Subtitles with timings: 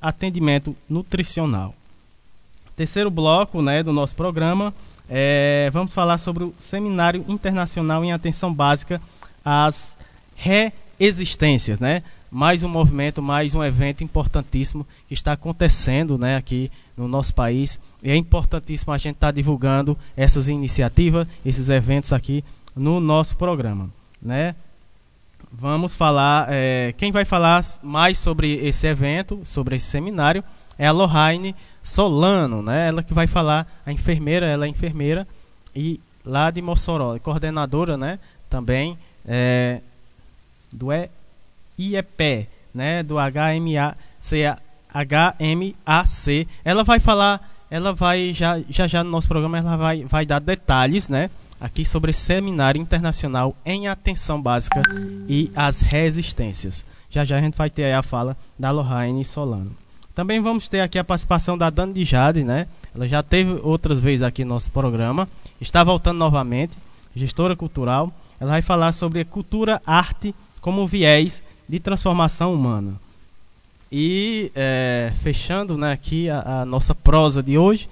[0.00, 1.74] atendimento nutricional.
[2.76, 4.72] Terceiro bloco né, do nosso programa,
[5.08, 9.00] é, vamos falar sobre o Seminário Internacional em Atenção Básica
[9.44, 9.98] às
[10.36, 11.80] Reexistências.
[11.80, 12.02] Né?
[12.30, 17.80] Mais um movimento, mais um evento importantíssimo que está acontecendo né, aqui no nosso país.
[18.02, 22.44] E é importantíssimo a gente estar tá divulgando essas iniciativas, esses eventos aqui
[22.74, 23.90] no nosso programa.
[24.22, 24.54] Né?
[25.52, 26.46] Vamos falar.
[26.50, 30.44] É, quem vai falar mais sobre esse evento, sobre esse seminário,
[30.78, 32.88] é a Lohane Solano, né?
[32.88, 35.26] Ela que vai falar, a enfermeira, ela é enfermeira
[35.74, 38.18] e lá de Mossoró, coordenadora, né?
[38.48, 39.80] Também é,
[40.72, 40.88] do
[41.78, 43.02] IEP, né?
[43.02, 44.56] Do HMAC,
[44.94, 46.48] HMAC.
[46.64, 50.40] Ela vai falar, ela vai já já já no nosso programa ela vai vai dar
[50.40, 51.30] detalhes, né?
[51.60, 54.82] Aqui sobre Seminário Internacional em Atenção Básica
[55.28, 56.86] e as Resistências.
[57.10, 59.70] Já já a gente vai ter a fala da Lohane Solano.
[60.14, 62.66] Também vamos ter aqui a participação da Dani de Jade, né?
[62.94, 65.28] Ela já teve outras vezes aqui no nosso programa,
[65.60, 66.76] está voltando novamente,
[67.14, 68.12] gestora cultural.
[68.40, 72.94] Ela vai falar sobre cultura, arte como viés de transformação humana.
[73.92, 77.88] E é, fechando né, aqui a, a, nossa prosa de hoje,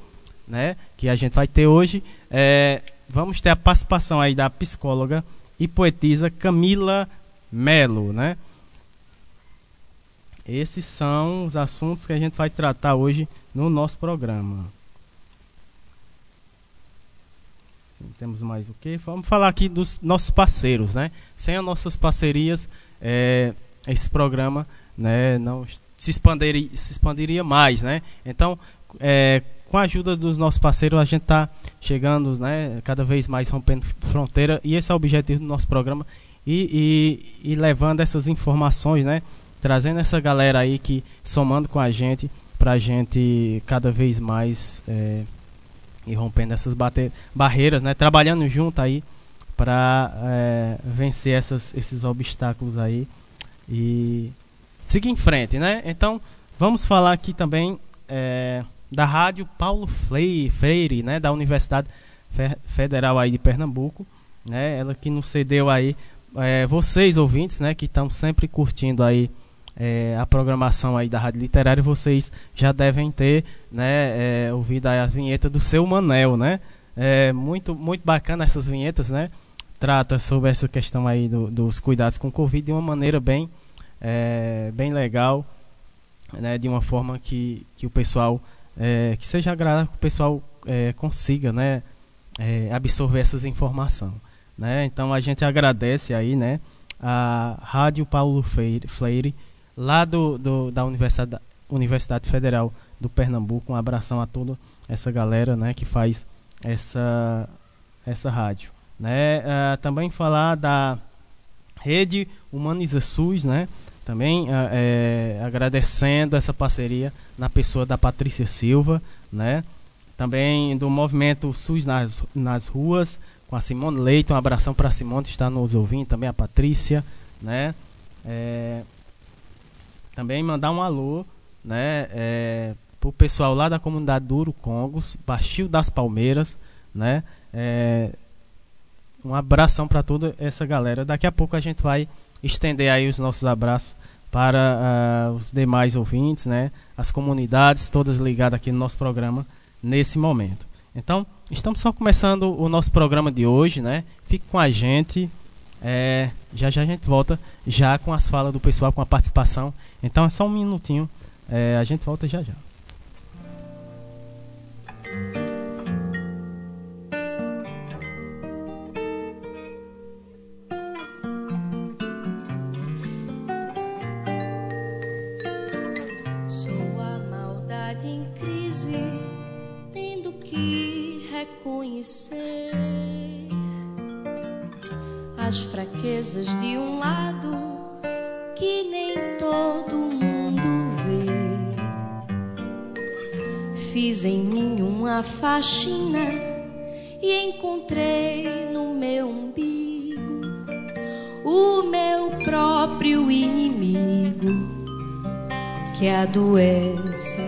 [0.47, 5.25] né, que a gente vai ter hoje, é, vamos ter a participação aí da psicóloga
[5.59, 7.09] e poetisa Camila
[7.50, 8.37] Melo, né?
[10.47, 14.67] Esses são os assuntos que a gente vai tratar hoje no nosso programa.
[18.19, 18.97] Temos mais o que?
[18.98, 21.11] Vamos falar aqui dos nossos parceiros, né?
[21.37, 22.69] Sem as nossas parcerias,
[23.00, 23.53] é,
[23.87, 28.03] esse programa né, não se expandiria, se expandiria mais, né?
[28.25, 28.59] Então,
[29.00, 31.48] é, com a ajuda dos nossos parceiros, a gente está
[31.80, 36.06] chegando né, cada vez mais rompendo fronteira e esse é o objetivo do nosso programa
[36.47, 39.22] e, e, e levando essas informações, né,
[39.60, 44.83] trazendo essa galera aí que somando com a gente para a gente cada vez mais
[44.88, 45.22] é,
[46.06, 46.75] ir rompendo essas
[47.34, 49.05] barreiras, né, trabalhando junto aí
[49.56, 53.06] para é, vencer essas, esses obstáculos aí
[53.69, 54.31] e
[54.87, 55.82] seguir em frente, né?
[55.84, 56.20] Então
[56.59, 57.78] vamos falar aqui também
[58.09, 61.88] é, da rádio Paulo Freire, né, da Universidade
[62.65, 64.06] Federal aí de Pernambuco,
[64.49, 65.97] né, ela que nos cedeu aí
[66.37, 69.31] é, vocês ouvintes, né, que estão sempre curtindo aí
[69.76, 74.99] é, a programação aí da rádio literária, vocês já devem ter, né, é, ouvido aí
[74.99, 76.60] as vinhetas do seu Manel, né,
[76.97, 79.31] é muito muito bacana essas vinhetas, né,
[79.78, 83.49] trata sobre essa questão aí do, dos cuidados com o Covid de uma maneira bem
[84.00, 85.44] é, bem legal,
[86.32, 88.41] né, de uma forma que, que o pessoal
[88.78, 91.83] é, que seja agradável que o pessoal é, consiga né,
[92.39, 94.15] é, absorver essas informações.
[94.56, 94.84] Né?
[94.84, 96.61] Então a gente agradece aí né,
[97.00, 99.34] a Rádio Paulo Freire,
[99.77, 103.72] lá do, do, da Universidade, Universidade Federal do Pernambuco.
[103.72, 106.27] Um abração a toda essa galera né, que faz
[106.65, 107.49] essa,
[108.06, 108.71] essa rádio.
[108.99, 109.41] Né?
[109.41, 110.99] Uh, também falar da
[111.81, 113.69] Rede Humaniza SUS, né?
[114.08, 119.62] Também é, agradecendo essa parceria na pessoa da Patrícia Silva, né?
[120.16, 124.91] Também do movimento SUS nas, nas ruas, com a Simone Leite, um abração para a
[124.91, 127.04] Simone que está nos ouvindo, também a Patrícia,
[127.42, 127.74] né?
[128.24, 128.80] É,
[130.14, 131.26] também mandar um alô,
[131.62, 132.08] né?
[132.10, 136.56] É, o pessoal lá da comunidade do Congos, Baixio das Palmeiras,
[136.94, 137.22] né?
[137.52, 138.12] É,
[139.22, 141.04] um abração para toda essa galera.
[141.04, 142.08] Daqui a pouco a gente vai
[142.42, 143.97] estender aí os nossos abraços
[144.31, 149.47] para uh, os demais ouvintes, né, as comunidades todas ligadas aqui no nosso programa
[149.83, 150.66] nesse momento.
[150.94, 154.05] Então, estamos só começando o nosso programa de hoje, né?
[154.25, 155.31] Fique com a gente.
[155.81, 159.72] É, já já a gente volta já com as falas do pessoal, com a participação.
[160.03, 161.09] Então é só um minutinho.
[161.49, 162.55] É, a gente volta já já.
[186.16, 187.50] As fraquezas de um lado
[188.56, 190.69] que nem todo mundo
[191.05, 191.26] vê.
[193.75, 196.31] Fiz em mim uma faxina
[197.20, 200.40] e encontrei no meu umbigo
[201.44, 204.49] o meu próprio inimigo
[205.99, 207.48] que adoece na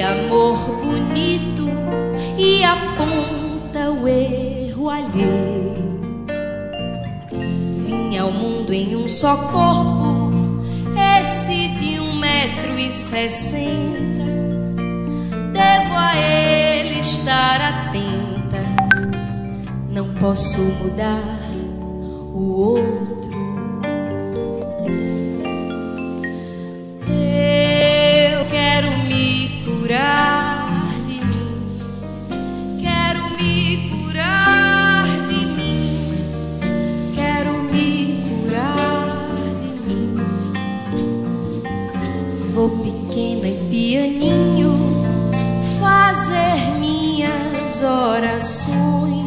[0.00, 1.68] Amor bonito
[2.36, 5.98] e aponta o erro alheio.
[7.78, 10.32] Vinha ao mundo em um só corpo,
[11.20, 14.24] esse de um metro e sessenta.
[15.52, 18.64] Devo a ele estar atenta,
[19.90, 21.40] não posso mudar
[22.34, 23.07] o outro.
[29.88, 30.68] Curar
[31.06, 31.80] de mim,
[32.78, 36.12] quero me curar de mim,
[37.14, 40.14] quero me curar de mim.
[42.52, 44.74] Vou pequena e pianinho
[45.80, 49.24] fazer minhas orações.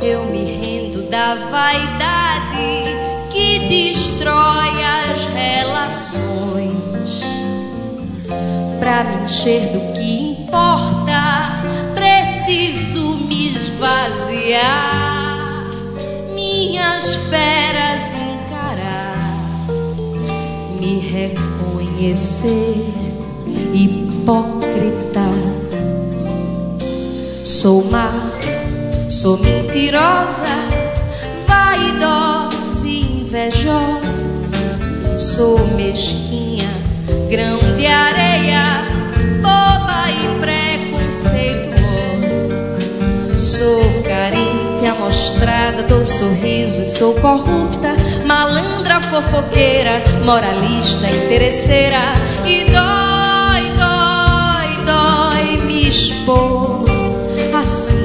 [0.00, 2.84] Eu me rendo da vaidade
[3.32, 6.73] que destrói as relações.
[8.78, 11.62] Pra me encher do que importa,
[11.94, 14.94] preciso me esvaziar.
[16.34, 19.16] Minhas feras encarar,
[20.78, 22.84] me reconhecer
[23.72, 25.28] hipócrita.
[27.42, 28.10] Sou má,
[29.08, 30.44] sou mentirosa,
[31.46, 34.26] vaidosa e invejosa.
[35.16, 36.43] Sou mesquinha,
[37.34, 38.62] grão de areia,
[39.42, 42.48] boba e preconceituosa.
[43.36, 52.14] Sou carente, amostrada, dou sorriso, sou corrupta, malandra, fofoqueira, moralista, interesseira
[52.46, 56.84] e dói, dói, dói me expor
[57.60, 58.03] assim.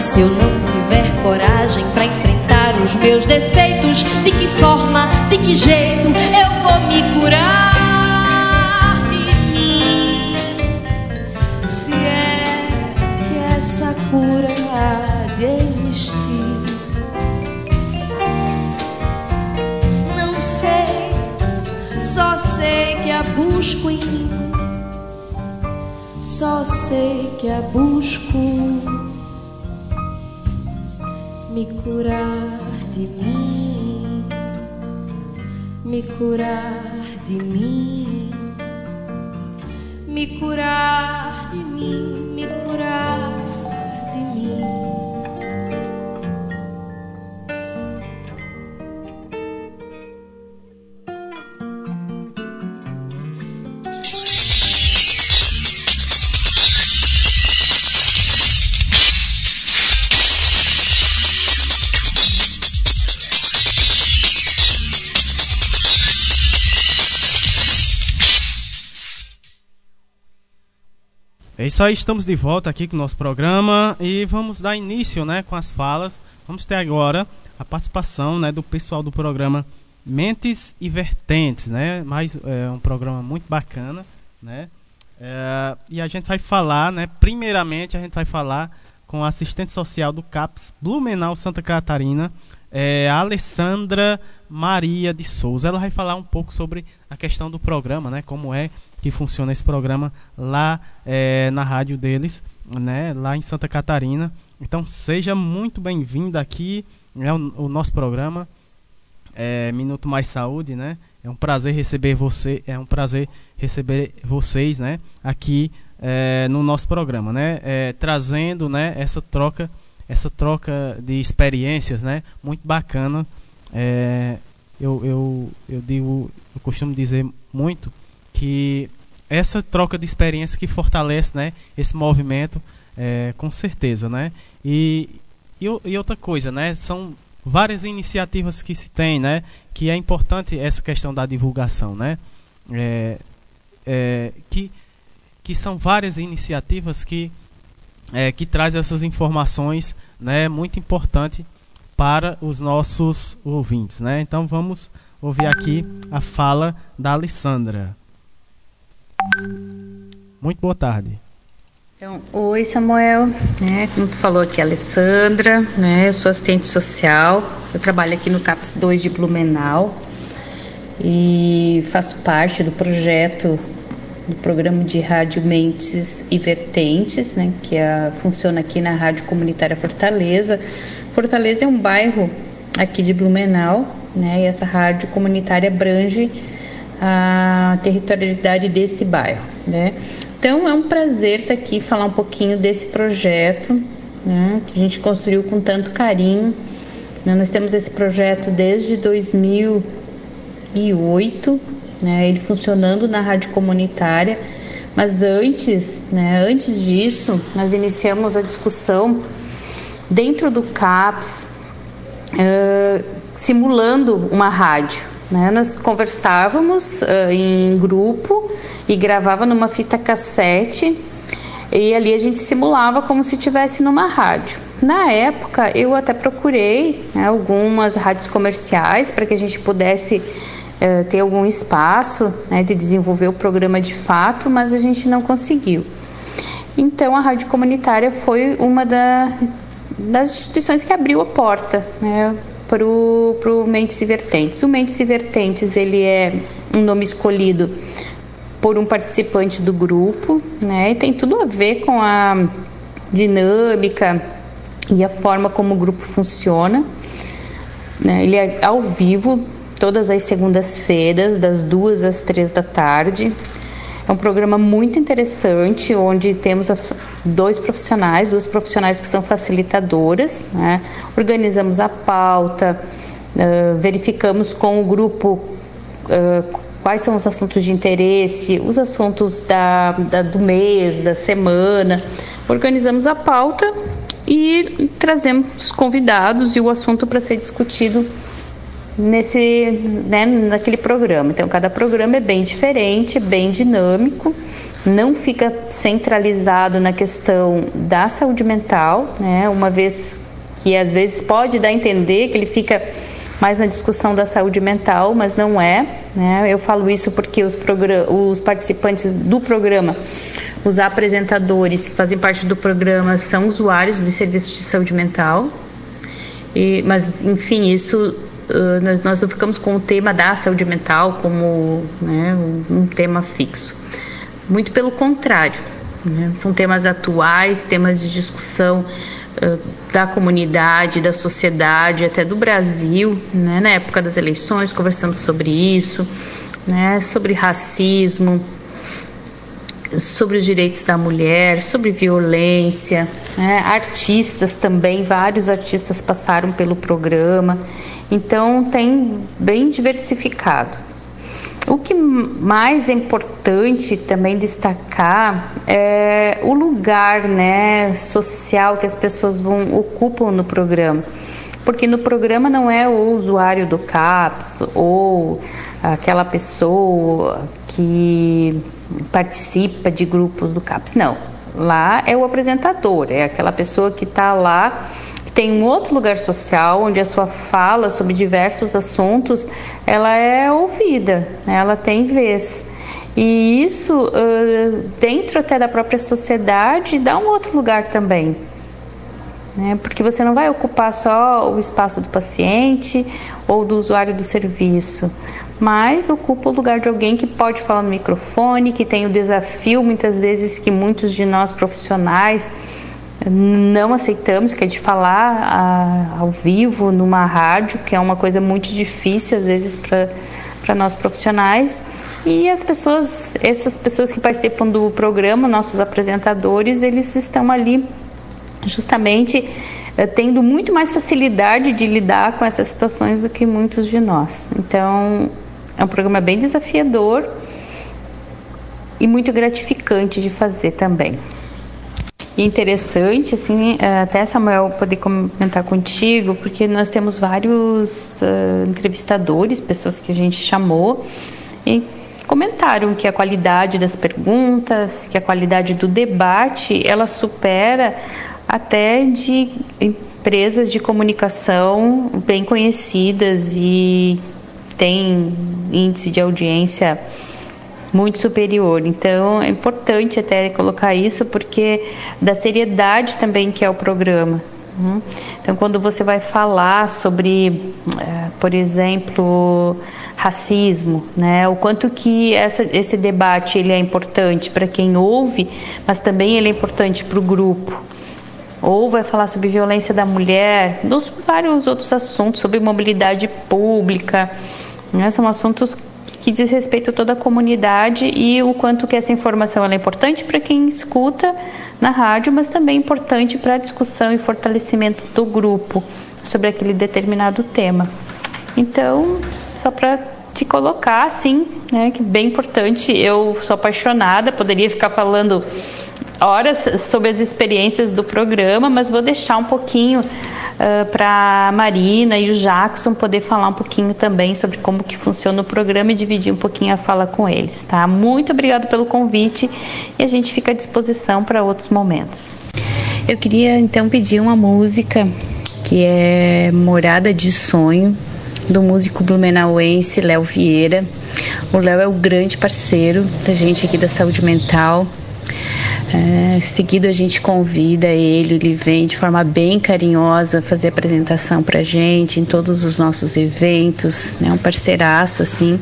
[0.00, 5.36] Mas se eu não tiver coragem para enfrentar os meus defeitos, de que forma, de
[5.36, 10.34] que jeito eu vou me curar de mim?
[11.68, 12.94] Se é
[13.28, 16.64] que essa cura há de existir.
[20.16, 21.12] Não sei,
[22.00, 24.30] só sei que a busco em mim.
[26.22, 28.38] Só sei que a busco
[31.52, 32.60] me curar
[32.94, 34.24] de mim,
[35.84, 38.30] me curar de mim,
[40.06, 43.39] me curar de mim, me curar
[71.60, 75.26] É isso aí, estamos de volta aqui com o nosso programa e vamos dar início,
[75.26, 76.18] né, com as falas.
[76.46, 77.26] Vamos ter agora
[77.58, 79.66] a participação, né, do pessoal do programa
[80.06, 82.02] Mentes e Vertentes, né?
[82.02, 84.06] Mais é um programa muito bacana,
[84.42, 84.70] né?
[85.20, 87.06] É, e a gente vai falar, né?
[87.20, 88.74] Primeiramente a gente vai falar
[89.06, 92.32] com a assistente social do CAPS Blumenau Santa Catarina,
[92.72, 94.18] é, a Alessandra
[94.48, 95.68] Maria de Souza.
[95.68, 98.22] Ela vai falar um pouco sobre a questão do programa, né?
[98.22, 98.70] Como é
[99.00, 103.12] que funciona esse programa lá é, na rádio deles, né?
[103.14, 104.32] Lá em Santa Catarina.
[104.60, 106.84] Então seja muito bem-vindo aqui,
[107.18, 108.46] é o, o nosso programa
[109.34, 110.98] é, Minuto Mais Saúde, né?
[111.22, 114.98] É um prazer receber você, é um prazer receber vocês, né?
[115.22, 117.60] Aqui é, no nosso programa, né?
[117.62, 118.94] É, trazendo, né?
[118.96, 119.70] Essa troca,
[120.08, 122.22] essa troca de experiências, né?
[122.42, 123.26] Muito bacana.
[123.72, 124.36] É,
[124.80, 127.92] eu, eu, eu digo, eu costumo dizer muito
[128.32, 128.88] que
[129.28, 131.52] essa troca de experiência que fortalece, né?
[131.78, 132.60] Esse movimento,
[132.96, 134.32] é, com certeza, né?
[134.64, 135.08] E,
[135.60, 136.74] e, e outra coisa, né?
[136.74, 139.44] São várias iniciativas que se tem, né?
[139.72, 142.18] Que é importante essa questão da divulgação, né?
[142.72, 143.18] É,
[143.86, 144.70] é, que,
[145.44, 147.30] que são várias iniciativas que,
[148.12, 150.48] é, que traz essas informações, né?
[150.48, 151.46] Muito importante
[151.96, 154.20] para os nossos ouvintes, né?
[154.20, 154.90] Então vamos
[155.22, 157.96] ouvir aqui a fala da Alessandra.
[160.40, 161.18] Muito boa tarde.
[161.96, 163.26] Então, oi Samuel,
[163.60, 163.88] né?
[163.94, 166.08] Como tu falou aqui, Alessandra, né?
[166.08, 167.42] Eu sou assistente social,
[167.74, 169.94] eu trabalho aqui no CAPS 2 de Blumenau.
[171.02, 173.58] e faço parte do projeto
[174.28, 179.76] do programa de rádio Mentes e Vertentes, né, que é, funciona aqui na Rádio Comunitária
[179.76, 180.60] Fortaleza.
[181.12, 182.30] Fortaleza é um bairro
[182.78, 186.30] aqui de Blumenau, né, e essa rádio comunitária abrange
[187.00, 189.94] a territorialidade desse bairro, né.
[190.38, 193.82] Então é um prazer estar aqui falar um pouquinho desse projeto,
[194.24, 196.54] né, que a gente construiu com tanto carinho.
[197.24, 197.34] Né.
[197.34, 201.60] Nós temos esse projeto desde 2008,
[202.00, 204.38] né, ele funcionando na rádio comunitária.
[204.96, 209.22] Mas antes, né, antes disso, nós iniciamos a discussão
[210.08, 211.46] dentro do CAPS,
[212.32, 213.04] uh,
[213.34, 215.00] simulando uma rádio.
[215.30, 215.50] Né?
[215.50, 218.50] Nós conversávamos uh, em grupo
[218.88, 220.98] e gravava numa fita cassete
[221.72, 224.58] e ali a gente simulava como se estivesse numa rádio.
[224.82, 231.04] Na época, eu até procurei né, algumas rádios comerciais para que a gente pudesse uh,
[231.08, 235.86] ter algum espaço né, de desenvolver o programa de fato, mas a gente não conseguiu.
[236.76, 239.32] Então, a rádio comunitária foi uma da,
[239.96, 242.34] das instituições que abriu a porta né,
[242.70, 244.62] para o Mentes e Vertentes.
[244.62, 246.32] O Mentes e Vertentes ele é
[246.76, 247.68] um nome escolhido
[248.60, 252.46] por um participante do grupo, né, e tem tudo a ver com a
[253.12, 254.22] dinâmica
[254.88, 256.84] e a forma como o grupo funciona.
[257.98, 259.44] Né, ele é ao vivo,
[259.76, 263.32] todas as segundas-feiras, das duas às três da tarde.
[264.10, 266.68] É um programa muito interessante, onde temos
[267.24, 270.46] dois profissionais, duas profissionais que são facilitadoras.
[270.52, 270.82] Né?
[271.16, 272.80] Organizamos a pauta,
[273.78, 275.38] verificamos com o grupo
[276.82, 282.02] quais são os assuntos de interesse, os assuntos da, da, do mês, da semana.
[282.48, 283.72] Organizamos a pauta
[284.26, 288.04] e trazemos convidados e o assunto para ser discutido
[289.00, 289.70] nesse,
[290.06, 291.30] né, naquele programa.
[291.30, 294.34] Então, cada programa é bem diferente, bem dinâmico,
[294.84, 300.20] não fica centralizado na questão da saúde mental, né, uma vez
[300.56, 302.82] que às vezes pode dar a entender que ele fica
[303.40, 306.00] mais na discussão da saúde mental, mas não é.
[306.14, 306.44] Né?
[306.48, 307.58] Eu falo isso porque os,
[308.08, 309.96] os participantes do programa,
[310.62, 315.48] os apresentadores que fazem parte do programa, são usuários dos serviços de saúde mental.
[316.54, 318.14] E, mas, enfim, isso
[318.82, 322.36] nós, nós, não ficamos com o tema da saúde mental como né,
[322.70, 323.76] um, tema fixo.
[324.48, 325.60] Muito pelo contrário,
[326.04, 326.32] né?
[326.36, 328.84] são temas atuais, temas de discussão
[329.42, 329.58] uh,
[329.92, 333.60] da comunidade, da sociedade, até do Brasil, né?
[333.60, 336.06] na época das eleições, conversando sobre isso,
[336.66, 336.98] né?
[337.00, 338.44] sobre racismo,
[339.98, 343.62] sobre os direitos da mulher, sobre violência, né?
[343.66, 347.58] artistas também, vários artistas passaram pelo programa,
[348.10, 350.78] então tem bem diversificado.
[351.68, 359.40] O que mais é importante também destacar é o lugar né, social que as pessoas
[359.40, 361.04] vão, ocupam no programa.
[361.64, 365.40] Porque no programa não é o usuário do CAPS ou
[365.82, 368.60] aquela pessoa que
[369.10, 370.94] participa de grupos do CAPS.
[370.94, 371.16] Não,
[371.54, 374.86] lá é o apresentador, é aquela pessoa que está lá,
[375.24, 379.48] que tem um outro lugar social onde a sua fala sobre diversos assuntos
[379.86, 381.54] ela é ouvida, né?
[381.54, 382.68] ela tem vez.
[383.16, 384.10] E isso,
[385.00, 388.36] dentro até da própria sociedade, dá um outro lugar também.
[389.56, 389.78] Né?
[389.82, 393.04] Porque você não vai ocupar só o espaço do paciente
[393.48, 395.10] ou do usuário do serviço,
[395.60, 399.82] mas ocupa o lugar de alguém que pode falar no microfone, que tem o desafio
[399.82, 402.50] muitas vezes que muitos de nós profissionais
[403.28, 408.40] não aceitamos, que é de falar a, ao vivo numa rádio, que é uma coisa
[408.40, 411.82] muito difícil às vezes para nós profissionais.
[412.24, 417.86] E as pessoas, essas pessoas que participam do programa, nossos apresentadores, eles estão ali
[418.66, 419.48] justamente
[419.96, 424.50] eh, tendo muito mais facilidade de lidar com essas situações do que muitos de nós.
[424.58, 425.30] Então,
[425.80, 427.26] é um programa bem desafiador
[429.00, 431.18] e muito gratificante de fazer também.
[432.36, 439.58] E interessante, assim, eh, até Samuel poder comentar contigo, porque nós temos vários uh, entrevistadores,
[439.58, 441.06] pessoas que a gente chamou,
[441.66, 441.82] e
[442.26, 447.96] comentaram que a qualidade das perguntas, que a qualidade do debate, ela supera
[448.46, 449.48] até de
[449.80, 454.20] empresas de comunicação bem conhecidas e
[454.80, 455.36] tem
[455.70, 456.98] índice de audiência
[457.92, 458.86] muito superior.
[458.86, 461.84] Então é importante até colocar isso porque
[462.18, 464.42] da seriedade também que é o programa.
[464.78, 465.02] Uhum.
[465.42, 469.76] Então, quando você vai falar sobre, eh, por exemplo,
[470.16, 475.46] racismo, né, o quanto que essa, esse debate ele é importante para quem ouve,
[475.86, 477.82] mas também ele é importante para o grupo.
[478.62, 480.80] Ou vai falar sobre violência da mulher,
[481.26, 484.30] vários outros assuntos, sobre mobilidade pública.
[484.92, 485.76] Né, são assuntos
[486.20, 490.24] que diz respeito a toda a comunidade e o quanto que essa informação é importante
[490.24, 491.34] para quem escuta
[491.80, 495.82] na rádio, mas também importante para a discussão e fortalecimento do grupo
[496.22, 497.88] sobre aquele determinado tema.
[498.56, 499.20] Então,
[499.54, 499.98] só para
[500.34, 502.96] te colocar assim, né, que bem importante.
[502.96, 505.44] Eu sou apaixonada, poderia ficar falando
[506.20, 512.18] horas sobre as experiências do programa, mas vou deixar um pouquinho uh, para a Marina
[512.18, 515.94] e o Jackson poder falar um pouquinho também sobre como que funciona o programa e
[515.94, 517.86] dividir um pouquinho a fala com eles, tá?
[517.86, 519.50] Muito obrigado pelo convite
[519.98, 522.34] e a gente fica à disposição para outros momentos.
[523.08, 525.08] Eu queria então pedir uma música
[525.64, 527.96] que é Morada de Sonho
[528.48, 530.84] do músico blumenauense Léo Vieira.
[531.52, 534.86] O Léo é o grande parceiro da gente aqui da saúde mental.
[535.92, 541.62] É, seguido a gente convida ele, ele vem de forma bem carinhosa fazer apresentação pra
[541.62, 544.32] gente em todos os nossos eventos, né?
[544.32, 545.58] Um parceiraço assim.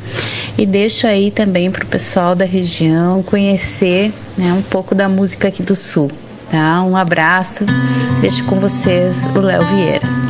[0.57, 5.63] E deixo aí também pro pessoal da região conhecer, né, um pouco da música aqui
[5.63, 6.11] do sul,
[6.51, 6.83] tá?
[6.83, 7.65] Um abraço.
[8.21, 10.28] Deixo com vocês o Léo Vieira.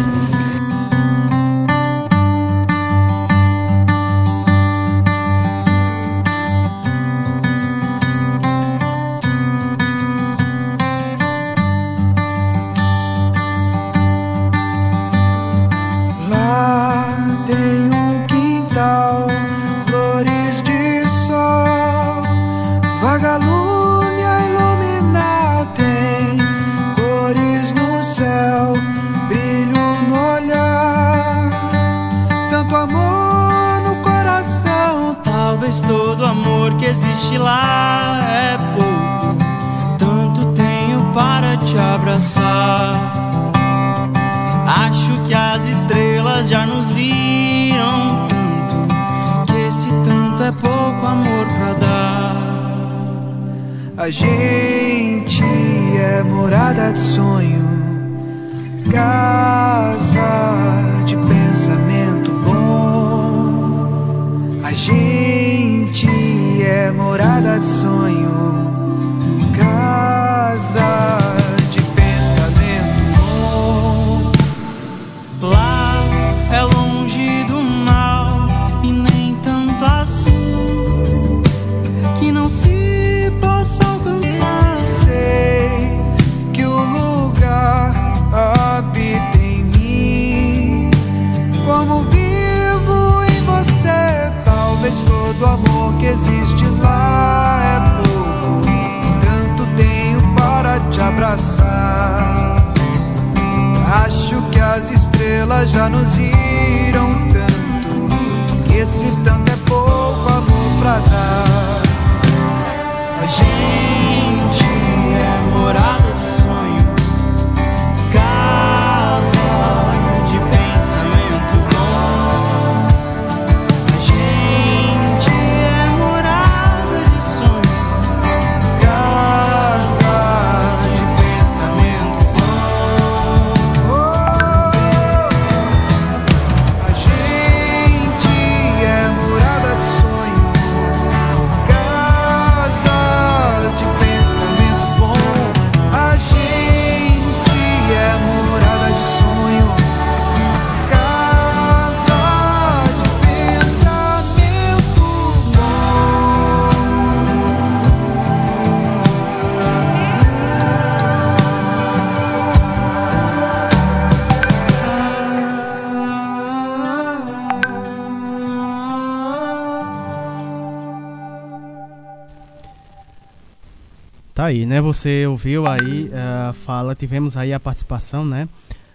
[174.48, 174.80] Aí, né?
[174.80, 178.48] Você ouviu aí a fala, tivemos aí a participação, né?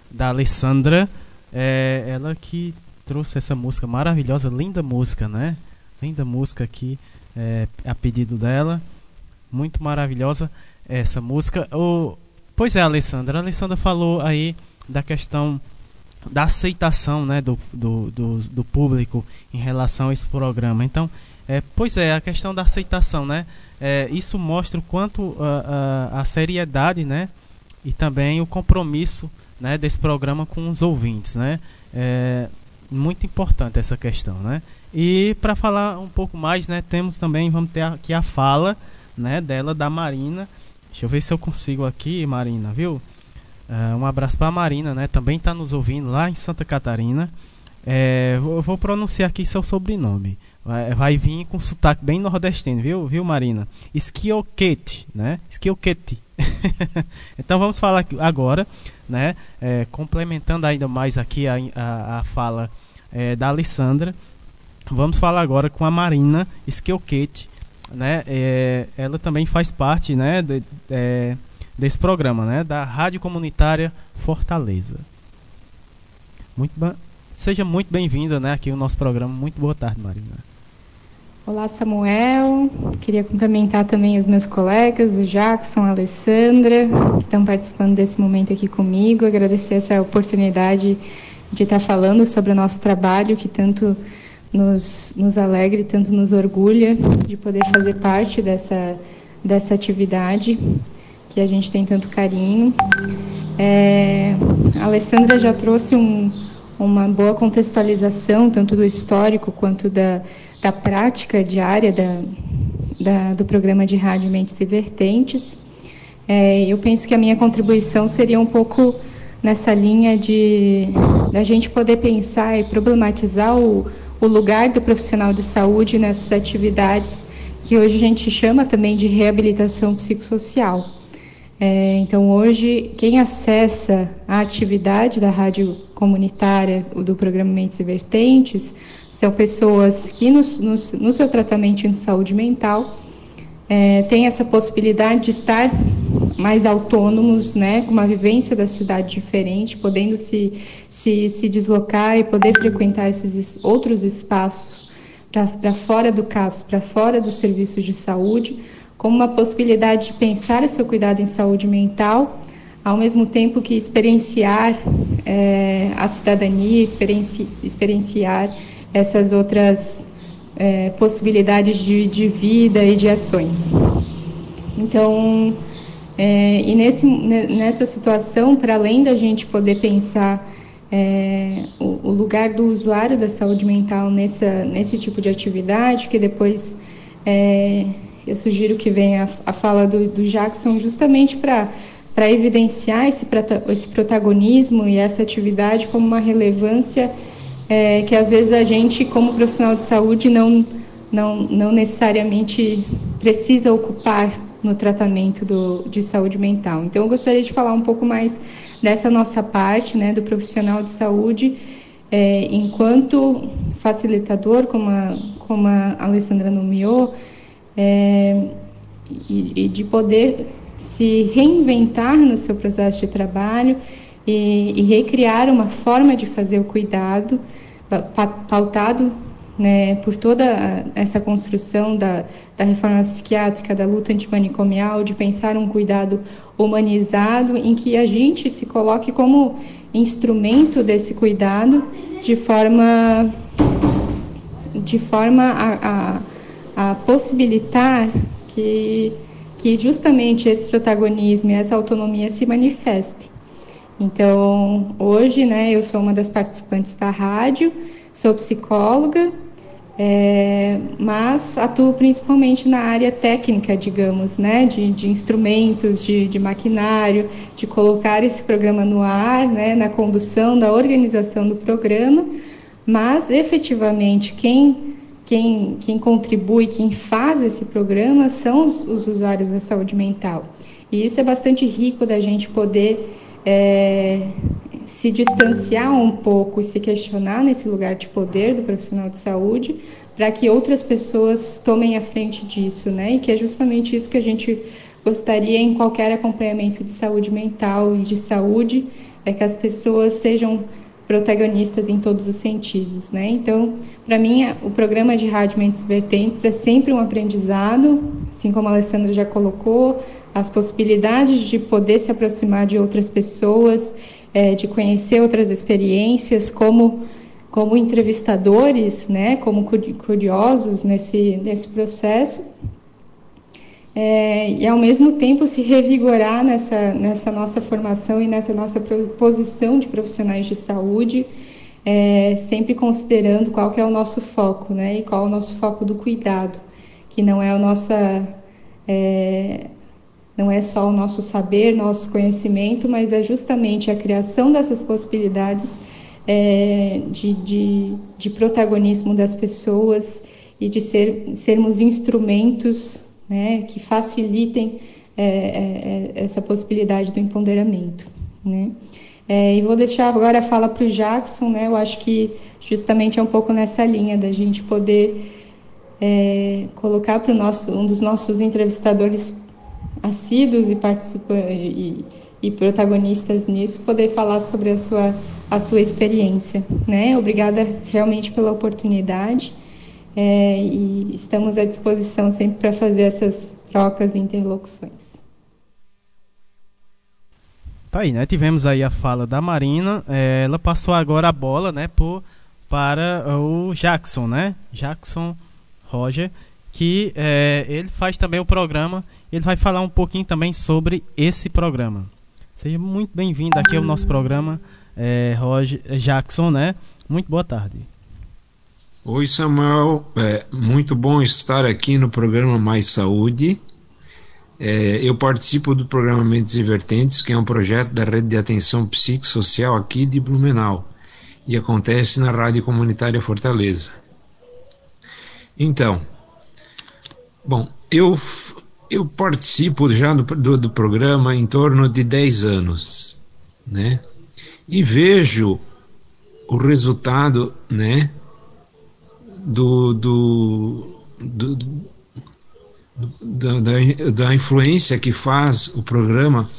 [0.10, 1.08] Da Alessandra,
[1.52, 2.74] é, ela que
[3.06, 5.56] trouxe essa música maravilhosa, linda música, né?
[6.02, 7.00] Linda música aqui,
[7.36, 8.82] é, a pedido dela,
[9.52, 10.50] muito maravilhosa
[10.88, 11.68] essa música.
[11.72, 12.18] O,
[12.56, 14.56] pois é, Alessandra, a Alessandra falou aí
[14.90, 15.62] da questão
[16.32, 17.42] da aceitação, né?
[17.42, 20.84] Do, do, do, do público em relação a esse programa.
[20.84, 21.10] Então,
[21.48, 23.46] é, pois é, a questão da aceitação, né?
[23.86, 27.28] É, isso mostra o quanto a, a, a, seriedade, né?
[27.84, 31.60] E também o compromisso né, desse programa com os ouvintes, né?
[31.94, 32.48] É
[32.90, 34.62] muito importante essa questão, né?
[34.94, 38.78] E para falar um pouco mais, né, temos também, vamos ter aqui a fala,
[39.18, 40.48] né, dela da Marina.
[40.90, 43.02] Deixa eu ver se eu consigo aqui, Marina, viu?
[43.68, 45.08] Uh, um abraço para a Marina, né?
[45.08, 47.30] Também está nos ouvindo lá em Santa Catarina.
[47.86, 50.38] É, vou, vou, pronunciar aqui seu sobrenome.
[50.66, 53.68] Vai, vai, vir com sotaque bem nordestino, viu, viu Marina?
[53.94, 55.40] Skioquete, né?
[55.50, 56.18] Skioquete.
[57.38, 58.66] então vamos falar agora,
[59.08, 59.36] né?
[59.62, 62.72] É, complementando ainda mais aqui a, a, a fala
[63.12, 64.16] é, da Alessandra.
[64.90, 67.50] Vamos falar agora com a Marina Skioquete,
[67.92, 68.24] né?
[68.26, 70.42] É, ela também faz parte, né?
[70.42, 71.36] De, é,
[71.78, 72.64] desse programa, né?
[72.64, 75.00] Da Rádio Comunitária Fortaleza.
[76.56, 76.94] Muito bem.
[77.34, 79.34] Seja muito bem-vinda, né, aqui no nosso programa.
[79.34, 80.53] Muito boa tarde, Marina.
[81.46, 82.70] Olá, Samuel.
[83.02, 88.54] Queria cumprimentar também os meus colegas, o Jackson, a Alessandra, que estão participando desse momento
[88.54, 89.26] aqui comigo.
[89.26, 90.98] Agradecer essa oportunidade
[91.52, 93.94] de estar falando sobre o nosso trabalho, que tanto
[94.54, 96.96] nos, nos alegra e tanto nos orgulha
[97.28, 98.98] de poder fazer parte dessa,
[99.44, 100.58] dessa atividade
[101.30, 102.74] que a gente tem tanto carinho.
[103.60, 104.34] É,
[104.80, 106.32] a Alessandra já trouxe um,
[106.80, 110.22] uma boa contextualização, tanto do histórico quanto da,
[110.64, 112.22] da prática diária da,
[112.98, 115.58] da, do programa de rádio Mentes e Vertentes.
[116.26, 118.96] É, eu penso que a minha contribuição seria um pouco
[119.44, 120.88] nessa linha de
[121.34, 123.88] da gente poder pensar e problematizar o,
[124.22, 127.26] o lugar do profissional de saúde nessas atividades
[127.64, 130.86] que hoje a gente chama também de reabilitação psicossocial.
[131.60, 138.74] É, então, hoje, quem acessa a atividade da rádio comunitária do programa Mentes e Vertentes
[139.14, 142.98] são pessoas que, no, no, no seu tratamento em saúde mental,
[143.70, 145.72] é, têm essa possibilidade de estar
[146.36, 150.54] mais autônomos, né, com uma vivência da cidade diferente, podendo se,
[150.90, 154.90] se, se deslocar e poder frequentar esses outros espaços
[155.32, 158.58] para fora do CAPS, para fora dos serviços de saúde,
[158.98, 162.42] como uma possibilidade de pensar o seu cuidado em saúde mental,
[162.84, 164.76] ao mesmo tempo que experienciar
[165.24, 168.50] é, a cidadania, experienci, experienciar
[168.94, 170.08] essas outras
[170.56, 173.70] é, possibilidades de, de, vida e de ações.
[174.78, 175.56] Então,
[176.18, 180.48] é, e nesse, nessa situação, para além da gente poder pensar
[180.92, 186.20] é, o, o, lugar do usuário da saúde mental nessa, nesse tipo de atividade, que
[186.20, 186.78] depois
[187.26, 187.88] é,
[188.28, 193.26] eu sugiro que venha a, a fala do, do Jackson justamente para evidenciar esse,
[193.70, 197.12] esse protagonismo e essa atividade como uma relevância
[197.70, 200.66] é, que às vezes a gente, como profissional de saúde, não,
[201.12, 202.86] não, não necessariamente
[203.20, 206.86] precisa ocupar no tratamento do, de saúde mental.
[206.86, 208.40] Então, eu gostaria de falar um pouco mais
[208.82, 211.58] dessa nossa parte, né, do profissional de saúde,
[212.12, 217.14] é, enquanto facilitador, como a, como a Alessandra nomeou,
[217.76, 218.50] é,
[219.30, 220.48] e, e, de poder
[220.78, 223.78] se reinventar no seu processo de trabalho
[224.26, 227.40] e, e recriar uma forma de fazer o cuidado
[228.48, 229.12] pautado
[229.60, 230.46] né, por toda
[230.96, 232.26] essa construção da,
[232.58, 236.22] da reforma psiquiátrica, da luta antimanicomial, de pensar um cuidado
[236.58, 239.60] humanizado em que a gente se coloque como
[239.94, 241.88] instrumento desse cuidado
[242.22, 243.32] de forma
[244.74, 246.22] de forma a, a
[246.76, 248.10] a possibilitar
[248.48, 249.14] que,
[249.58, 253.33] que justamente esse protagonismo e essa autonomia se manifestem.
[254.00, 257.72] Então, hoje, né, eu sou uma das participantes da rádio,
[258.12, 259.32] sou psicóloga,
[259.98, 267.30] é, mas atuo principalmente na área técnica, digamos, né, de, de instrumentos, de, de, maquinário,
[267.56, 272.26] de colocar esse programa no ar, né, na condução, da organização do programa,
[272.86, 274.94] mas efetivamente quem
[275.26, 280.46] quem, quem contribui, quem faz esse programa são os, os usuários da saúde mental.
[280.92, 284.28] E isso é bastante rico da gente poder é,
[284.86, 289.76] se distanciar um pouco e se questionar nesse lugar de poder do profissional de saúde,
[290.16, 293.14] para que outras pessoas tomem a frente disso, né?
[293.14, 294.62] E que é justamente isso que a gente
[295.04, 298.88] gostaria em qualquer acompanhamento de saúde mental e de saúde,
[299.26, 300.64] é que as pessoas sejam
[301.08, 303.28] protagonistas em todos os sentidos, né?
[303.28, 303.74] Então,
[304.06, 308.72] para mim, o programa de Rádio Mentes Vertentes é sempre um aprendizado, assim como a
[308.72, 310.02] Alessandra já colocou,
[310.34, 313.96] as possibilidades de poder se aproximar de outras pessoas,
[314.34, 317.02] é, de conhecer outras experiências, como
[317.52, 319.36] como entrevistadores, né?
[319.38, 319.64] Como
[320.08, 322.42] curiosos nesse nesse processo.
[323.96, 328.80] é, e ao mesmo tempo se revigorar nessa, nessa nossa formação e nessa nossa
[329.18, 331.26] posição de profissionais de saúde,
[331.86, 335.56] é, sempre considerando qual que é o nosso foco, né, e qual é o nosso
[335.58, 336.60] foco do cuidado,
[337.10, 338.28] que não é a nossa
[338.88, 339.68] é,
[340.38, 345.76] não é só o nosso saber, nosso conhecimento, mas é justamente a criação dessas possibilidades
[346.28, 350.24] é, de, de, de, protagonismo das pessoas
[350.60, 354.80] e de ser, sermos instrumentos né, que facilitem
[355.16, 358.08] é, é, é essa possibilidade do empoderamento.
[358.44, 358.72] Né?
[359.28, 361.68] É, e vou deixar agora a fala para o Jackson, né?
[361.68, 365.32] eu acho que justamente é um pouco nessa linha da gente poder
[366.02, 369.43] é, colocar para um dos nossos entrevistadores
[370.04, 370.78] assíduos e
[371.50, 372.06] e,
[372.42, 375.16] e, protagonistas nisso poder falar sobre a sua
[375.50, 377.18] a sua experiência, né?
[377.18, 379.54] Obrigada realmente pela oportunidade
[380.16, 385.14] é, e estamos à disposição sempre para fazer essas trocas e interlocuções.
[387.92, 388.26] Tá aí, né?
[388.26, 390.04] Tivemos aí a fala da Marina.
[390.08, 392.24] É, ela passou agora a bola, né, por,
[392.68, 394.56] para o Jackson, né?
[394.72, 395.36] Jackson
[395.86, 396.32] Roger,
[396.74, 399.06] que é, ele faz também o programa.
[399.32, 402.10] Ele vai falar um pouquinho também sobre esse programa.
[402.56, 404.60] Seja muito bem-vindo aqui ao nosso programa,
[404.98, 406.74] é, Roger Jackson, né?
[407.08, 407.78] Muito boa tarde.
[409.06, 410.12] Oi, Samuel.
[410.16, 413.62] É muito bom estar aqui no programa Mais Saúde.
[414.60, 418.88] É, eu participo do programa Mentes Invertentes, que é um projeto da Rede de Atenção
[418.88, 420.90] Psicossocial aqui de Blumenau
[421.46, 423.92] e acontece na Rádio Comunitária Fortaleza.
[425.60, 426.02] Então,
[427.46, 428.14] bom, eu,
[428.90, 433.18] eu participo já do, do, do programa em torno de 10 anos,
[433.66, 434.00] né?
[434.68, 435.60] E vejo
[436.48, 438.10] o resultado, né?
[439.46, 441.56] Do, do, do,
[443.22, 446.50] da, da, da, influência que faz o programa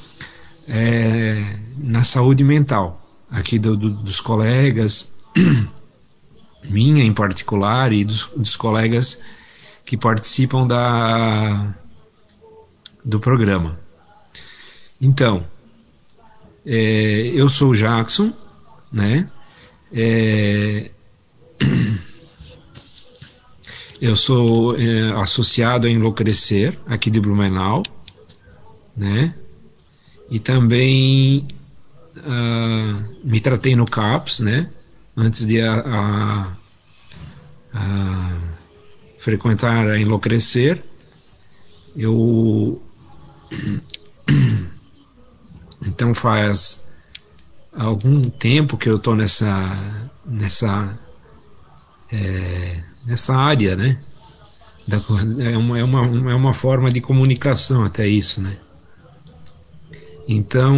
[0.68, 5.08] é, na saúde mental aqui do, do, dos colegas
[6.70, 9.18] minha em particular e dos, dos colegas
[9.94, 11.72] que participam da,
[13.04, 13.78] do programa.
[15.00, 15.44] Então,
[16.66, 18.32] é, eu sou o Jackson,
[18.92, 19.30] né?
[19.92, 20.90] É,
[24.00, 27.84] eu sou é, associado a Enlouquecer, aqui de Blumenau,
[28.96, 29.32] né?
[30.28, 31.46] E também
[32.16, 34.68] uh, me tratei no CAPS, né?
[35.16, 36.56] antes de a, a,
[37.74, 38.53] a
[39.24, 40.84] frequentar a Enlouquecer,
[41.96, 42.82] eu
[45.86, 46.84] então faz
[47.74, 50.98] algum tempo que eu estou nessa nessa
[52.12, 53.98] é, nessa área, né?
[54.86, 54.98] Da,
[55.42, 58.54] é, uma, é, uma, é uma forma de comunicação até isso, né?
[60.28, 60.76] Então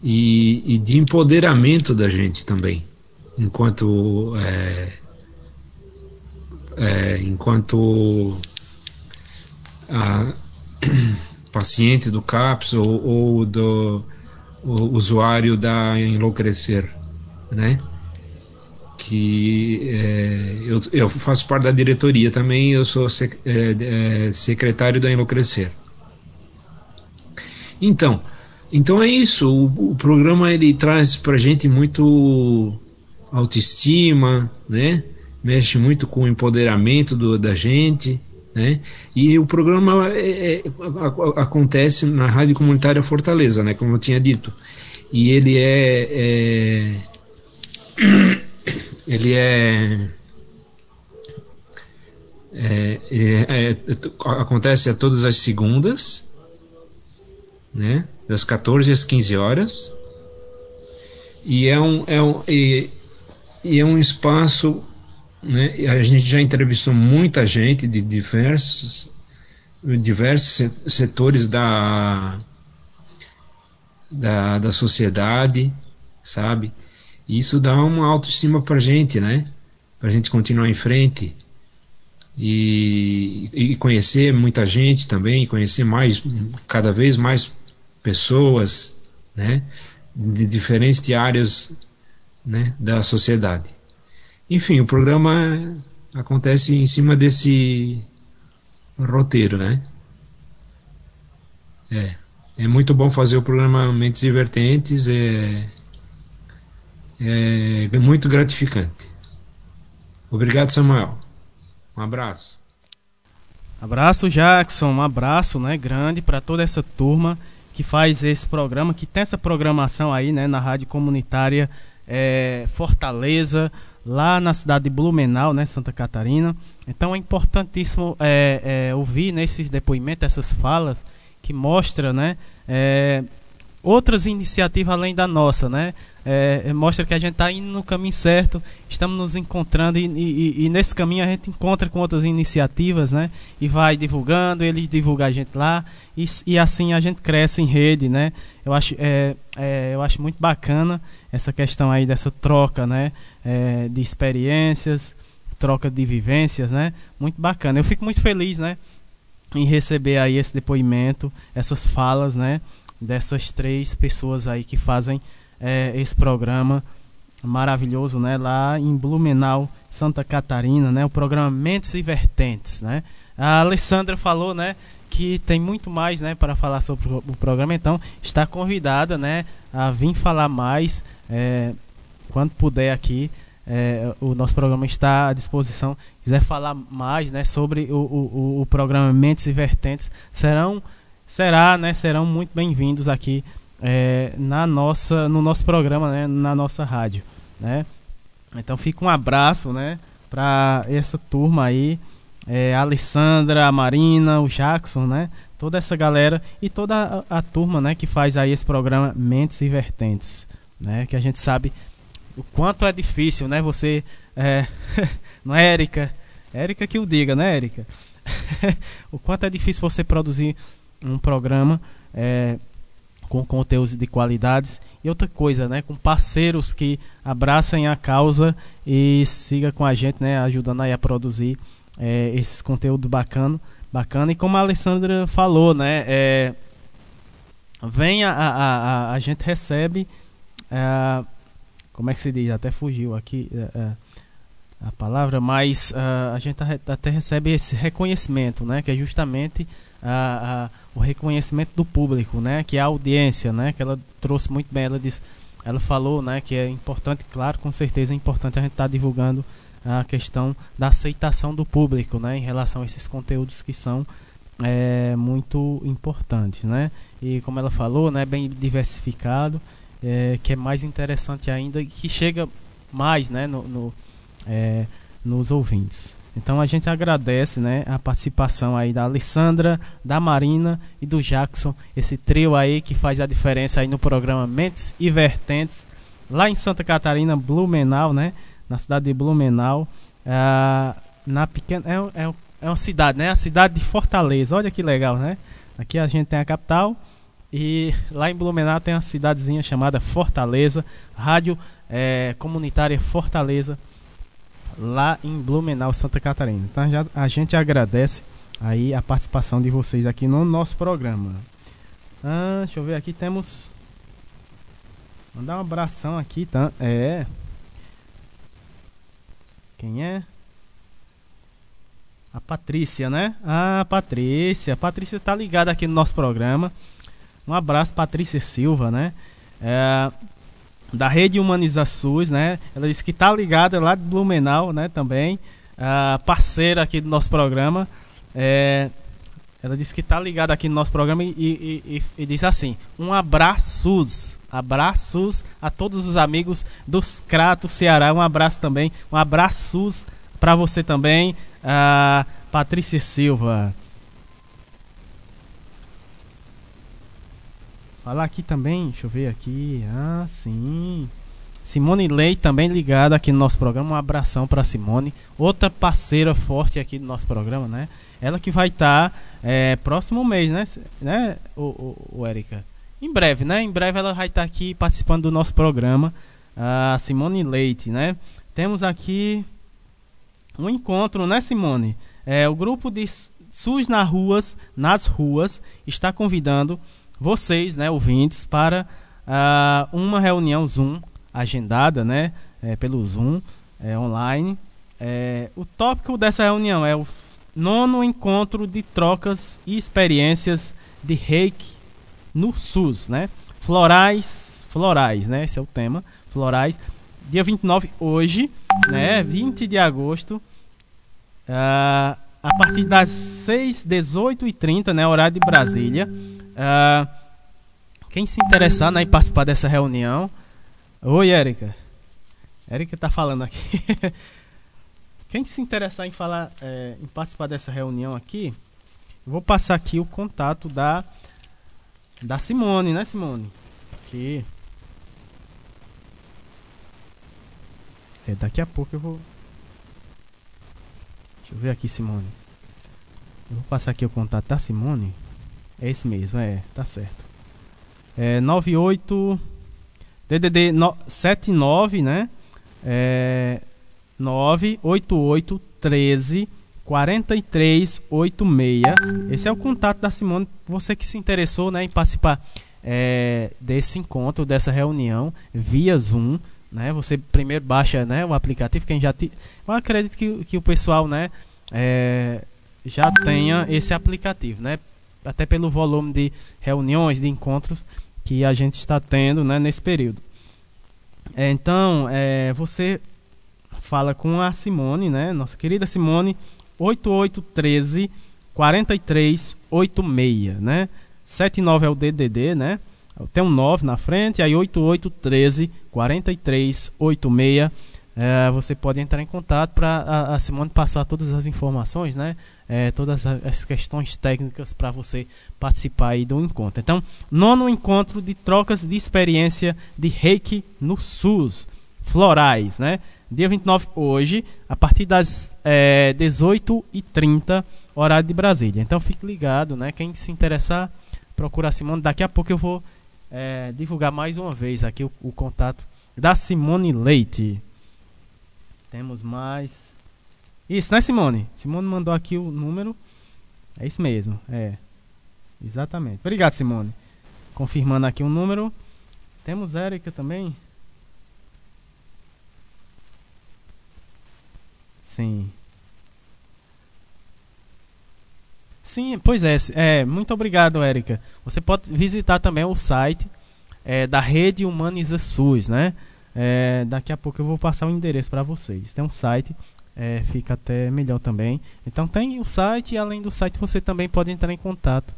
[0.00, 2.86] e, e de empoderamento da gente também,
[3.36, 4.99] enquanto é,
[6.80, 8.40] é, enquanto
[11.52, 14.02] paciente do CAPS ou, ou do
[14.64, 16.88] usuário da Enlouquecer,
[17.50, 17.78] né?
[18.96, 25.00] Que é, eu, eu, faço parte da diretoria também, eu sou sec, é, é, secretário
[25.00, 25.70] da Enlouquecer.
[27.80, 28.20] Então,
[28.72, 32.78] então é isso, o, o programa ele traz pra gente muito
[33.32, 35.02] autoestima, né?
[35.42, 38.20] Mexe muito com o empoderamento do, da gente,
[38.54, 38.80] né?
[39.14, 40.62] E o programa é, é,
[41.36, 43.74] acontece na Rádio Comunitária Fortaleza, né?
[43.74, 44.52] Como eu tinha dito.
[45.12, 46.94] E ele é, é
[49.08, 50.08] ele é,
[52.52, 53.76] é, é, é
[54.24, 56.28] acontece a todas as segundas,
[57.74, 58.08] né?
[58.30, 59.92] das 14 às 15 horas.
[61.44, 62.88] E é um, é um, e,
[63.64, 64.84] e é um espaço.
[65.42, 69.10] Né, a gente já entrevistou muita gente de diversos,
[69.82, 72.38] diversos setores da,
[74.10, 75.72] da, da sociedade,
[76.22, 76.72] sabe?
[77.26, 79.44] E isso dá uma autoestima para gente, né?
[79.98, 81.34] Para a gente continuar em frente
[82.36, 86.22] e, e conhecer muita gente também, conhecer mais,
[86.66, 87.52] cada vez mais
[88.02, 88.94] pessoas,
[89.36, 89.62] né,
[90.14, 91.72] de diferentes áreas,
[92.44, 93.70] né, da sociedade.
[94.50, 95.32] Enfim, o programa
[96.12, 98.04] acontece em cima desse
[98.98, 99.80] roteiro, né?
[101.90, 102.14] É,
[102.58, 105.66] é muito bom fazer o programa Mentes Divertentes, é,
[107.20, 109.08] é muito gratificante.
[110.30, 111.16] Obrigado, Samuel.
[111.96, 112.60] Um abraço.
[113.80, 114.88] Abraço, Jackson.
[114.88, 117.38] Um abraço, né, grande para toda essa turma
[117.72, 121.70] que faz esse programa, que tem essa programação aí, né, na rádio comunitária
[122.06, 123.70] é, Fortaleza,
[124.04, 126.56] lá na cidade de Blumenau, né, Santa Catarina.
[126.86, 131.04] Então é importantíssimo é, é, ouvir nesses depoimentos, essas falas
[131.42, 132.36] que mostra, né,
[132.66, 133.24] é,
[133.82, 135.94] outras iniciativas além da nossa, né?
[136.24, 140.06] É, é mostra que a gente está indo no caminho certo, estamos nos encontrando e,
[140.06, 143.30] e, e, nesse caminho a gente encontra com outras iniciativas, né?
[143.60, 145.84] E vai divulgando, eles divulgam a gente lá
[146.16, 148.32] e, e assim a gente cresce em rede, né?
[148.64, 151.00] Eu acho, é, é, eu acho muito bacana
[151.32, 153.12] essa questão aí dessa troca, né?
[153.42, 155.16] É, de experiências,
[155.58, 156.92] troca de vivências, né?
[157.18, 157.78] Muito bacana.
[157.78, 158.76] Eu fico muito feliz, né?
[159.54, 162.60] Em receber aí esse depoimento, essas falas, né?
[163.00, 165.20] Dessas três pessoas aí que fazem
[165.60, 166.82] é, esse programa
[167.42, 168.36] maravilhoso, né?
[168.36, 171.04] Lá em Blumenau, Santa Catarina, né?
[171.04, 173.02] O programa Mentes e Vertentes, né?
[173.36, 174.76] A Alessandra falou, né?
[175.08, 176.34] Que tem muito mais, né?
[176.34, 179.44] Para falar sobre o programa, então está convidada, né?
[179.72, 181.72] A vir falar mais é,
[182.30, 183.30] quando puder aqui.
[183.66, 185.96] É, o nosso programa está à disposição.
[186.22, 187.44] Quiser falar mais, né?
[187.44, 190.82] Sobre o, o, o programa Mentes e Vertentes, serão
[191.30, 193.44] será, né, serão muito bem-vindos aqui
[193.80, 197.22] é, na nossa, no nosso programa, né, na nossa rádio,
[197.60, 197.86] né?
[198.56, 202.00] Então fica um abraço, né, para essa turma aí,
[202.48, 207.40] é, a Alessandra, a Marina, o Jackson, né, toda essa galera e toda a, a,
[207.42, 210.48] turma, né, que faz aí esse programa Mentes e Vertentes,
[210.80, 211.72] né, que a gente sabe
[212.36, 214.02] o quanto é difícil, né, você,
[214.34, 214.66] é,
[215.44, 216.12] não é, Érica?
[216.52, 217.86] Érica que o diga, né, Érica?
[219.12, 220.56] o quanto é difícil você produzir
[221.04, 221.80] um programa
[222.14, 222.58] é,
[223.28, 229.22] com conteúdos de qualidades e outra coisa, né, com parceiros que abracem a causa e
[229.24, 231.56] siga com a gente, né, ajudando aí a produzir
[231.96, 233.60] é, esses conteúdos bacana,
[233.92, 234.32] bacana.
[234.32, 236.54] E como a Alessandra falou, né, é,
[237.82, 240.08] vem a, a, a, a gente recebe,
[240.68, 241.24] é,
[241.92, 242.50] como é que se diz?
[242.50, 243.92] Até fugiu aqui é, é,
[244.80, 245.92] a palavra, mas
[246.34, 249.68] a gente até recebe esse reconhecimento, né, que é justamente
[250.02, 252.64] a, a, o reconhecimento do público, né?
[252.64, 253.72] Que é a audiência, né?
[253.72, 254.84] Que ela trouxe muito bem.
[254.84, 255.20] Ela disse,
[255.64, 256.40] ela falou, né?
[256.40, 259.44] Que é importante, claro, com certeza é importante a gente estar tá divulgando
[259.84, 262.36] a questão da aceitação do público, né?
[262.36, 264.06] Em relação a esses conteúdos que são
[264.62, 266.90] é, muito importantes, né?
[267.20, 268.24] E como ela falou, né?
[268.24, 269.60] Bem diversificado,
[270.02, 272.48] é, que é mais interessante ainda e que chega
[272.92, 273.46] mais, né?
[273.46, 273.94] No, no
[274.46, 274.86] é,
[275.24, 276.16] nos ouvintes.
[276.36, 281.74] Então a gente agradece né, a participação aí da Alessandra, da Marina e do Jackson,
[281.96, 285.86] esse trio aí que faz a diferença aí no programa Mentes e Vertentes,
[286.30, 288.32] lá em Santa Catarina, Blumenau, né?
[288.68, 289.88] Na cidade de Blumenau.
[290.24, 290.94] Uh,
[291.26, 291.84] na pequena.
[291.86, 293.30] É, é, é uma cidade, né?
[293.30, 294.56] A cidade de Fortaleza.
[294.56, 295.36] Olha que legal, né?
[295.76, 296.96] Aqui a gente tem a capital.
[297.52, 300.84] E lá em Blumenau tem uma cidadezinha chamada Fortaleza,
[301.16, 303.76] Rádio é, Comunitária Fortaleza
[304.78, 306.66] lá em Blumenau, Santa Catarina.
[306.70, 308.22] Então já, a gente agradece
[308.60, 311.34] aí a participação de vocês aqui no nosso programa.
[312.22, 313.70] Ah, deixa eu ver aqui, temos.
[315.34, 316.72] Mandar um abração aqui, tá?
[316.78, 317.24] É.
[319.78, 320.22] Quem é?
[322.32, 323.34] A Patrícia, né?
[323.44, 324.76] Ah, Patrícia.
[324.76, 326.72] Patrícia tá ligada aqui no nosso programa.
[327.46, 329.12] Um abraço, Patrícia Silva, né?
[329.60, 330.10] É,
[330.92, 332.58] da Rede Humaniza SUS, né?
[332.74, 334.88] Ela disse que está ligada lá de Blumenau, né?
[334.88, 335.38] Também,
[336.24, 337.88] parceira aqui do nosso programa.
[338.34, 338.90] É,
[339.62, 342.76] ela disse que está ligada aqui no nosso programa e, e, e, e diz assim:
[342.98, 348.12] um abraços, abraços a todos os amigos dos Crato Ceará.
[348.12, 350.06] Um abraço também, um abraços
[350.38, 351.36] para você também,
[352.50, 353.74] Patrícia Silva.
[358.10, 359.84] Falar aqui também, deixa eu ver aqui.
[359.88, 361.08] Ah, sim.
[361.62, 363.92] Simone Lei também ligada aqui no nosso programa.
[363.92, 367.88] Um abração para Simone, outra parceira forte aqui do nosso programa, né?
[368.20, 370.64] Ela que vai estar tá, é, próximo mês, né?
[371.00, 372.64] né o, o, o Erika?
[373.00, 373.62] Em breve, né?
[373.62, 376.12] Em breve ela vai estar tá aqui participando do nosso programa.
[376.56, 378.16] A Simone Leite, né?
[378.52, 379.44] Temos aqui
[380.58, 381.96] um encontro, né, Simone?
[382.26, 383.06] É, o grupo de
[383.48, 386.76] SUS nas ruas, nas ruas, está convidando
[387.20, 388.86] vocês, né, ouvintes, para
[389.26, 391.00] uh, uma reunião Zoom
[391.32, 393.42] agendada, né, é, pelo Zoom
[393.78, 394.58] é, online.
[394.98, 397.06] É, o tópico dessa reunião é o
[397.54, 401.72] nono encontro de trocas e experiências de reiki
[402.34, 403.28] no SUS, né?
[403.60, 405.44] Florais, florais, né?
[405.44, 406.78] Esse é o tema, florais.
[407.28, 408.50] Dia 29, hoje,
[408.88, 409.22] né?
[409.22, 410.36] 20 de agosto,
[411.48, 416.08] uh, a partir das 6, 18 e 30, né, horário de Brasília.
[416.60, 417.08] Uh,
[418.10, 420.30] quem se interessar né, em participar dessa reunião.
[421.00, 421.74] Oi, Érica.
[422.68, 423.80] Érica está falando aqui.
[425.26, 428.52] quem se interessar em falar, é, em participar dessa reunião aqui,
[429.26, 431.02] vou passar aqui o contato da
[432.20, 433.50] da Simone, né, Simone?
[433.94, 434.44] Aqui.
[438.28, 439.20] É, daqui a pouco eu vou.
[441.40, 442.28] Deixa eu ver aqui, Simone.
[443.50, 445.14] Eu vou passar aqui o contato da Simone.
[445.80, 447.24] É esse mesmo, é, tá certo.
[448.16, 449.40] É 98
[450.28, 452.28] DDD no, 79, né?
[452.84, 453.60] É
[454.18, 456.48] 988 13
[456.84, 458.02] 4386.
[459.30, 460.48] Esse é o contato da Simone.
[460.66, 462.44] Você que se interessou né, em participar
[462.82, 466.38] é, desse encontro, dessa reunião via Zoom.
[466.70, 466.92] Né?
[466.92, 468.84] Você primeiro baixa né, o aplicativo.
[468.86, 469.30] Quem já te...
[469.66, 471.30] Eu acredito que, que o pessoal né,
[471.70, 472.42] é,
[472.84, 474.60] já tenha esse aplicativo.
[474.60, 474.78] Né?
[475.24, 477.84] Até pelo volume de reuniões, de encontros
[478.24, 480.22] que a gente está tendo né, nesse período.
[481.34, 483.00] É, então, é, você
[483.80, 485.32] fala com a Simone, né?
[485.32, 486.36] Nossa querida Simone,
[486.78, 488.10] 8813
[488.54, 490.88] 4386, né?
[491.24, 492.78] 79 é o DDD, né?
[493.32, 496.92] Tem um 9 na frente, aí 8813 4386.
[498.16, 502.36] É, você pode entrar em contato para a, a, Simone passar todas as informações, né?
[502.72, 505.26] É, todas as questões técnicas para você
[505.58, 506.80] participar aí do encontro.
[506.80, 511.66] Então, nono encontro de trocas de experiência de reiki no SUS,
[512.02, 513.00] florais, né?
[513.30, 517.64] dia 29, hoje, a partir das é, 18h30,
[517.94, 518.82] horário de Brasília.
[518.82, 519.92] Então fique ligado, né?
[519.92, 520.90] Quem se interessar,
[521.36, 522.02] procura a Simone.
[522.02, 522.82] Daqui a pouco eu vou
[523.30, 527.62] é, divulgar mais uma vez aqui o, o, contato da Simone Leite.
[528.90, 529.89] Temos mais.
[530.70, 531.48] Isso, né, Simone?
[531.56, 532.94] Simone mandou aqui o número.
[533.76, 534.74] É isso mesmo, é.
[535.60, 536.20] Exatamente.
[536.20, 536.94] Obrigado, Simone.
[537.52, 538.72] Confirmando aqui o número.
[539.42, 540.54] Temos Érica também.
[545.02, 545.50] Sim.
[548.80, 550.04] Sim, pois é, é.
[550.04, 551.20] Muito obrigado, Érica.
[551.44, 553.28] Você pode visitar também o site
[553.84, 555.94] é, da Rede Humaniza SUS, né?
[556.32, 558.92] É, daqui a pouco eu vou passar o endereço para vocês.
[558.92, 559.52] Tem um site,
[560.00, 561.60] é, fica até melhor também.
[561.86, 565.14] Então tem o site e além do site você também pode entrar em contato.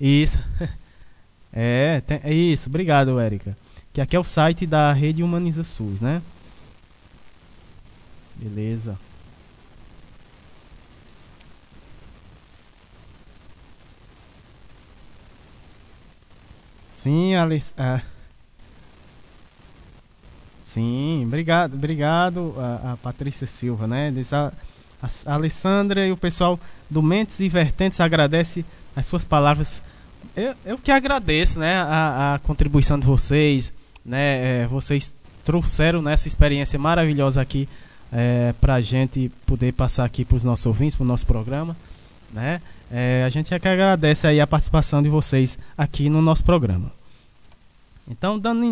[0.00, 0.38] Isso.
[1.50, 2.68] É, tem, é isso.
[2.68, 3.56] Obrigado, Érica.
[3.90, 6.20] Que aqui é o site da Rede Humaniza SUS, né?
[8.36, 8.98] Beleza.
[16.92, 17.72] Sim, Alice.
[17.78, 18.02] Ah.
[20.68, 24.12] Sim, obrigado, obrigado a, a Patrícia Silva, né?
[24.30, 24.52] A,
[25.02, 26.60] a, Alessandra e o pessoal
[26.90, 29.82] do Mentes e Vertentes agradece as suas palavras.
[30.36, 31.76] Eu, eu que agradeço, né?
[31.76, 33.72] A, a contribuição de vocês,
[34.04, 34.64] né?
[34.64, 37.66] É, vocês trouxeram nessa experiência maravilhosa aqui
[38.12, 41.74] é, para a gente poder passar aqui para os nossos ouvintes, para o nosso programa.
[42.30, 42.60] Né?
[42.92, 46.92] É, a gente é que agradece aí a participação de vocês aqui no nosso programa.
[48.10, 48.64] Então, dando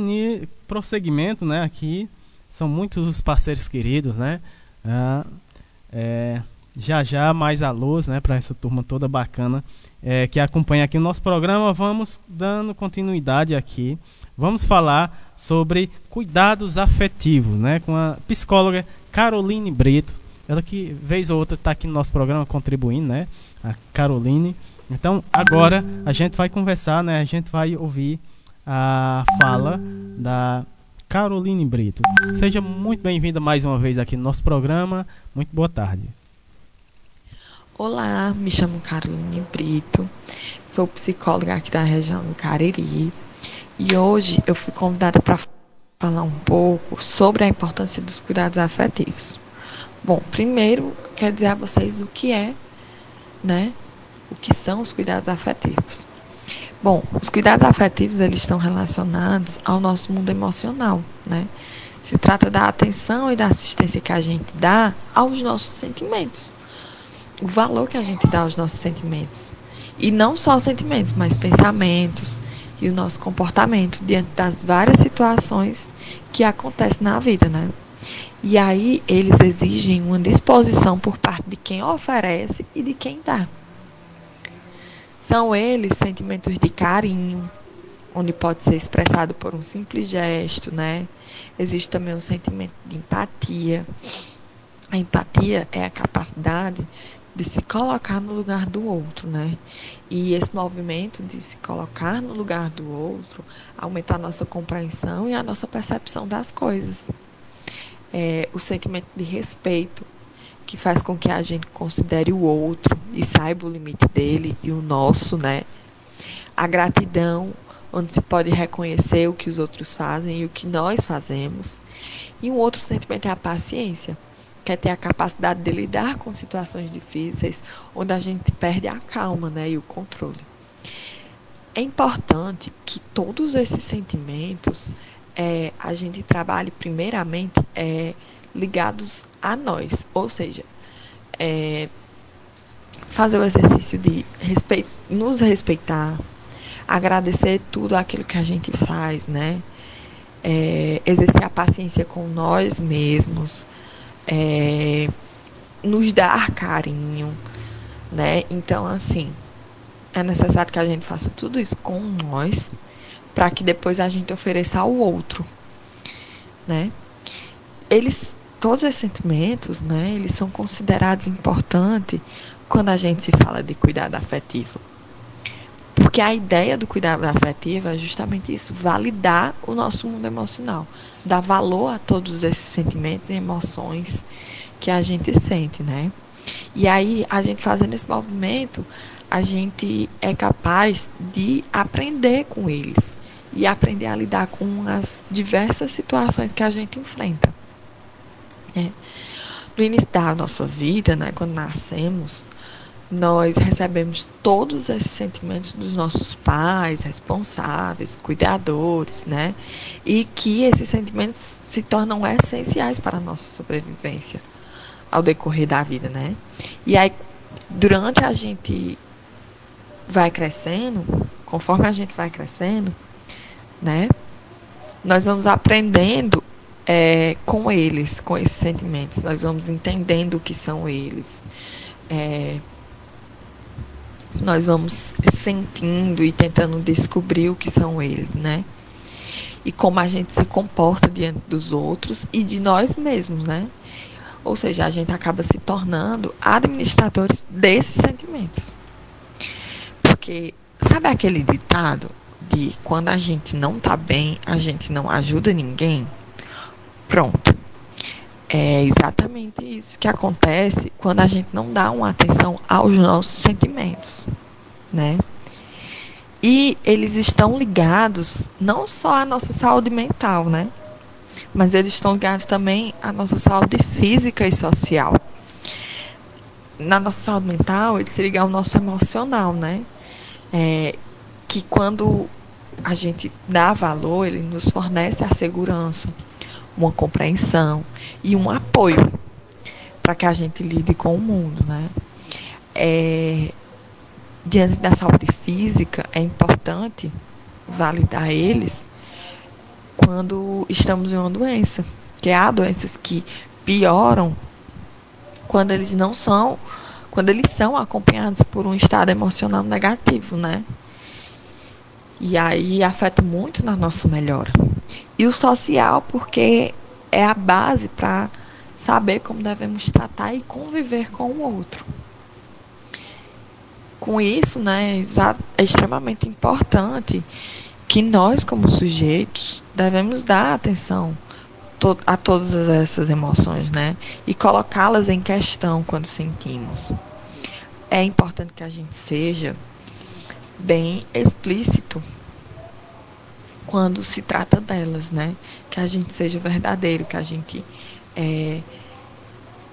[0.66, 2.08] prosseguimento, né, aqui
[2.48, 4.40] são muitos os parceiros queridos, né?
[4.84, 5.24] Ah,
[5.92, 6.40] é,
[6.76, 9.64] já já mais a luz, né, para essa turma toda bacana
[10.02, 11.72] é, que acompanha aqui o nosso programa.
[11.72, 13.98] Vamos dando continuidade aqui.
[14.38, 20.14] Vamos falar sobre cuidados afetivos, né, com a psicóloga Caroline Brito.
[20.48, 23.26] Ela que vez ou outra está aqui no nosso programa contribuindo, né?
[23.64, 24.54] A Caroline.
[24.88, 27.20] Então agora a gente vai conversar, né?
[27.20, 28.20] A gente vai ouvir
[28.66, 29.80] a fala
[30.18, 30.66] da
[31.08, 32.02] Caroline Brito.
[32.34, 35.06] Seja muito bem-vinda mais uma vez aqui no nosso programa.
[35.32, 36.02] Muito boa tarde.
[37.78, 40.08] Olá, me chamo Caroline Brito,
[40.66, 43.12] sou psicóloga aqui da região do Cariri
[43.78, 45.38] e hoje eu fui convidada para
[46.00, 49.38] falar um pouco sobre a importância dos cuidados afetivos.
[50.02, 52.54] Bom, primeiro quero dizer a vocês o que é,
[53.44, 53.72] né?
[54.30, 56.06] O que são os cuidados afetivos.
[56.82, 61.46] Bom, os cuidados afetivos eles estão relacionados ao nosso mundo emocional, né?
[62.00, 66.54] Se trata da atenção e da assistência que a gente dá aos nossos sentimentos.
[67.42, 69.52] O valor que a gente dá aos nossos sentimentos.
[69.98, 72.38] E não só os sentimentos, mas pensamentos,
[72.80, 75.88] e o nosso comportamento diante das várias situações
[76.32, 77.70] que acontecem na vida, né?
[78.42, 83.48] E aí eles exigem uma disposição por parte de quem oferece e de quem dá.
[85.28, 87.50] São eles sentimentos de carinho,
[88.14, 91.08] onde pode ser expressado por um simples gesto, né?
[91.58, 93.86] Existe também um sentimento de empatia,
[94.90, 96.88] A empatia é a capacidade
[97.34, 99.58] de se colocar no lugar do outro, né?
[100.10, 103.44] E esse movimento de se colocar no lugar do outro
[103.76, 107.10] aumenta a nossa compreensão e a nossa percepção das coisas.
[108.12, 110.06] É, o sentimento de respeito,
[110.66, 114.70] que faz com que a gente considere o outro e saiba o limite dele e
[114.70, 115.62] o nosso, né?
[116.56, 117.52] A gratidão,
[117.92, 121.80] onde se pode reconhecer o que os outros fazem e o que nós fazemos.
[122.42, 124.16] E um outro sentimento é a paciência
[124.66, 127.62] quer ter a capacidade de lidar com situações difíceis,
[127.94, 130.40] onde a gente perde a calma né, e o controle.
[131.72, 134.90] É importante que todos esses sentimentos
[135.36, 138.12] é, a gente trabalhe primeiramente é,
[138.52, 140.64] ligados a nós, ou seja,
[141.38, 141.88] é,
[143.10, 144.24] fazer o exercício de
[145.08, 146.18] nos respeitar,
[146.86, 149.62] agradecer tudo aquilo que a gente faz, né?
[150.42, 153.66] É, exercer a paciência com nós mesmos,
[154.26, 155.08] é,
[155.82, 157.36] nos dar carinho,
[158.12, 158.42] né?
[158.50, 159.32] Então, assim,
[160.12, 162.70] é necessário que a gente faça tudo isso com nós,
[163.34, 165.44] para que depois a gente ofereça ao outro,
[166.66, 166.92] né?
[167.88, 170.12] Eles, todos esses sentimentos, né?
[170.14, 172.20] Eles são considerados importantes
[172.68, 174.80] quando a gente se fala de cuidado afetivo.
[175.94, 180.86] Porque a ideia do cuidado afetivo é justamente isso, validar o nosso mundo emocional,
[181.24, 184.24] dar valor a todos esses sentimentos e emoções
[184.78, 186.12] que a gente sente, né?
[186.74, 188.86] E aí, a gente fazendo esse movimento,
[189.30, 193.16] a gente é capaz de aprender com eles
[193.52, 197.55] e aprender a lidar com as diversas situações que a gente enfrenta.
[198.76, 198.92] Né?
[199.76, 202.46] No início da nossa vida, né, quando nascemos,
[203.10, 209.54] nós recebemos todos esses sentimentos dos nossos pais, responsáveis, cuidadores, né?
[210.04, 214.40] E que esses sentimentos se tornam essenciais para a nossa sobrevivência
[215.10, 216.34] ao decorrer da vida, né?
[216.84, 217.12] E aí,
[217.70, 218.98] durante a gente
[220.08, 221.04] vai crescendo,
[221.44, 222.92] conforme a gente vai crescendo,
[223.80, 224.08] né?
[225.04, 226.42] Nós vamos aprendendo
[226.86, 229.22] é, com eles, com esses sentimentos.
[229.22, 231.42] Nós vamos entendendo o que são eles.
[232.08, 232.58] É,
[234.40, 238.64] nós vamos sentindo e tentando descobrir o que são eles, né?
[239.64, 243.66] E como a gente se comporta diante dos outros e de nós mesmos, né?
[244.44, 248.72] Ou seja, a gente acaba se tornando administradores desses sentimentos.
[250.00, 252.08] Porque sabe aquele ditado
[252.48, 256.06] de quando a gente não tá bem, a gente não ajuda ninguém?
[257.08, 257.56] Pronto.
[258.48, 264.26] É exatamente isso que acontece quando a gente não dá uma atenção aos nossos sentimentos,
[264.92, 265.18] né?
[266.42, 270.68] E eles estão ligados não só à nossa saúde mental, né?
[271.52, 275.14] Mas eles estão ligados também à nossa saúde física e social.
[276.78, 279.82] Na nossa saúde mental, ele se liga ao nosso emocional, né?
[280.52, 280.94] É,
[281.48, 282.28] que quando
[282.84, 286.08] a gente dá valor, ele nos fornece a segurança
[286.76, 287.84] uma compreensão
[288.22, 289.12] e um apoio
[290.02, 291.88] para que a gente lide com o mundo, né?
[292.74, 293.50] É,
[294.44, 297.10] diante da saúde física, é importante
[297.66, 298.84] validar eles
[299.96, 301.84] quando estamos em uma doença,
[302.20, 303.24] que há doenças que
[303.64, 304.36] pioram
[305.48, 306.58] quando eles não são,
[307.10, 310.62] quando eles são acompanhados por um estado emocional negativo, né?
[312.20, 314.52] E aí afeta muito na nossa melhora.
[315.18, 316.74] E o social, porque
[317.12, 318.30] é a base para
[318.74, 321.84] saber como devemos tratar e conviver com o outro.
[323.98, 325.00] Com isso, né,
[325.58, 327.24] é extremamente importante
[327.88, 331.16] que nós, como sujeitos, devemos dar atenção
[332.06, 333.96] a todas essas emoções, né?
[334.26, 336.92] E colocá-las em questão quando sentimos.
[337.90, 339.54] É importante que a gente seja
[340.58, 342.02] bem explícito
[343.66, 345.34] quando se trata delas, né?
[345.70, 347.64] Que a gente seja verdadeiro, que a gente
[348.14, 348.60] é,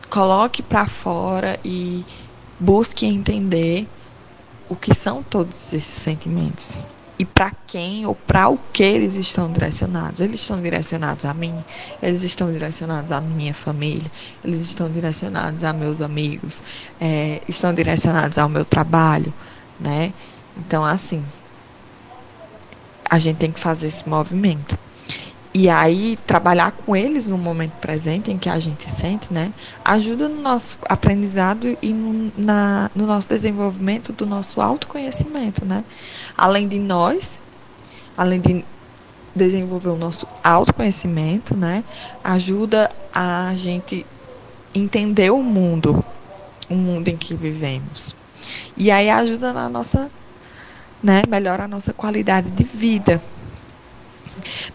[0.09, 2.03] coloque para fora e
[2.59, 3.87] busque entender
[4.69, 6.83] o que são todos esses sentimentos
[7.17, 10.19] e para quem ou para o que eles estão direcionados.
[10.19, 11.63] Eles estão direcionados a mim,
[12.01, 14.11] eles estão direcionados à minha família,
[14.43, 16.63] eles estão direcionados a meus amigos,
[16.99, 19.33] é, estão direcionados ao meu trabalho,
[19.79, 20.13] né?
[20.57, 21.23] Então, assim,
[23.09, 24.77] a gente tem que fazer esse movimento.
[25.55, 29.53] E aí, trabalhar com eles no momento presente em que a gente sente, né?
[29.85, 35.83] Ajuda no nosso aprendizado e no, na, no nosso desenvolvimento do nosso autoconhecimento, né?
[36.35, 37.39] Além de nós,
[38.17, 38.65] além de
[39.35, 41.83] desenvolver o nosso autoconhecimento, né?
[42.23, 44.07] Ajuda a gente
[44.73, 46.03] entender o mundo,
[46.67, 48.15] o mundo em que vivemos.
[48.75, 50.09] E aí ajuda na nossa,
[51.03, 53.21] né, melhora a nossa qualidade de vida.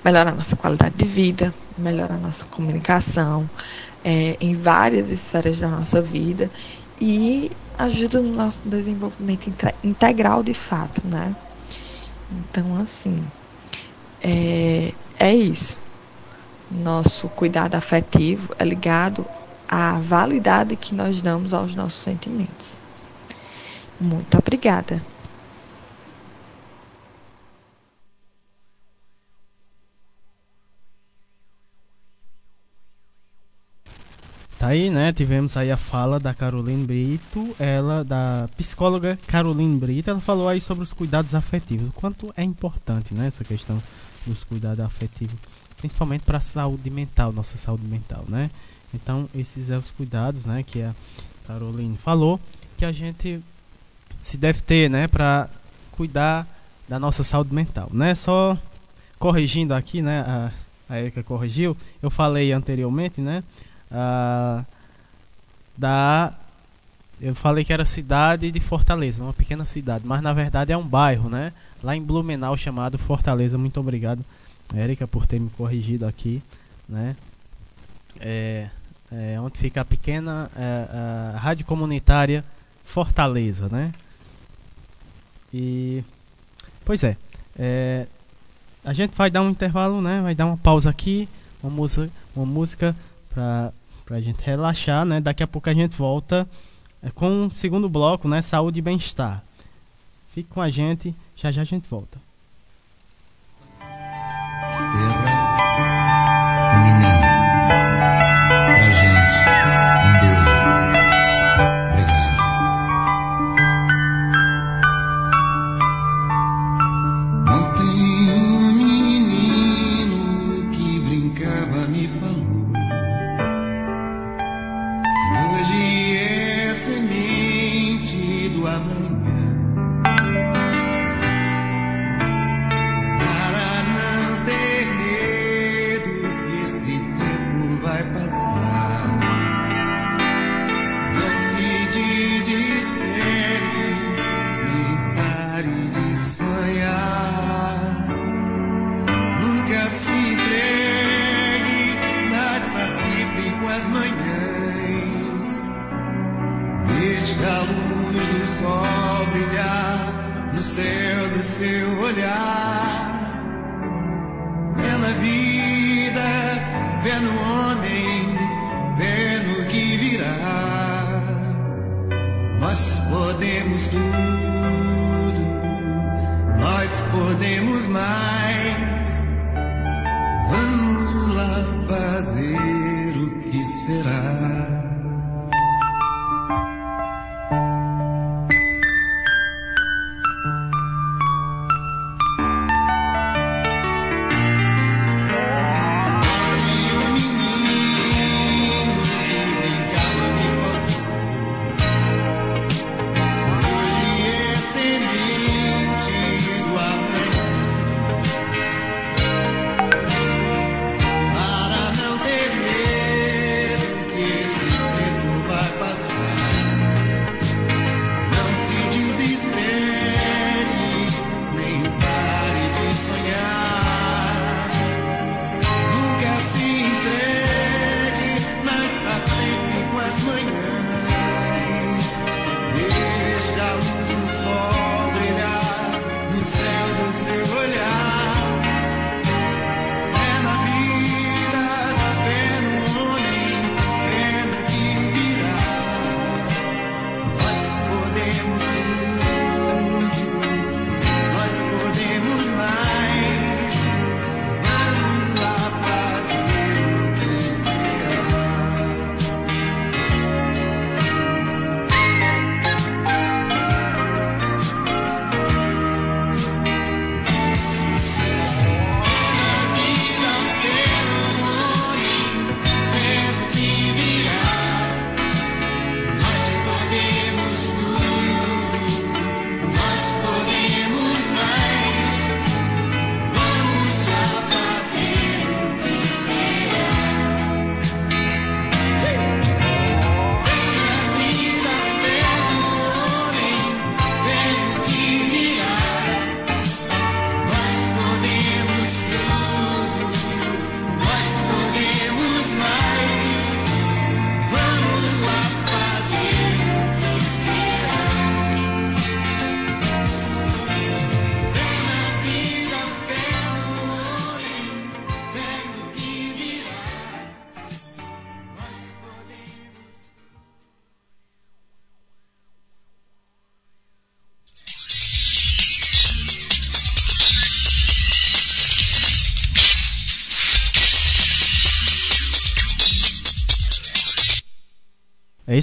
[0.04, 3.48] Melhora a nossa qualidade de vida, melhora a nossa comunicação
[4.04, 6.50] é, em várias esferas da nossa vida
[7.00, 9.50] e ajuda no nosso desenvolvimento
[9.82, 11.34] integral de fato, né?
[12.30, 13.24] Então, assim,
[14.22, 15.78] é, é isso.
[16.70, 19.24] Nosso cuidado afetivo é ligado
[19.66, 22.80] à validade que nós damos aos nossos sentimentos.
[24.00, 25.02] Muito obrigada.
[34.58, 35.12] Tá aí, né?
[35.12, 40.60] Tivemos aí a fala da Caroline Brito, ela, da psicóloga Caroline Brito, ela falou aí
[40.60, 43.28] sobre os cuidados afetivos, o quanto é importante, né?
[43.28, 43.80] Essa questão
[44.26, 45.36] dos cuidados afetivos,
[45.76, 48.50] principalmente para a saúde mental, nossa saúde mental, né?
[48.92, 50.92] Então, esses são os cuidados, né, que a
[51.46, 52.40] Caroline falou,
[52.76, 53.40] que a gente
[54.24, 55.48] se deve ter, né, para
[55.92, 56.48] cuidar
[56.88, 58.12] da nossa saúde mental, né?
[58.16, 58.58] Só
[59.20, 60.50] corrigindo aqui, né, a,
[60.88, 63.44] a Erika corrigiu, eu falei anteriormente, né,
[63.90, 64.64] uh,
[65.76, 66.34] da
[67.20, 70.86] eu falei que era cidade de Fortaleza, uma pequena cidade, mas na verdade é um
[70.86, 71.52] bairro, né?
[71.82, 73.58] Lá em Blumenau chamado Fortaleza.
[73.58, 74.24] Muito obrigado,
[74.72, 76.40] Érica, por ter me corrigido aqui,
[76.88, 77.16] né?
[78.20, 78.68] É,
[79.10, 82.44] é onde fica a pequena é, a rádio comunitária
[82.84, 83.92] Fortaleza, né?
[85.52, 86.04] E
[86.84, 87.16] pois é,
[87.58, 88.06] é,
[88.84, 90.20] a gente vai dar um intervalo, né?
[90.22, 91.28] Vai dar uma pausa aqui,
[91.62, 92.94] uma música, uma música
[93.34, 93.72] para
[94.08, 95.20] pra gente relaxar, né?
[95.20, 96.48] Daqui a pouco a gente volta
[97.02, 98.40] é, com o segundo bloco, né?
[98.40, 99.44] Saúde e bem-estar.
[100.32, 102.18] Fique com a gente, já já a gente volta.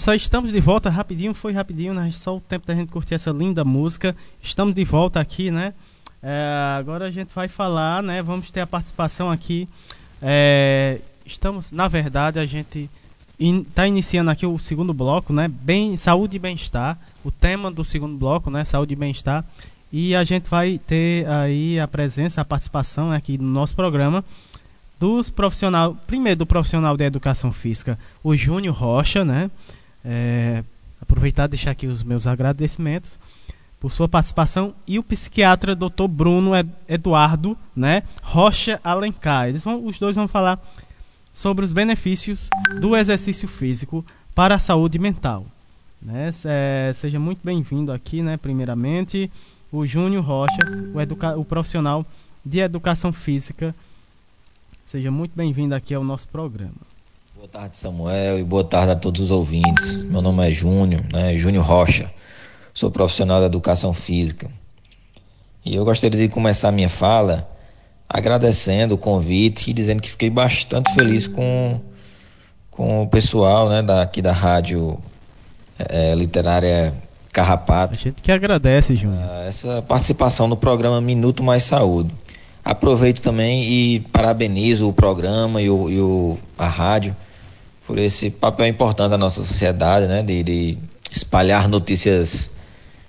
[0.07, 2.11] Aí, estamos de volta rapidinho, foi rapidinho, né?
[2.11, 4.15] Só o tempo da gente curtir essa linda música.
[4.39, 5.73] Estamos de volta aqui, né?
[6.21, 8.21] É, agora a gente vai falar, né?
[8.21, 9.67] Vamos ter a participação aqui.
[10.21, 12.87] É, estamos, na verdade, a gente
[13.39, 15.47] está in, iniciando aqui o segundo bloco, né?
[15.47, 16.99] Bem, saúde e bem-estar.
[17.23, 18.63] O tema do segundo bloco, né?
[18.63, 19.43] Saúde e bem-estar.
[19.91, 24.23] E a gente vai ter aí a presença, a participação aqui no nosso programa
[24.99, 29.49] dos profissional, primeiro do profissional de educação física, o Júnior Rocha, né?
[30.05, 30.63] É,
[31.01, 33.19] aproveitar e deixar aqui os meus agradecimentos
[33.79, 36.07] por sua participação e o psiquiatra Dr.
[36.07, 36.51] Bruno
[36.87, 38.03] Eduardo, né?
[38.21, 39.49] Rocha Alencar.
[39.49, 40.59] Eles vão, os dois vão falar
[41.33, 42.49] sobre os benefícios
[42.79, 45.45] do exercício físico para a saúde mental.
[46.01, 46.29] Né?
[46.45, 48.37] É, seja muito bem-vindo aqui, né?
[48.37, 49.31] Primeiramente,
[49.71, 50.61] o Júnior Rocha,
[50.93, 52.05] o, educa o profissional
[52.45, 53.75] de educação física
[54.85, 56.75] Seja muito bem-vindo aqui ao nosso programa.
[57.45, 60.01] Boa tarde, Samuel, e boa tarde a todos os ouvintes.
[60.01, 61.37] Meu nome é Júnior, né?
[61.37, 62.11] Júnior Rocha.
[62.73, 64.49] Sou profissional da educação física.
[65.63, 67.47] E eu gostaria de começar a minha fala
[68.09, 71.79] agradecendo o convite e dizendo que fiquei bastante feliz com,
[72.71, 74.97] com o pessoal né, daqui da rádio
[75.77, 76.95] é, literária
[77.31, 77.93] Carrapato.
[77.93, 79.21] A gente que agradece, Júnior.
[79.47, 82.09] Essa participação no programa Minuto Mais Saúde.
[82.63, 87.15] Aproveito também e parabenizo o programa e, o, e o, a rádio
[87.85, 90.23] por esse papel importante da nossa sociedade, né?
[90.23, 90.77] De, de
[91.11, 92.49] espalhar notícias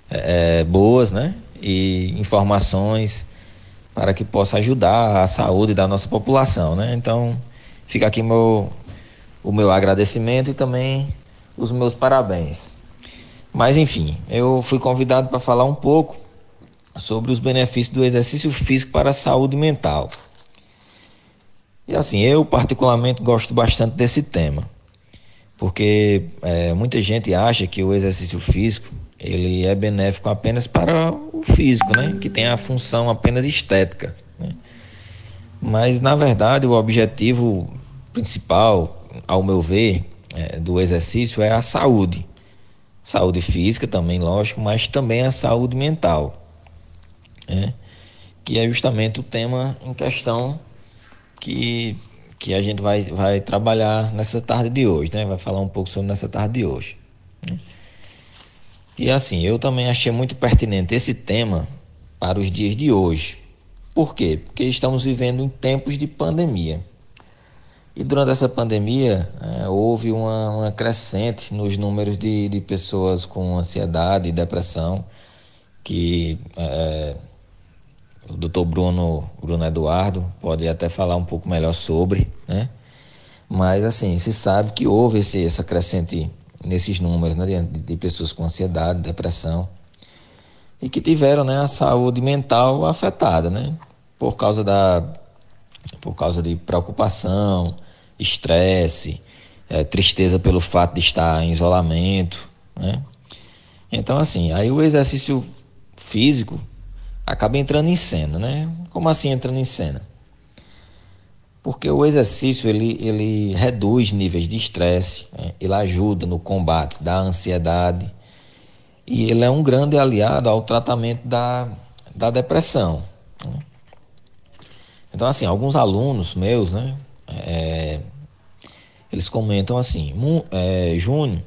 [0.09, 1.35] é, boas, né?
[1.61, 3.25] E informações
[3.93, 6.93] para que possa ajudar a saúde da nossa população, né?
[6.93, 7.35] Então,
[7.87, 8.69] fica aqui meu,
[9.43, 11.07] o meu agradecimento e também
[11.57, 12.69] os meus parabéns.
[13.51, 16.15] Mas enfim, eu fui convidado para falar um pouco
[16.95, 20.09] sobre os benefícios do exercício físico para a saúde mental.
[21.87, 24.69] E assim, eu particularmente gosto bastante desse tema,
[25.57, 31.41] porque é, muita gente acha que o exercício físico ele é benéfico apenas para o
[31.43, 32.17] físico, né?
[32.21, 34.15] que tem a função apenas estética.
[34.37, 34.51] Né?
[35.59, 37.67] Mas, na verdade, o objetivo
[38.13, 42.27] principal, ao meu ver, é, do exercício é a saúde.
[43.03, 46.47] Saúde física também, lógico, mas também a saúde mental
[47.47, 47.73] né?
[48.43, 50.59] que é justamente o tema em questão
[51.39, 51.95] que,
[52.39, 55.25] que a gente vai, vai trabalhar nessa tarde de hoje, né?
[55.25, 56.97] vai falar um pouco sobre nessa tarde de hoje.
[58.97, 61.67] E assim, eu também achei muito pertinente esse tema
[62.19, 63.37] para os dias de hoje.
[63.93, 64.41] Por quê?
[64.43, 66.83] Porque estamos vivendo em tempos de pandemia.
[67.95, 73.57] E durante essa pandemia, é, houve uma, uma, crescente nos números de, de pessoas com
[73.57, 75.03] ansiedade e depressão,
[75.83, 77.15] que é,
[78.29, 82.69] o doutor Bruno, Bruno Eduardo pode até falar um pouco melhor sobre, né?
[83.49, 86.29] Mas, assim, se sabe que houve esse, essa crescente
[86.63, 87.45] nesses números, né?
[87.45, 89.69] De, de, pessoas com ansiedade, depressão,
[90.81, 93.73] e que tiveram, né, a saúde mental afetada, né?
[94.19, 95.03] Por causa da...
[96.01, 97.75] por causa de preocupação,
[98.19, 99.21] estresse,
[99.69, 103.01] é, tristeza pelo fato de estar em isolamento, né?
[103.89, 105.43] Então, assim, aí o exercício
[105.95, 106.59] físico
[107.27, 108.69] acaba entrando em cena, né?
[108.89, 110.01] Como assim entrando em cena?
[111.61, 115.51] Porque o exercício ele, ele reduz níveis de estresse, né?
[115.59, 118.09] ele ajuda no combate da ansiedade
[119.05, 121.67] e ele é um grande aliado ao tratamento da,
[122.15, 123.03] da depressão.
[123.45, 123.59] Né?
[125.13, 126.95] Então, assim, alguns alunos meus, né?
[127.27, 127.99] É,
[129.11, 130.13] eles comentam assim:
[130.51, 131.41] é, Júnior,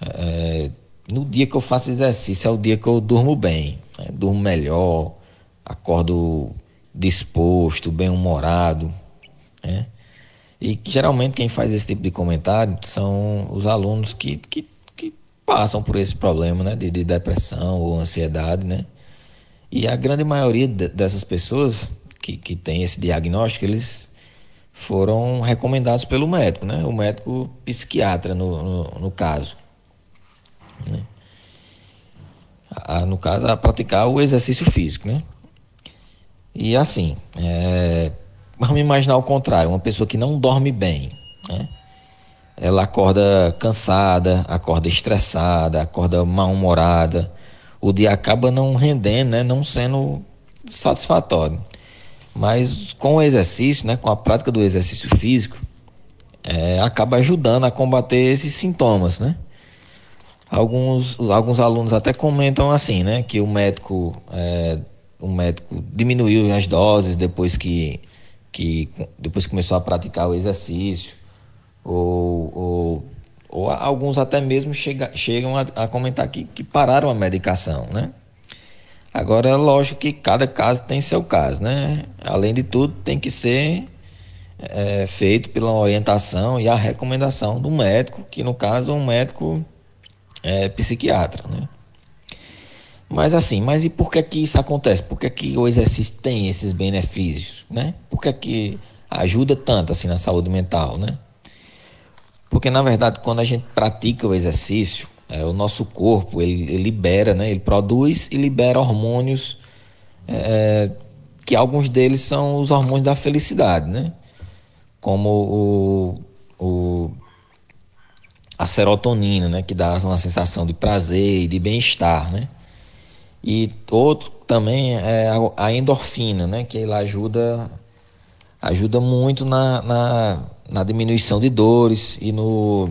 [0.00, 0.70] é,
[1.12, 3.78] no dia que eu faço exercício é o dia que eu durmo bem.
[3.98, 4.06] Né?
[4.12, 5.14] Durmo melhor,
[5.64, 6.54] acordo
[6.94, 8.92] disposto, bem-humorado.
[9.62, 9.86] Né?
[10.60, 15.82] E geralmente quem faz esse tipo de comentário são os alunos que, que, que passam
[15.82, 16.76] por esse problema né?
[16.76, 18.66] de, de depressão ou ansiedade.
[18.66, 18.84] Né?
[19.70, 21.90] E a grande maioria dessas pessoas
[22.20, 24.08] que, que tem esse diagnóstico, eles
[24.72, 26.84] foram recomendados pelo médico, né?
[26.84, 29.56] o médico psiquiatra no, no, no caso.
[30.86, 31.02] Né?
[32.70, 35.22] A, no caso, a praticar o exercício físico, né?
[36.54, 38.12] E assim, é,
[38.58, 41.10] vamos imaginar o contrário, uma pessoa que não dorme bem,
[41.48, 41.68] né?
[42.56, 47.32] Ela acorda cansada, acorda estressada, acorda mal-humorada,
[47.80, 49.42] o dia acaba não rendendo, né?
[49.44, 50.22] Não sendo
[50.68, 51.64] satisfatório.
[52.34, 53.96] Mas com o exercício, né?
[53.96, 55.56] Com a prática do exercício físico,
[56.42, 59.36] é, acaba ajudando a combater esses sintomas, né?
[60.50, 63.22] Alguns, alguns alunos até comentam assim, né?
[63.22, 64.78] Que o médico, é,
[65.20, 68.00] o médico diminuiu as doses depois que,
[68.52, 68.88] que
[69.18, 71.16] depois que começou a praticar o exercício,
[71.84, 73.04] ou, ou
[73.50, 78.10] Ou alguns até mesmo chega, chegam a, a comentar que, que pararam a medicação, né?
[79.12, 82.04] Agora, é lógico que cada caso tem seu caso, né?
[82.22, 83.84] Além de tudo, tem que ser
[84.58, 89.64] é, feito pela orientação e a recomendação do médico, que no caso um médico
[90.42, 91.68] é, psiquiatra, né?
[93.08, 95.02] Mas assim, mas e por que que isso acontece?
[95.02, 97.94] Por que que o exercício tem esses benefícios, né?
[98.10, 98.78] Por que que
[99.10, 101.18] ajuda tanto assim na saúde mental, né?
[102.50, 106.82] Porque na verdade, quando a gente pratica o exercício, é, o nosso corpo ele, ele,
[106.82, 107.50] libera, né?
[107.50, 109.58] Ele produz e libera hormônios
[110.26, 110.90] é,
[111.46, 114.12] que alguns deles são os hormônios da felicidade, né?
[115.00, 116.20] Como
[116.58, 117.10] o, o
[118.58, 119.62] a serotonina, né?
[119.62, 122.48] Que dá uma sensação de prazer e de bem-estar, né?
[123.42, 126.64] E outro também é a endorfina, né?
[126.64, 127.70] Que ela ajuda,
[128.60, 132.90] ajuda muito na, na, na diminuição de dores e no,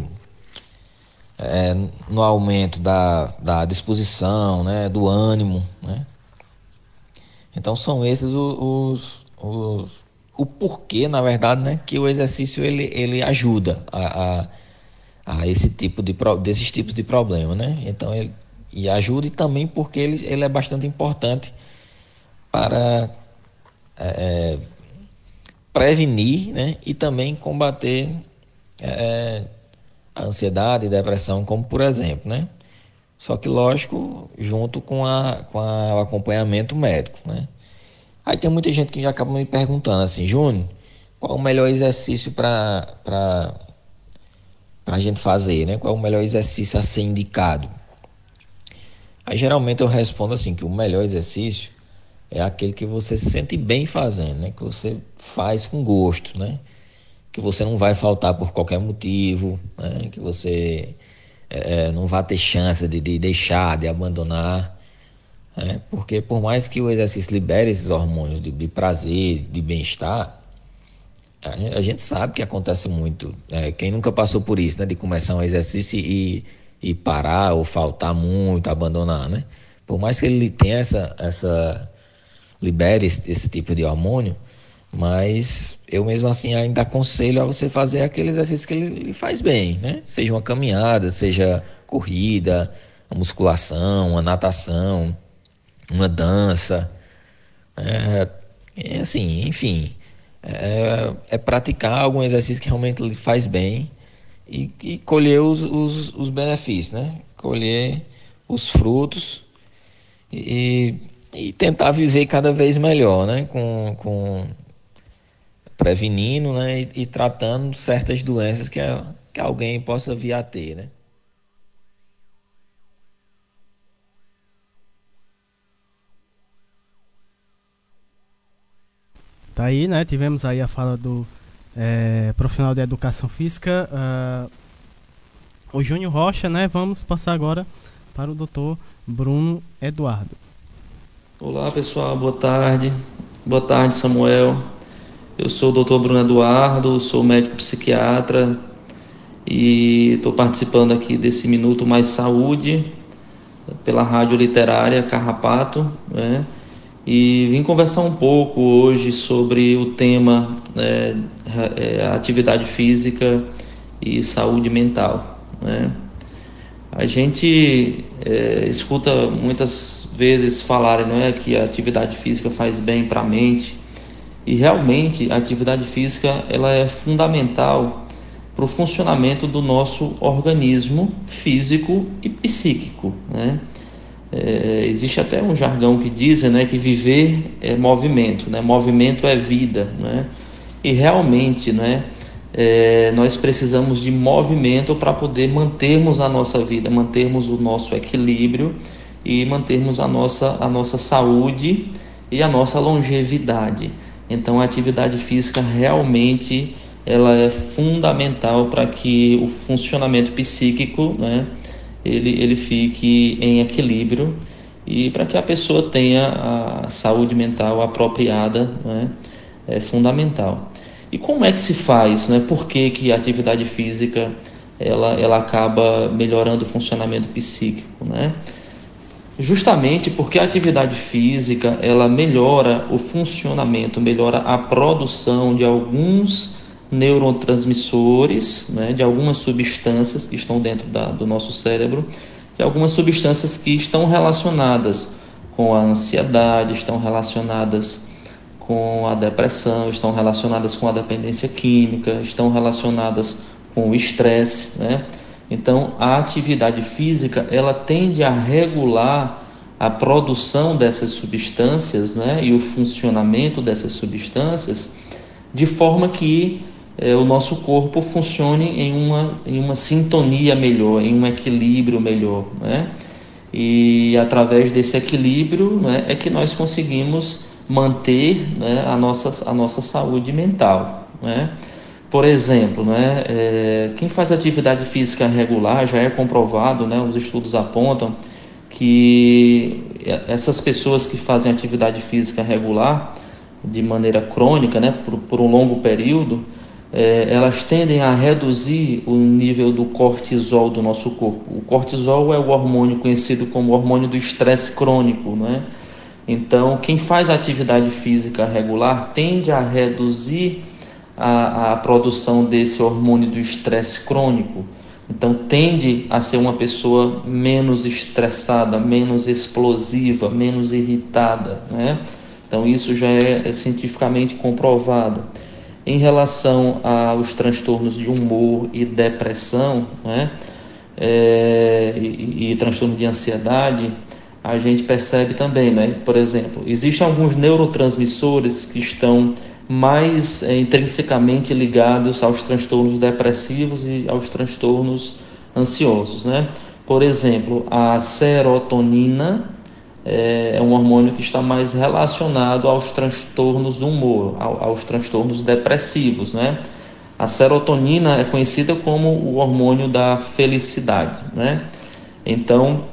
[1.38, 1.76] é,
[2.08, 4.88] no aumento da, da disposição, né?
[4.88, 6.06] Do ânimo, né?
[7.54, 9.92] Então são esses os, os, os,
[10.38, 11.80] o porquê, na verdade, né?
[11.86, 14.48] Que o exercício ele, ele ajuda a, a,
[15.28, 17.84] a esse tipo de, desses tipos de problema, né?
[17.86, 18.34] Então ele
[18.72, 21.54] e ajude também porque ele, ele é bastante importante
[22.52, 23.10] para
[23.98, 24.58] é, é,
[25.74, 28.16] prevenir né, e também combater
[28.82, 29.44] é,
[30.14, 32.48] a ansiedade e depressão, como por exemplo, né?
[33.18, 37.48] Só que, lógico, junto com, a, com a, o acompanhamento médico, né?
[38.24, 40.68] Aí tem muita gente que já acaba me perguntando assim, Júnior,
[41.20, 43.56] qual o melhor exercício para
[44.96, 45.78] a gente fazer, né?
[45.78, 47.70] Qual é o melhor exercício a ser indicado?
[49.26, 51.72] Aí geralmente eu respondo assim que o melhor exercício
[52.32, 54.52] é aquele que você se sente bem fazendo, né?
[54.52, 56.60] Que você faz com gosto, né?
[57.32, 60.10] Que você não vai faltar por qualquer motivo, né?
[60.10, 60.96] Que você
[61.50, 64.78] é, é não vai ter chance de, de deixar, de abandonar.
[65.56, 65.82] Né?
[65.90, 70.37] Porque por mais que o exercício libere esses hormônios de, de prazer, de bem-estar,
[71.50, 73.36] a, a, gente sabe que acontece muito.
[73.50, 74.86] É, quem nunca passou por isso, né?
[74.86, 76.44] De começar um exercício e
[76.82, 79.44] e parar ou faltar muito, abandonar, né?
[79.86, 81.90] Por mais que ele tenha essa, essa
[82.62, 84.36] libere esse, esse tipo de hormônio,
[84.92, 89.78] mas eu mesmo assim ainda aconselho a você fazer aquele exercício que ele, faz bem,
[89.80, 90.02] né?
[90.06, 92.74] Seja uma caminhada, seja corrida,
[93.10, 95.16] uma musculação, uma natação,
[95.92, 96.92] uma dança,
[97.76, 98.28] é,
[98.76, 99.96] é assim, enfim,
[100.44, 103.92] é, é praticar algum exercício que realmente lhe faz bem
[104.48, 107.22] e, e colher os, os, os, benefícios, né?
[107.36, 108.02] Colher
[108.48, 109.44] os frutos
[110.32, 110.96] e,
[111.34, 113.46] e tentar viver cada vez melhor, né?
[113.46, 114.48] Com, com
[115.76, 116.82] prevenindo, né?
[116.82, 118.80] E, e tratando certas doenças que,
[119.34, 120.88] que alguém possa vir a ter, né?
[129.58, 130.06] Tá aí, né?
[130.06, 131.26] Tivemos aí a fala do
[131.76, 134.52] é, profissional de educação física, uh,
[135.74, 136.68] o Júnior Rocha, né?
[136.68, 137.66] Vamos passar agora
[138.14, 138.78] para o doutor
[139.08, 140.30] Bruno Eduardo.
[141.40, 142.94] Olá pessoal, boa tarde.
[143.44, 144.62] Boa tarde, Samuel.
[145.40, 148.60] Eu sou o doutor Bruno Eduardo, sou médico psiquiatra
[149.44, 152.94] e estou participando aqui desse Minuto Mais Saúde
[153.84, 156.46] pela Rádio Literária Carrapato, né?
[157.08, 161.16] E vim conversar um pouco hoje sobre o tema né,
[161.78, 163.46] é, atividade física
[164.02, 165.40] e saúde mental.
[165.62, 165.90] Né?
[166.92, 173.06] A gente é, escuta muitas vezes falarem não é, que a atividade física faz bem
[173.06, 173.78] para a mente
[174.46, 178.06] e realmente a atividade física ela é fundamental
[178.54, 183.14] para o funcionamento do nosso organismo físico e psíquico.
[183.34, 183.62] Né?
[184.40, 188.62] É, existe até um jargão que diz né, que viver é movimento, né?
[188.62, 189.88] movimento é vida.
[190.00, 190.26] Né?
[190.84, 192.04] E realmente né,
[192.54, 198.76] é, nós precisamos de movimento para poder mantermos a nossa vida, mantermos o nosso equilíbrio
[199.26, 201.88] e mantermos a nossa, a nossa saúde
[202.32, 203.92] e a nossa longevidade.
[204.30, 206.76] Então a atividade física realmente
[207.06, 211.48] ela é fundamental para que o funcionamento psíquico né,
[212.08, 214.36] ele, ele fique em equilíbrio
[214.86, 216.30] e para que a pessoa tenha
[216.86, 219.10] a saúde mental apropriada né,
[219.68, 220.72] é fundamental.
[221.12, 222.28] E como é que se faz?
[222.30, 222.44] Né?
[222.48, 224.32] Por que, que a atividade física
[224.80, 228.06] ela, ela acaba melhorando o funcionamento psíquico?
[228.06, 228.34] Né?
[229.40, 236.56] Justamente porque a atividade física ela melhora o funcionamento, melhora a produção de alguns
[236.92, 242.06] neurotransmissores, né, de algumas substâncias que estão dentro da, do nosso cérebro,
[242.56, 245.16] de algumas substâncias que estão relacionadas
[245.56, 248.08] com a ansiedade, estão relacionadas
[248.60, 253.38] com a depressão, estão relacionadas com a dependência química, estão relacionadas
[253.74, 255.06] com o estresse, né?
[255.50, 259.44] Então, a atividade física, ela tende a regular
[259.80, 264.90] a produção dessas substâncias, né, e o funcionamento dessas substâncias,
[265.54, 266.62] de forma que
[266.98, 272.46] é, o nosso corpo funcione em uma, em uma sintonia melhor, em um equilíbrio melhor,
[272.60, 272.92] né?
[273.54, 279.82] E através desse equilíbrio, né, é que nós conseguimos manter né, a, nossa, a nossa
[279.82, 281.52] saúde mental, né?
[282.10, 287.54] Por exemplo, né, é, quem faz atividade física regular já é comprovado, né, os estudos
[287.54, 288.16] apontam
[288.70, 289.84] que
[290.28, 293.14] essas pessoas que fazem atividade física regular
[293.64, 296.46] de maneira crônica, né, por, por um longo período,
[296.92, 301.58] é, elas tendem a reduzir o nível do cortisol do nosso corpo.
[301.58, 305.64] O cortisol é o hormônio conhecido como hormônio do estresse crônico, né?
[306.28, 310.64] Então, quem faz atividade física regular tende a reduzir
[311.16, 314.66] a, a produção desse hormônio do estresse crônico.
[315.10, 321.64] Então, tende a ser uma pessoa menos estressada, menos explosiva, menos irritada.
[321.72, 321.98] Né?
[322.46, 325.24] Então, isso já é, é cientificamente comprovado.
[325.88, 330.32] Em relação aos transtornos de humor e depressão, né?
[330.98, 333.94] É, e, e transtorno de ansiedade,
[334.44, 335.96] a gente percebe também, né?
[336.04, 339.34] Por exemplo, existem alguns neurotransmissores que estão
[339.70, 345.16] mais é, intrinsecamente ligados aos transtornos depressivos e aos transtornos
[345.56, 346.50] ansiosos, né?
[346.86, 349.57] Por exemplo, a serotonina
[350.08, 356.34] é, é um hormônio que está mais relacionado aos transtornos do humor, aos transtornos depressivos,
[356.34, 356.60] né?
[357.20, 361.64] A serotonina é conhecida como o hormônio da felicidade, né?
[362.26, 362.86] Então,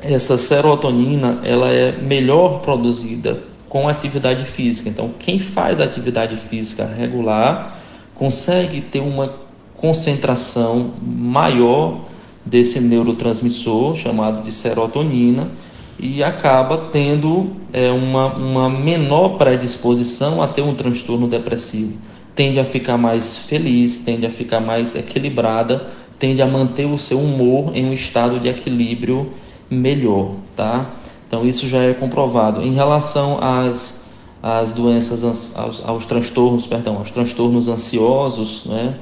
[0.00, 4.88] essa serotonina, ela é melhor produzida com atividade física.
[4.88, 7.78] Então, quem faz atividade física regular
[8.14, 9.34] consegue ter uma
[9.76, 12.00] concentração maior
[12.44, 15.50] desse neurotransmissor chamado de serotonina
[15.98, 21.96] e acaba tendo é, uma, uma menor predisposição a ter um transtorno depressivo.
[22.34, 25.86] Tende a ficar mais feliz, tende a ficar mais equilibrada,
[26.18, 29.30] tende a manter o seu humor em um estado de equilíbrio
[29.70, 30.86] melhor, tá?
[31.26, 32.62] Então isso já é comprovado.
[32.62, 34.04] Em relação às,
[34.42, 35.24] às doenças,
[35.56, 38.96] aos, aos transtornos, perdão, aos transtornos ansiosos, né?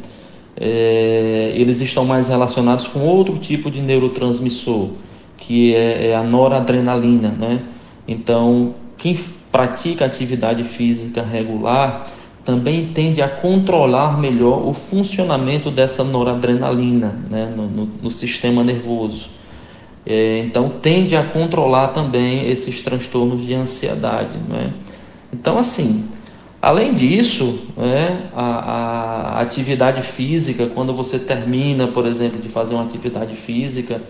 [0.57, 4.91] É, eles estão mais relacionados com outro tipo de neurotransmissor,
[5.37, 7.62] que é, é a noradrenalina, né?
[8.07, 9.18] Então, quem
[9.51, 12.07] pratica atividade física regular
[12.45, 19.30] também tende a controlar melhor o funcionamento dessa noradrenalina né, no, no, no sistema nervoso.
[20.07, 24.37] É, então tende a controlar também esses transtornos de ansiedade.
[24.47, 24.74] Né?
[25.32, 26.05] Então, assim,
[26.61, 32.85] além disso, né, a, a, atividade física, quando você termina, por exemplo, de fazer uma
[32.85, 34.03] atividade física,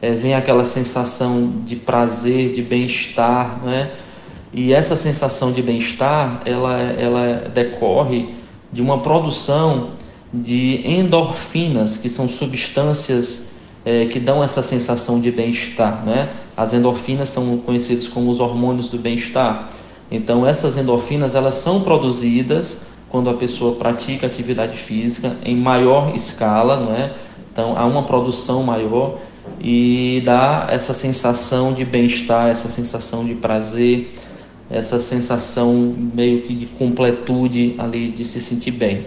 [0.00, 3.90] é, vem aquela sensação de prazer, de bem-estar, né?
[4.52, 8.34] E essa sensação de bem-estar, ela, ela decorre
[8.72, 9.90] de uma produção
[10.32, 13.50] de endorfinas, que são substâncias
[13.84, 16.04] é, que dão essa sensação de bem-estar.
[16.04, 16.30] Né?
[16.56, 19.70] As endorfinas são conhecidas como os hormônios do bem-estar.
[20.10, 26.78] Então, essas endorfinas elas são produzidas quando a pessoa pratica atividade física em maior escala,
[26.78, 27.12] não é?
[27.52, 29.18] Então, há uma produção maior
[29.60, 34.14] e dá essa sensação de bem-estar, essa sensação de prazer,
[34.70, 35.74] essa sensação
[36.14, 39.06] meio que de completude ali, de se sentir bem,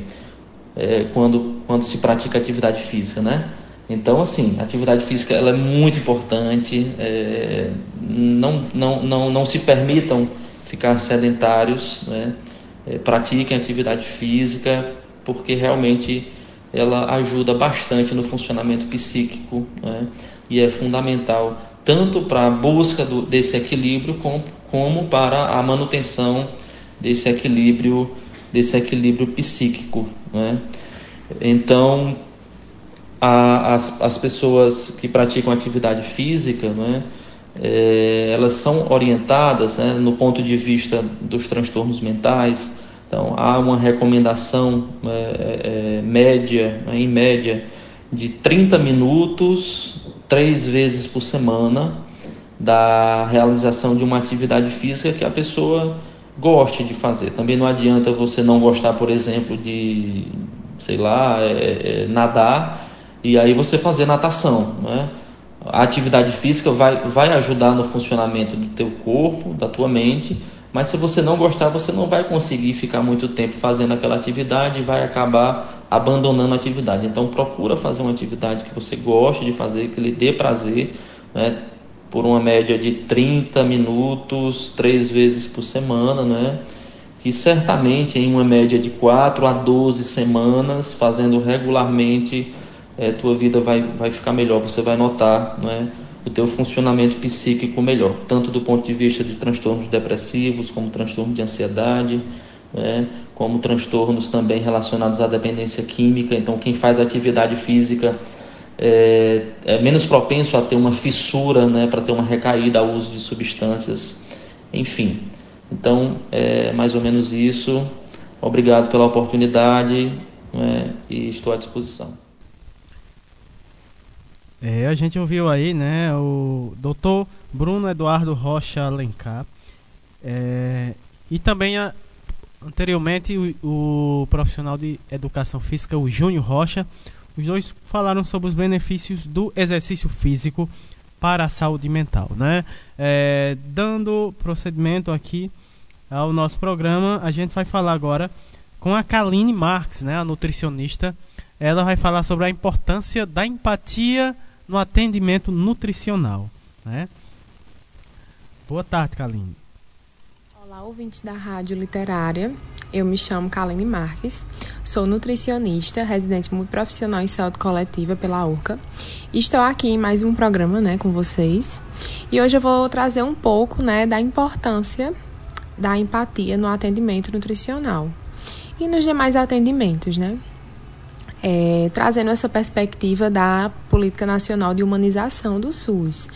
[0.76, 3.50] é, quando, quando se pratica atividade física, né?
[3.90, 6.92] Então, assim, a atividade física ela é muito importante.
[7.00, 10.28] É, não, não, não, não se permitam
[10.66, 12.34] ficar sedentários, né?
[12.86, 14.94] É, pratiquem atividade física,
[15.24, 16.32] porque realmente
[16.74, 20.08] ela ajuda bastante no funcionamento psíquico né?
[20.50, 26.48] E é fundamental tanto para a busca do, desse equilíbrio como, como para a manutenção
[27.00, 28.10] desse equilíbrio
[28.52, 30.08] desse equilíbrio psíquico.
[30.32, 30.60] Né?
[31.42, 32.16] Então
[33.20, 37.04] a, as, as pessoas que praticam atividade física, né,
[37.62, 42.80] é, elas são orientadas né, no ponto de vista dos transtornos mentais.
[43.08, 47.64] Então, há uma recomendação é, é, é média, né, em média,
[48.12, 50.02] de 30 minutos,
[50.34, 52.00] três vezes por semana,
[52.60, 55.98] da realização de uma atividade física que a pessoa
[56.40, 57.30] goste de fazer.
[57.30, 60.26] Também não adianta você não gostar, por exemplo, de
[60.80, 62.90] sei lá, é, é, nadar,
[63.24, 64.74] e aí você fazer natação.
[64.82, 65.10] Né?
[65.68, 70.36] A atividade física vai, vai ajudar no funcionamento do teu corpo, da tua mente,
[70.74, 74.80] mas se você não gostar, você não vai conseguir ficar muito tempo fazendo aquela atividade
[74.80, 77.06] e vai acabar abandonando a atividade.
[77.06, 80.94] Então procura fazer uma atividade que você goste de fazer, que lhe dê prazer,
[81.36, 81.64] né?
[82.10, 86.60] por uma média de 30 minutos, três vezes por semana, né?
[87.20, 92.52] que certamente em uma média de 4 a 12 semanas, fazendo regularmente,
[92.98, 95.86] é, tua vida vai, vai ficar melhor, você vai notar é,
[96.26, 101.34] o teu funcionamento psíquico melhor, tanto do ponto de vista de transtornos depressivos, como transtorno
[101.34, 102.22] de ansiedade,
[102.76, 103.06] é,
[103.36, 106.36] como transtornos também relacionados à dependência química.
[106.36, 108.18] Então, quem faz atividade física
[108.78, 113.12] é, é menos propenso a ter uma fissura, né, para ter uma recaída ao uso
[113.12, 114.22] de substâncias,
[114.72, 115.22] enfim.
[115.72, 117.88] Então, é mais ou menos isso.
[118.42, 120.12] Obrigado pela oportunidade
[120.52, 122.18] né, e estou à disposição.
[124.62, 129.46] É, a gente ouviu aí, né, o doutor Bruno Eduardo Rocha Alencar.
[130.24, 130.94] É,
[131.30, 131.94] e também a,
[132.66, 136.86] anteriormente o, o, profissional de educação física, o Júnior Rocha.
[137.38, 140.70] Os dois falaram sobre os benefícios do exercício físico
[141.20, 142.66] para a saúde mental, né?
[142.98, 145.50] É, dando procedimento aqui
[146.12, 148.30] ao nosso programa, a gente vai falar agora
[148.80, 151.16] com a Kaline Marx, né, a nutricionista.
[151.60, 154.36] Ela vai falar sobre a importância da empatia
[154.68, 156.50] no atendimento nutricional.
[156.84, 157.08] Né?
[158.68, 159.56] Boa tarde, Kaline.
[160.74, 162.52] Olá, ouvintes da Rádio Literária.
[162.92, 164.44] Eu me chamo Kaline Marques,
[164.84, 168.80] sou nutricionista, residente muito profissional em saúde coletiva pela URCA.
[169.32, 171.80] Estou aqui em mais um programa né, com vocês.
[172.32, 175.14] E hoje eu vou trazer um pouco né, da importância
[175.78, 178.10] da empatia no atendimento nutricional
[178.80, 180.40] e nos demais atendimentos, né?
[181.44, 186.30] É, trazendo essa perspectiva da política nacional de humanização do SUS,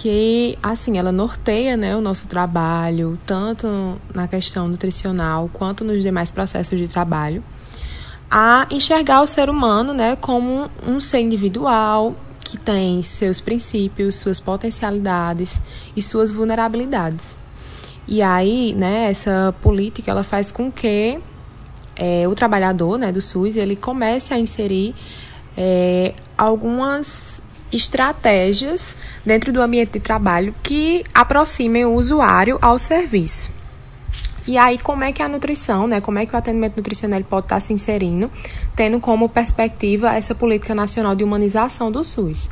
[0.00, 6.30] que assim ela norteia, né, o nosso trabalho tanto na questão nutricional quanto nos demais
[6.30, 7.44] processos de trabalho,
[8.30, 14.40] a enxergar o ser humano, né, como um ser individual que tem seus princípios, suas
[14.40, 15.60] potencialidades
[15.94, 17.36] e suas vulnerabilidades.
[18.08, 21.20] E aí, né, essa política ela faz com que
[21.94, 24.94] é, o trabalhador né, do SUS ele comece a inserir
[25.58, 27.42] é, algumas
[27.72, 33.52] estratégias dentro do ambiente de trabalho que aproximem o usuário ao serviço.
[34.46, 37.46] E aí, como é que a nutrição, né, como é que o atendimento nutricional pode
[37.46, 38.30] estar se inserindo,
[38.74, 42.50] tendo como perspectiva essa política nacional de humanização do SUS?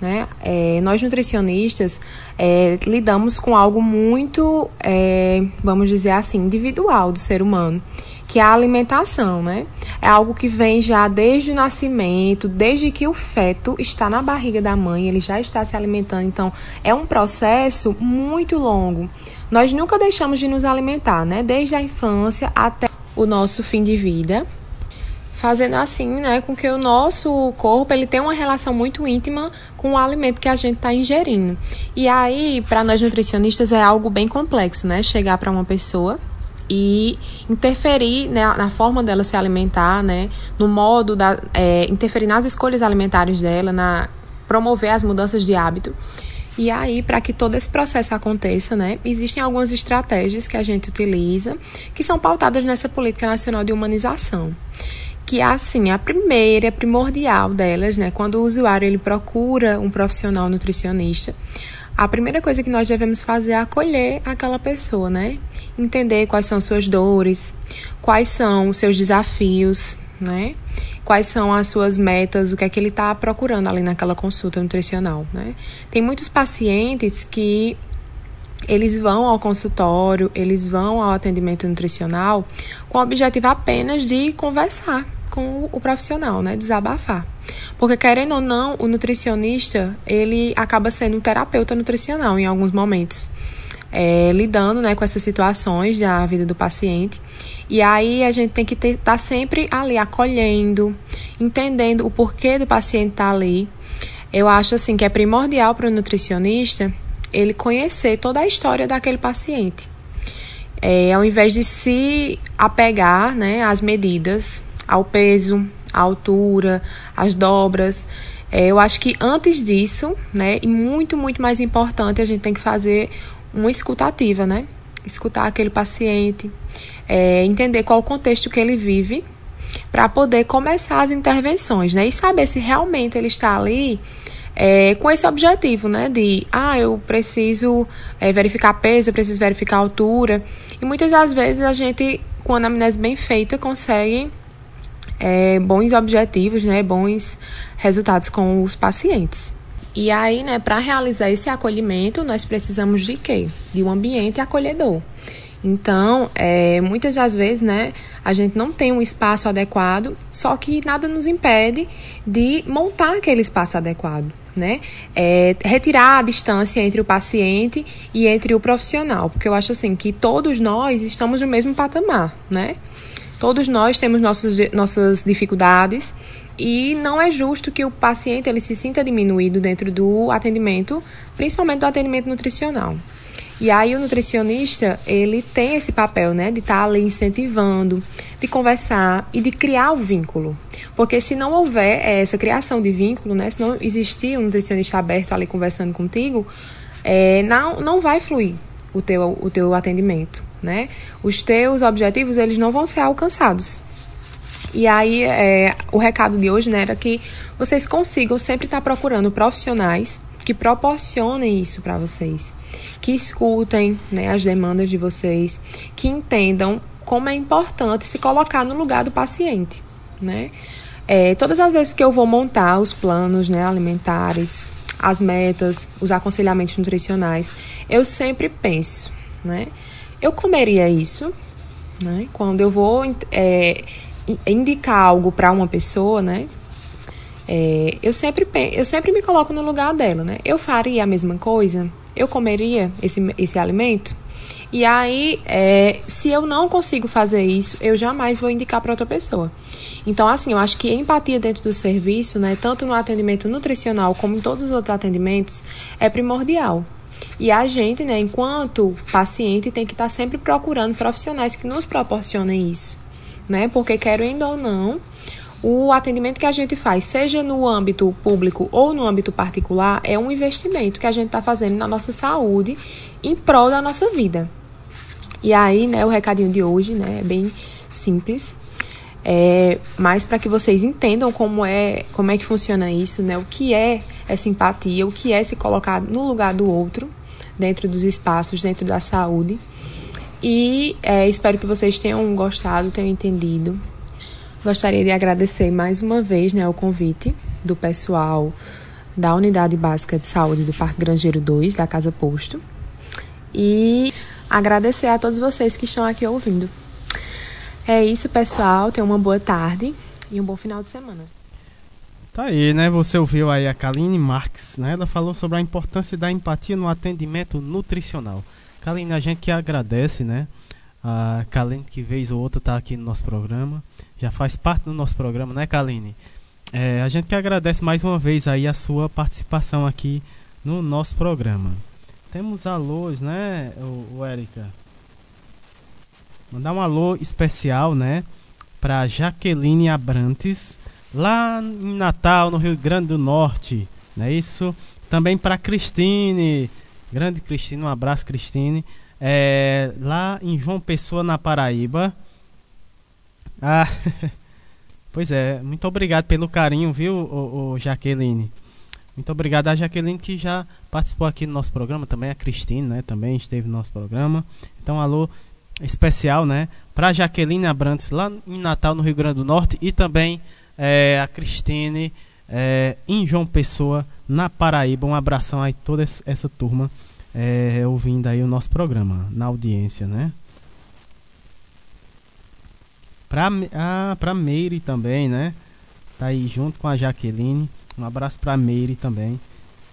[0.00, 0.26] Né?
[0.40, 2.00] É, nós nutricionistas
[2.38, 7.82] é, lidamos com algo muito, é, vamos dizer assim, individual do ser humano,
[8.30, 9.66] que é a alimentação, né?
[10.00, 14.62] É algo que vem já desde o nascimento, desde que o feto está na barriga
[14.62, 16.22] da mãe, ele já está se alimentando.
[16.22, 16.52] Então,
[16.84, 19.10] é um processo muito longo.
[19.50, 21.42] Nós nunca deixamos de nos alimentar, né?
[21.42, 24.46] Desde a infância até o nosso fim de vida
[25.32, 29.92] fazendo assim, né, com que o nosso corpo ele tenha uma relação muito íntima com
[29.92, 31.56] o alimento que a gente está ingerindo.
[31.96, 36.20] E aí, para nós nutricionistas é algo bem complexo, né, chegar para uma pessoa
[36.70, 37.18] e
[37.48, 42.80] interferir né, na forma dela se alimentar, né, no modo da é, interferir nas escolhas
[42.80, 44.08] alimentares dela, na
[44.46, 45.94] promover as mudanças de hábito.
[46.56, 50.88] E aí, para que todo esse processo aconteça, né, existem algumas estratégias que a gente
[50.88, 51.56] utiliza
[51.94, 54.54] que são pautadas nessa política nacional de humanização
[55.30, 61.32] que assim, a primeira, primordial delas, né, quando o usuário ele procura um profissional nutricionista,
[62.00, 65.36] a primeira coisa que nós devemos fazer é acolher aquela pessoa, né?
[65.78, 67.54] Entender quais são suas dores,
[68.00, 70.54] quais são os seus desafios, né?
[71.04, 74.62] Quais são as suas metas, o que é que ele está procurando ali naquela consulta
[74.62, 75.54] nutricional, né?
[75.90, 77.76] Tem muitos pacientes que
[78.66, 82.46] eles vão ao consultório, eles vão ao atendimento nutricional
[82.88, 86.56] com o objetivo apenas de conversar, com o profissional, né?
[86.56, 87.26] Desabafar.
[87.78, 93.30] Porque querendo ou não, o nutricionista, ele acaba sendo um terapeuta nutricional em alguns momentos.
[93.92, 97.20] É, lidando né, com essas situações da vida do paciente.
[97.68, 100.96] E aí a gente tem que estar tá sempre ali acolhendo,
[101.40, 103.68] entendendo o porquê do paciente estar tá ali.
[104.32, 106.92] Eu acho assim que é primordial para o nutricionista
[107.32, 109.88] ele conhecer toda a história daquele paciente.
[110.82, 116.82] É, ao invés de se apegar né, às medidas ao peso, à altura,
[117.16, 118.08] às dobras.
[118.50, 122.52] É, eu acho que antes disso, né, e muito, muito mais importante, a gente tem
[122.52, 123.08] que fazer
[123.54, 124.66] uma escutativa, né?
[125.06, 126.50] Escutar aquele paciente,
[127.08, 129.24] é, entender qual o contexto que ele vive
[129.92, 132.06] para poder começar as intervenções, né?
[132.08, 134.00] E saber se realmente ele está ali
[134.56, 136.08] é, com esse objetivo, né?
[136.08, 137.86] De, ah, eu preciso
[138.20, 140.42] é, verificar peso, eu preciso verificar altura.
[140.82, 144.30] E muitas das vezes a gente, com a anamnese bem feita, consegue
[145.20, 146.82] é, bons objetivos, né?
[146.82, 147.38] Bons
[147.76, 149.52] resultados com os pacientes.
[149.94, 153.48] E aí, né, para realizar esse acolhimento, nós precisamos de quê?
[153.74, 155.02] De um ambiente acolhedor.
[155.62, 157.92] Então, é, muitas das vezes, né,
[158.24, 161.86] a gente não tem um espaço adequado, só que nada nos impede
[162.26, 164.80] de montar aquele espaço adequado, né?
[165.14, 167.84] É, retirar a distância entre o paciente
[168.14, 172.34] e entre o profissional, porque eu acho assim que todos nós estamos no mesmo patamar,
[172.48, 172.76] né?
[173.40, 176.14] Todos nós temos nossas, nossas dificuldades
[176.58, 181.02] e não é justo que o paciente ele se sinta diminuído dentro do atendimento,
[181.38, 182.94] principalmente do atendimento nutricional.
[183.58, 188.02] E aí o nutricionista, ele tem esse papel, né, de estar tá ali incentivando,
[188.38, 190.56] de conversar e de criar o vínculo.
[190.94, 195.32] Porque se não houver essa criação de vínculo, né, se não existir um nutricionista aberto
[195.32, 196.46] ali conversando contigo,
[197.02, 198.54] é, não, não vai fluir
[198.92, 200.88] o teu, o teu atendimento, né?
[201.22, 203.80] Os teus objetivos, eles não vão ser alcançados.
[204.72, 207.20] E aí, é, o recado de hoje né, era que
[207.58, 212.52] vocês consigam sempre estar procurando profissionais que proporcionem isso para vocês
[213.00, 215.60] que escutem né, as demandas de vocês,
[215.96, 219.82] que entendam como é importante se colocar no lugar do paciente,
[220.20, 220.50] né?
[221.08, 226.12] É, todas as vezes que eu vou montar os planos né, alimentares, as metas, os
[226.12, 227.50] aconselhamentos nutricionais,
[227.88, 229.12] eu sempre penso,
[229.44, 229.66] né?
[230.20, 231.32] Eu comeria isso,
[232.02, 232.28] né?
[232.32, 233.84] Quando eu vou é,
[234.46, 236.48] indicar algo para uma pessoa, né?
[237.48, 240.38] É, eu, sempre, eu sempre me coloco no lugar dela, né?
[240.44, 241.90] Eu faria a mesma coisa?
[242.14, 244.16] eu comeria esse, esse alimento?
[244.72, 249.06] E aí, é, se eu não consigo fazer isso, eu jamais vou indicar para outra
[249.06, 249.50] pessoa.
[250.06, 254.36] Então, assim, eu acho que empatia dentro do serviço, né, tanto no atendimento nutricional como
[254.36, 255.64] em todos os outros atendimentos,
[255.98, 256.84] é primordial.
[257.40, 261.86] E a gente, né, enquanto paciente, tem que estar tá sempre procurando profissionais que nos
[261.86, 262.98] proporcionem isso,
[263.48, 263.66] né?
[263.66, 265.00] Porque querendo ou não,
[265.62, 270.18] o atendimento que a gente faz, seja no âmbito público ou no âmbito particular, é
[270.18, 272.76] um investimento que a gente está fazendo na nossa saúde
[273.24, 274.46] em prol da nossa vida.
[275.42, 277.50] E aí, né, o recadinho de hoje, né, é bem
[277.88, 278.54] simples,
[279.24, 283.46] é, mas para que vocês entendam como é, como é que funciona isso, né, o
[283.48, 287.08] que é essa empatia, o que é se colocar no lugar do outro,
[287.60, 289.58] dentro dos espaços, dentro da saúde.
[290.42, 293.78] E é, espero que vocês tenham gostado, tenham entendido.
[294.64, 297.34] Gostaria de agradecer mais uma vez né, o convite
[297.64, 298.52] do pessoal
[299.16, 302.60] da Unidade Básica de Saúde do Parque Grangeiro 2, da Casa Posto.
[303.54, 304.12] E
[304.48, 306.68] agradecer a todos vocês que estão aqui ouvindo.
[307.86, 308.90] É isso, pessoal.
[308.90, 309.94] Tenham uma boa tarde
[310.30, 311.39] e um bom final de semana.
[312.32, 312.88] Tá aí, né?
[312.88, 314.92] Você ouviu aí a Kaline Marques, né?
[314.92, 318.44] Ela falou sobre a importância da empatia no atendimento nutricional.
[318.80, 320.46] Kaline, a gente que agradece, né?
[321.02, 323.82] A Kaline que vez ou outra tá aqui no nosso programa
[324.16, 326.14] já faz parte do nosso programa, né, Kaline?
[326.72, 330.22] É, a gente que agradece mais uma vez aí a sua participação aqui
[330.64, 331.72] no nosso programa.
[332.30, 334.66] Temos alôs, né, o, o?
[336.52, 338.22] Mandar um alô especial, né,
[338.80, 340.79] para Jaqueline Abrantes,
[341.14, 344.74] lá em Natal, no Rio Grande do Norte, não é isso?
[345.08, 346.70] Também para Cristine,
[347.12, 348.84] grande Cristine, um abraço, Cristine,
[349.20, 352.14] é, lá em João Pessoa, na Paraíba.
[353.60, 353.88] Ah,
[355.12, 358.50] pois é, muito obrigado pelo carinho, viu, o, o Jaqueline?
[359.16, 363.02] Muito obrigado a Jaqueline que já participou aqui do nosso programa, também a Cristina, né,
[363.02, 364.44] também esteve no nosso programa.
[364.82, 365.28] Então, alô
[365.82, 370.40] especial, né, para Jaqueline Abrantes lá em Natal, no Rio Grande do Norte e também
[370.82, 372.10] é, a Cristine
[372.48, 375.06] é, em João Pessoa, na Paraíba.
[375.06, 376.90] Um abração aí toda essa turma
[377.34, 380.32] é, ouvindo aí o nosso programa, na audiência, né?
[383.28, 385.54] Pra, ah, pra Meire também, né?
[386.18, 387.68] Tá aí junto com a Jaqueline.
[387.98, 389.38] Um abraço pra Meire também.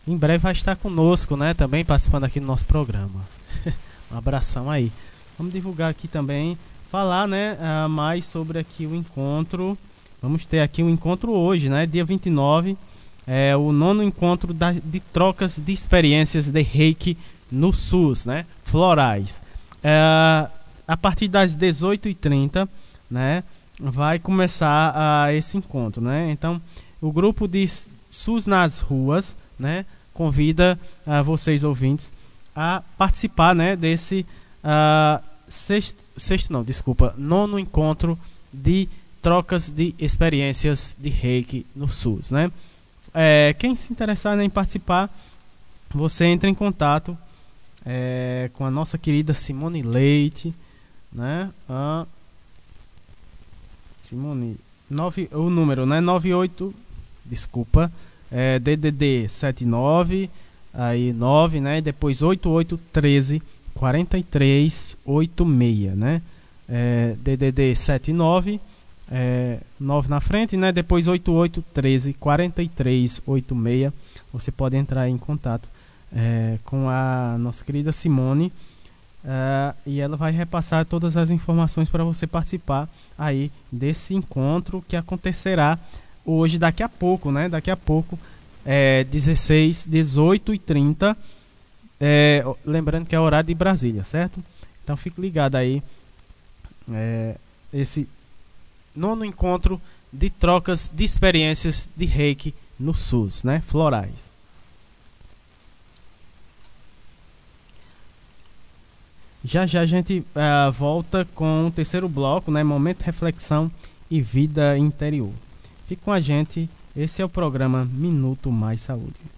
[0.07, 1.53] Em breve vai estar conosco, né?
[1.53, 3.19] Também participando aqui do nosso programa.
[4.09, 4.89] um abração aí.
[5.38, 6.57] Vamos divulgar aqui também,
[6.89, 7.57] falar, né?
[7.59, 9.77] Uh, mais sobre aqui o encontro.
[10.22, 11.85] Vamos ter aqui um encontro hoje, né?
[11.85, 12.77] Dia 29.
[13.26, 17.18] É o nono encontro da, de trocas de experiências de reiki
[17.52, 18.45] no SUS, né?
[18.64, 19.41] Florais.
[19.84, 20.48] É,
[20.88, 22.68] a partir das 18h30
[23.10, 23.44] né,
[23.80, 26.31] vai começar uh, esse encontro, né?
[26.31, 26.61] Então,
[27.02, 27.68] o grupo de
[28.10, 32.11] SUS nas ruas, né, convida uh, vocês ouvintes
[32.56, 34.26] a participar, né, desse
[34.64, 38.18] uh, sexto, sexto não, desculpa, nono encontro
[38.52, 38.88] de
[39.28, 42.49] trocas de experiências de reiki no SUS, né?
[43.14, 45.14] É, quem se interessar em participar,
[45.94, 47.18] você entra em contato
[47.86, 50.54] é, com a nossa querida Simone Leite,
[51.12, 51.52] né?
[51.68, 52.06] A
[53.99, 54.56] Simone,
[54.90, 55.99] nove, o número, né?
[55.99, 56.74] 98,
[57.26, 57.91] desculpa,
[58.32, 60.30] é, DDD 79,
[60.74, 61.82] aí 9, né?
[61.82, 63.44] Depois 8813
[63.74, 64.98] 4386,
[65.98, 66.22] né?
[66.70, 68.62] É, DDD 79
[69.11, 70.71] é, 9 na frente, né?
[70.71, 73.93] Depois 88 13 43 86.
[74.34, 75.69] Você pode entrar em contato
[76.13, 78.51] é, com a nossa querida Simone
[79.25, 84.95] é, e ela vai repassar todas as informações para você participar aí desse encontro que
[84.95, 85.79] acontecerá
[86.25, 87.47] hoje, daqui a pouco, né?
[87.47, 88.19] Daqui a pouco,
[88.65, 91.17] é, 16, 18 e 30.
[91.99, 94.43] É, lembrando que é horário de Brasília, certo?
[94.84, 95.81] Então fique ligado aí.
[96.91, 97.35] É,
[97.73, 98.07] esse
[98.98, 99.80] nono encontro
[100.11, 103.61] de trocas de experiências de reiki no SUS, né?
[103.68, 104.28] Florais.
[109.44, 112.64] Já já a gente uh, volta com o terceiro bloco, né?
[112.64, 113.72] Momento reflexão
[114.10, 115.32] e vida interior.
[115.88, 116.69] Fique com a gente.
[116.95, 119.36] Esse é o programa Minuto Mais Saúde.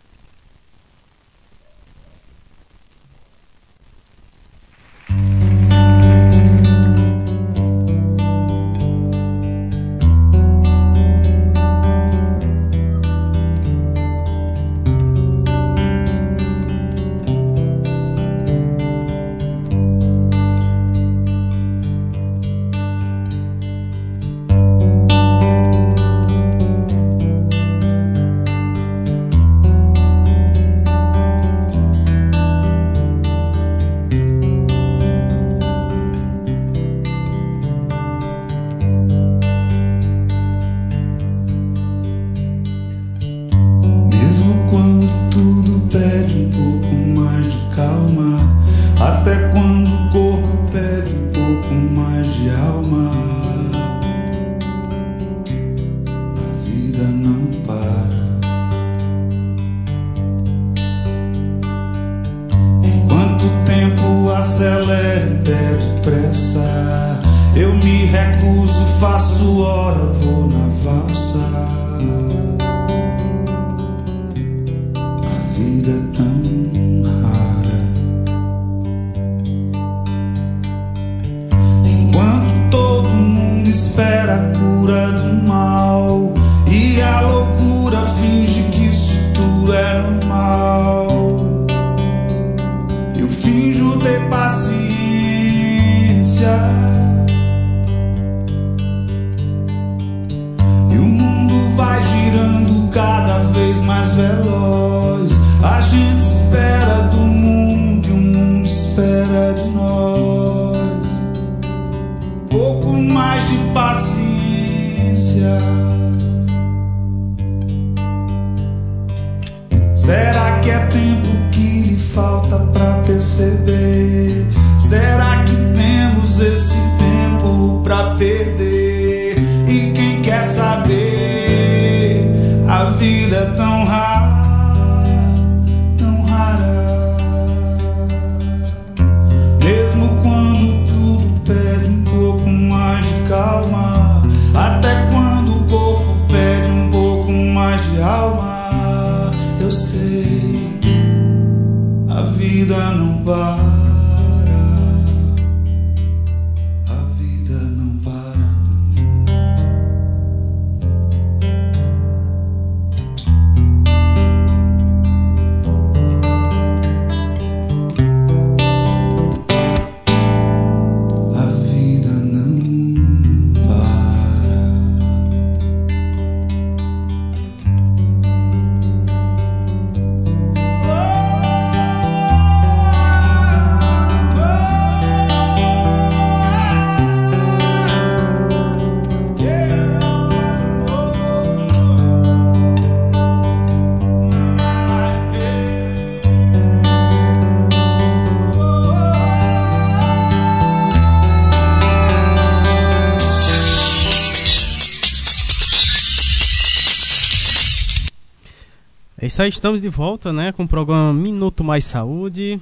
[209.48, 212.60] Estamos de volta né, com o programa Minuto Mais Saúde.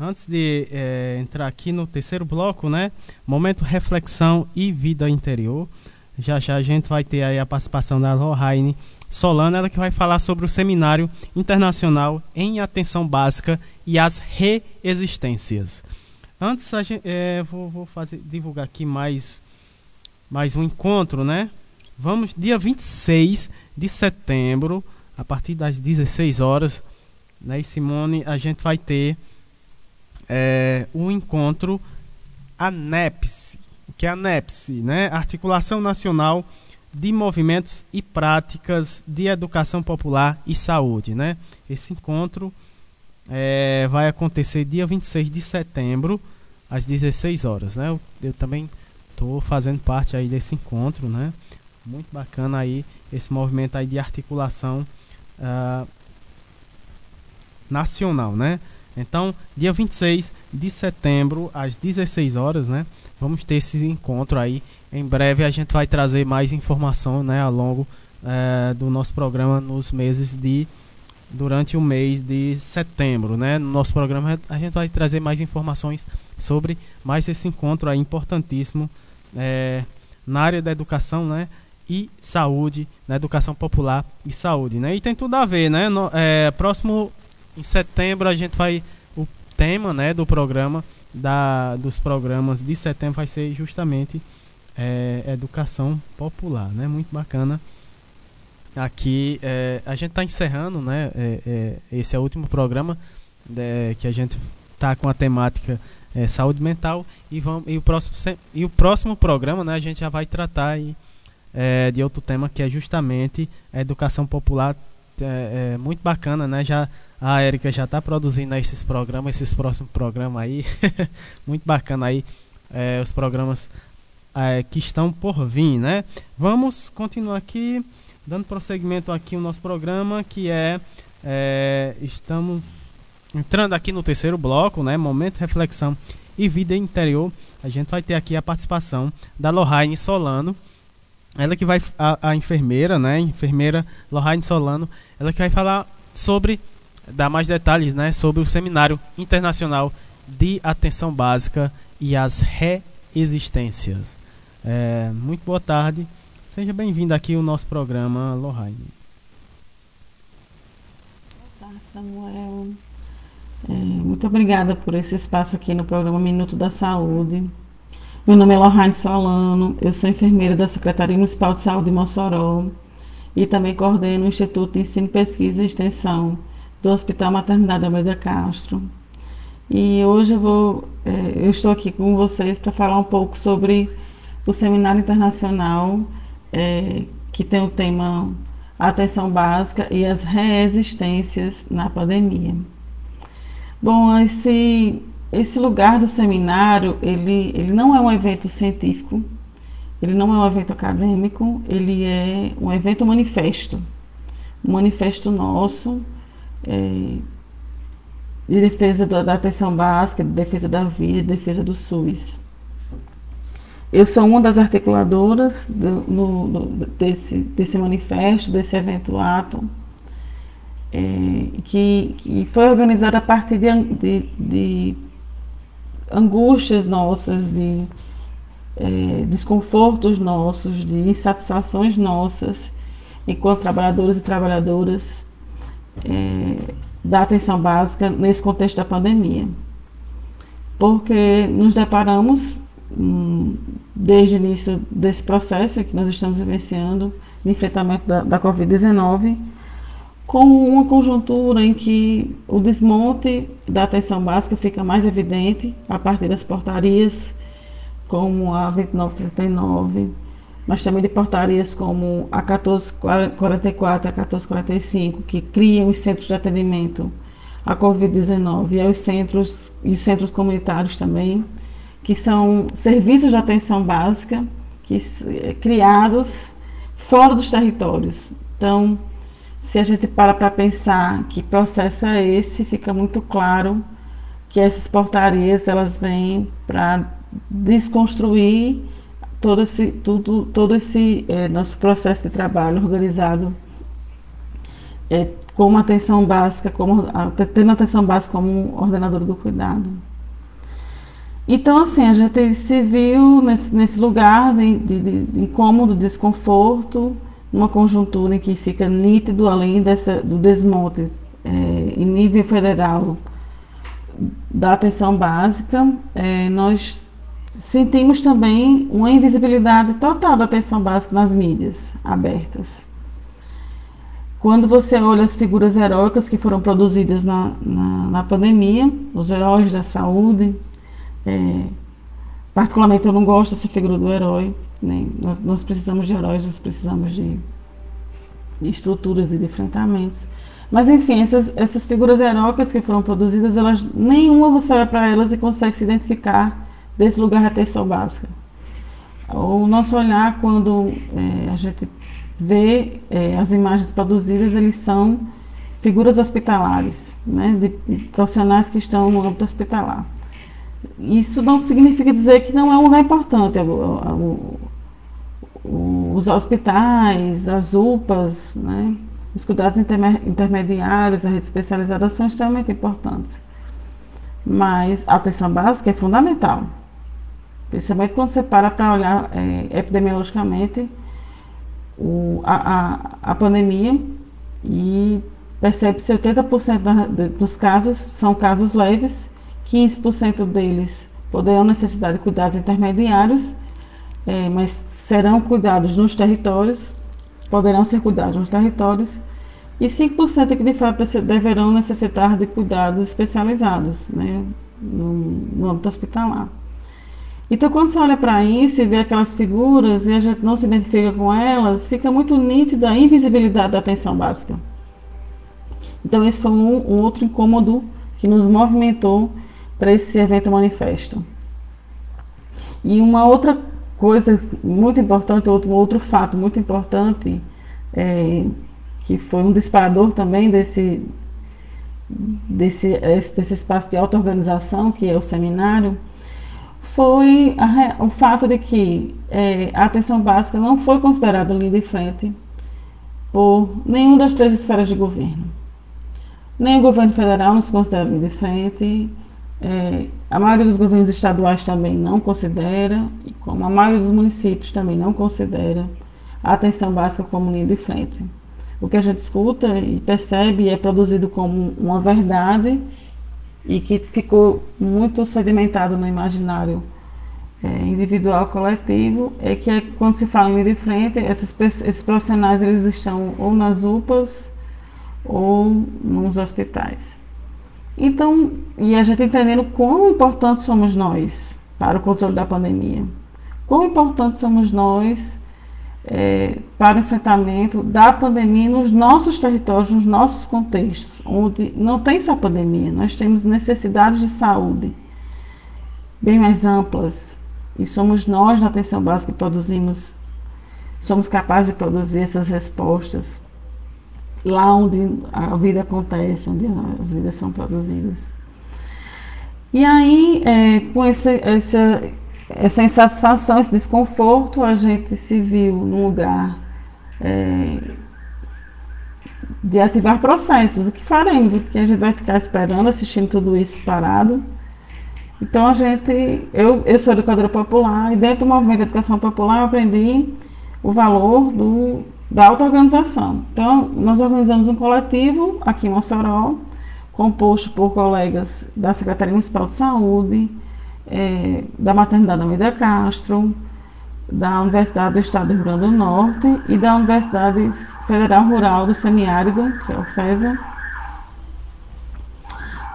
[0.00, 2.90] Antes de é, entrar aqui no terceiro bloco, né,
[3.26, 5.68] momento reflexão e vida interior.
[6.18, 8.74] Já já a gente vai ter aí a participação da Lohane
[9.10, 15.84] Solana, ela que vai falar sobre o Seminário Internacional em Atenção Básica e as Reexistências.
[16.40, 19.42] Antes, a gente, é, vou, vou fazer, divulgar aqui mais,
[20.30, 21.50] mais um encontro, né?
[21.98, 24.82] Vamos, dia 26 de setembro,
[25.22, 26.82] a partir das 16 horas,
[27.40, 29.16] né, Simone, a gente vai ter
[30.28, 31.80] é, o encontro
[32.58, 33.56] ANEPS,
[33.96, 35.08] que é a né?
[35.12, 36.44] Articulação Nacional
[36.92, 41.36] de Movimentos e Práticas de Educação Popular e Saúde, né?
[41.70, 42.52] Esse encontro
[43.30, 46.20] é, vai acontecer dia 26 de setembro,
[46.68, 47.90] às 16 horas, né?
[47.90, 48.68] Eu, eu também
[49.10, 51.32] estou fazendo parte aí desse encontro, né?
[51.86, 54.84] Muito bacana aí esse movimento aí de articulação
[55.42, 55.86] uh,
[57.68, 58.60] nacional, né?
[58.96, 62.86] Então, dia 26 de setembro, às 16 horas, né?
[63.20, 64.62] Vamos ter esse encontro aí.
[64.92, 67.40] Em breve a gente vai trazer mais informação, né?
[67.40, 67.86] Ao longo
[68.22, 70.66] uh, do nosso programa nos meses de
[71.30, 73.58] durante o mês de setembro, né?
[73.58, 76.04] No nosso programa a gente vai trazer mais informações
[76.36, 78.90] sobre mais esse encontro aí importantíssimo
[79.34, 79.84] é,
[80.26, 81.48] na área da educação, né?
[81.92, 84.96] E saúde, na educação popular e saúde, né?
[84.96, 85.90] E tem tudo a ver, né?
[85.90, 87.12] No, é, próximo
[87.54, 88.82] em setembro a gente vai
[89.14, 90.82] o tema, né, do programa
[91.12, 94.22] da dos programas de setembro vai ser justamente
[94.74, 96.88] é, educação popular, né?
[96.88, 97.60] Muito bacana
[98.74, 101.10] aqui é, a gente está encerrando, né?
[101.14, 102.96] É, é, esse é o último programa
[103.46, 104.38] né, que a gente
[104.74, 105.78] está com a temática
[106.14, 109.74] é, saúde mental e vamos e o próximo e o próximo programa, né?
[109.74, 110.96] A gente já vai tratar aí,
[111.54, 114.76] é, de outro tema que é justamente a educação popular,
[115.20, 116.64] é, muito bacana, né?
[116.64, 116.88] Já
[117.20, 120.64] a Érica já está produzindo esses programas, esses próximos programas aí,
[121.46, 122.24] muito bacana aí
[123.02, 123.68] os programas
[124.70, 126.04] que estão por vir, né?
[126.38, 127.84] Vamos continuar aqui
[128.26, 130.80] dando prosseguimento aqui o nosso programa, que é,
[131.24, 132.64] é, estamos
[133.34, 135.96] entrando aqui no terceiro bloco, né, momento reflexão
[136.36, 137.32] e vida interior.
[137.62, 140.54] A gente vai ter aqui a participação da Lohane Solano,
[141.36, 144.88] ela que vai a, a enfermeira, né, enfermeira Lohane Solano,
[145.18, 146.60] ela que vai falar sobre
[147.06, 149.92] dar mais detalhes, né, sobre o seminário internacional
[150.28, 154.18] de atenção básica e as reexistências.
[154.64, 156.06] É, muito boa tarde.
[156.48, 158.76] Seja bem-vindo aqui ao nosso programa Lohane.
[161.38, 162.68] Boa tarde, Samuel.
[163.68, 167.48] É, muito obrigada por esse espaço aqui no programa Minuto da Saúde.
[168.24, 172.66] Meu nome é Lohane Solano, eu sou enfermeira da Secretaria Municipal de Saúde de Mossoró
[173.34, 176.38] e também coordeno o Instituto de Ensino, Pesquisa e Extensão
[176.80, 178.80] do Hospital Maternidade Almeida Castro.
[179.68, 183.90] E hoje eu, vou, é, eu estou aqui com vocês para falar um pouco sobre
[184.46, 186.02] o Seminário Internacional
[186.52, 188.30] é, que tem o tema
[188.78, 192.54] Atenção Básica e as Resistências na Pandemia.
[193.82, 195.02] Bom, esse,
[195.32, 199.24] esse lugar do seminário, ele, ele não é um evento científico,
[200.02, 203.80] ele não é um evento acadêmico, ele é um evento manifesto,
[204.62, 206.02] um manifesto nosso
[206.64, 207.16] é,
[208.46, 212.38] de defesa da, da atenção básica, de defesa da vida, de defesa do SUS.
[213.90, 216.66] Eu sou uma das articuladoras do, no, no,
[216.98, 219.68] desse, desse manifesto, desse evento ato,
[220.92, 224.96] é, que, que, foi organizado a partir de, de, de
[226.12, 227.86] angústias nossas, de
[228.76, 232.72] é, desconfortos nossos, de insatisfações nossas,
[233.26, 235.24] enquanto trabalhadores e trabalhadoras
[236.04, 236.74] é,
[237.04, 239.46] da atenção básica nesse contexto da pandemia.
[240.78, 242.56] Porque nos deparamos
[242.96, 243.56] hum,
[243.94, 247.12] desde o início desse processo que nós estamos vivenciando
[247.44, 249.36] de enfrentamento da, da Covid-19,
[250.32, 256.26] com uma conjuntura em que o desmonte da atenção básica fica mais evidente a partir
[256.26, 257.34] das portarias,
[258.08, 260.08] como a 2939,
[260.66, 266.32] mas também de portarias como a 1444 e a 1445, que criam os centros de
[266.32, 267.12] atendimento
[267.66, 271.44] à Covid-19 e aos centros e os centros comunitários também
[272.02, 274.42] que são serviços de atenção básica
[274.82, 274.98] que,
[275.60, 276.46] criados
[276.96, 278.32] fora dos territórios.
[278.56, 278.98] Então,
[279.62, 283.82] se a gente para para pensar que processo é esse, fica muito claro
[284.48, 287.04] que essas portarias elas vêm para
[287.48, 288.82] desconstruir
[289.40, 293.54] todo esse, tudo, todo esse é, nosso processo de trabalho organizado
[295.08, 297.04] é, como atenção básica, como,
[297.54, 299.88] tendo atenção básica como ordenador do cuidado.
[301.46, 307.16] Então, assim, a gente se viu nesse, nesse lugar de, de, de incômodo, desconforto,
[307.52, 311.08] uma conjuntura em que fica nítido, além dessa, do desmonte
[311.44, 313.16] é, em nível federal
[314.50, 317.06] da atenção básica, é, nós
[317.58, 322.84] sentimos também uma invisibilidade total da atenção básica nas mídias abertas.
[324.38, 329.72] Quando você olha as figuras heróicas que foram produzidas na, na, na pandemia, os heróis
[329.72, 330.54] da saúde,
[331.24, 331.66] é,
[332.52, 335.06] particularmente eu não gosto dessa figura do herói, né?
[335.20, 337.38] nós, nós, precisamos de heróis, nós precisamos de,
[338.60, 340.26] de estruturas e de enfrentamentos.
[340.70, 345.30] Mas enfim, essas, essas figuras heróicas que foram produzidas, elas, nenhuma você olha para elas
[345.32, 348.28] e consegue se identificar desse lugar atenção básica.
[349.28, 351.88] O nosso olhar, quando é, a gente
[352.38, 355.20] vê é, as imagens produzidas, eles são
[355.80, 357.68] figuras hospitalares, né, de
[358.08, 360.06] profissionais que estão no âmbito hospitalar.
[360.98, 363.58] Isso não significa dizer que não é um lugar importante.
[363.58, 364.60] O, o,
[365.64, 368.96] os hospitais, as UPAs, né,
[369.34, 373.40] os cuidados intermediários, a rede especializada são extremamente importantes.
[374.44, 376.64] Mas a atenção básica é fundamental.
[377.70, 380.90] Principalmente quando você para para olhar é, epidemiologicamente
[381.96, 383.98] o, a, a, a, pandemia
[384.64, 385.22] e
[385.60, 389.30] percebe-se 80% da, de, dos casos são casos leves,
[389.70, 393.54] 15% deles poderão necessitar de cuidados intermediários,
[394.26, 396.94] é, mas serão cuidados nos territórios,
[397.50, 399.20] poderão ser cuidados nos territórios,
[399.80, 404.44] e 5% que de fato deverão necessitar de cuidados especializados né,
[404.80, 406.48] no, no âmbito hospitalar.
[407.50, 410.64] Então, quando você olha para isso e vê aquelas figuras e a gente não se
[410.64, 414.58] identifica com elas, fica muito nítida a invisibilidade da atenção básica.
[416.04, 417.84] Então, esse foi um, um outro incômodo
[418.16, 419.30] que nos movimentou
[419.78, 421.24] para esse evento manifesto.
[422.84, 423.60] E uma outra
[424.02, 427.40] coisa muito importante, outro, outro fato muito importante,
[427.94, 428.44] é,
[429.04, 431.06] que foi um disparador também desse,
[432.10, 435.96] desse, desse espaço de auto-organização, que é o seminário,
[436.80, 441.80] foi a, o fato de que é, a atenção básica não foi considerada linha de
[441.80, 442.32] frente
[443.32, 445.44] por nenhuma das três esferas de governo.
[446.58, 449.08] Nem o governo federal não se considera linha de frente,
[449.62, 454.72] é, a maioria dos governos estaduais também não considera, e como a maioria dos municípios
[454.72, 455.88] também não considera
[456.42, 458.24] a atenção básica como linha de frente.
[458.80, 462.80] O que a gente escuta e percebe é produzido como uma verdade
[463.64, 466.82] e que ficou muito sedimentado no imaginário
[467.62, 472.02] é, individual coletivo é que é, quando se fala em linha de frente, esses, esses
[472.02, 474.50] profissionais eles estão ou nas UPAs
[475.24, 477.21] ou nos hospitais.
[477.96, 483.04] Então, e a gente entendendo quão importantes somos nós para o controle da pandemia,
[483.66, 485.38] quão importantes somos nós
[486.04, 492.20] é, para o enfrentamento da pandemia nos nossos territórios, nos nossos contextos, onde não tem
[492.20, 494.94] só pandemia, nós temos necessidades de saúde
[496.20, 497.36] bem mais amplas.
[497.78, 500.14] E somos nós na atenção básica que produzimos,
[501.00, 503.41] somos capazes de produzir essas respostas
[504.44, 506.66] lá onde a vida acontece, onde
[507.00, 508.32] as vidas são produzidas.
[509.72, 512.02] E aí, é, com esse, essa
[512.56, 516.58] essa insatisfação, esse desconforto, a gente se viu num lugar
[517.20, 517.78] é,
[519.62, 520.86] de ativar processos.
[520.86, 521.54] O que faremos?
[521.54, 524.42] O que a gente vai ficar esperando, assistindo tudo isso parado?
[525.40, 529.58] Então a gente, eu, eu sou educadora popular e dentro do movimento de educação popular
[529.58, 530.28] eu aprendi
[530.82, 533.44] o valor do, da auto-organização.
[533.52, 536.54] Então nós organizamos um coletivo aqui em Mossoró,
[537.12, 540.50] composto por colegas da Secretaria Municipal de Saúde,
[541.06, 543.54] é, da Maternidade Almeida Castro,
[544.30, 547.70] da Universidade do Estado do Rio Grande do Norte e da Universidade
[548.06, 550.58] Federal Rural do Semiárido, que é o FESA,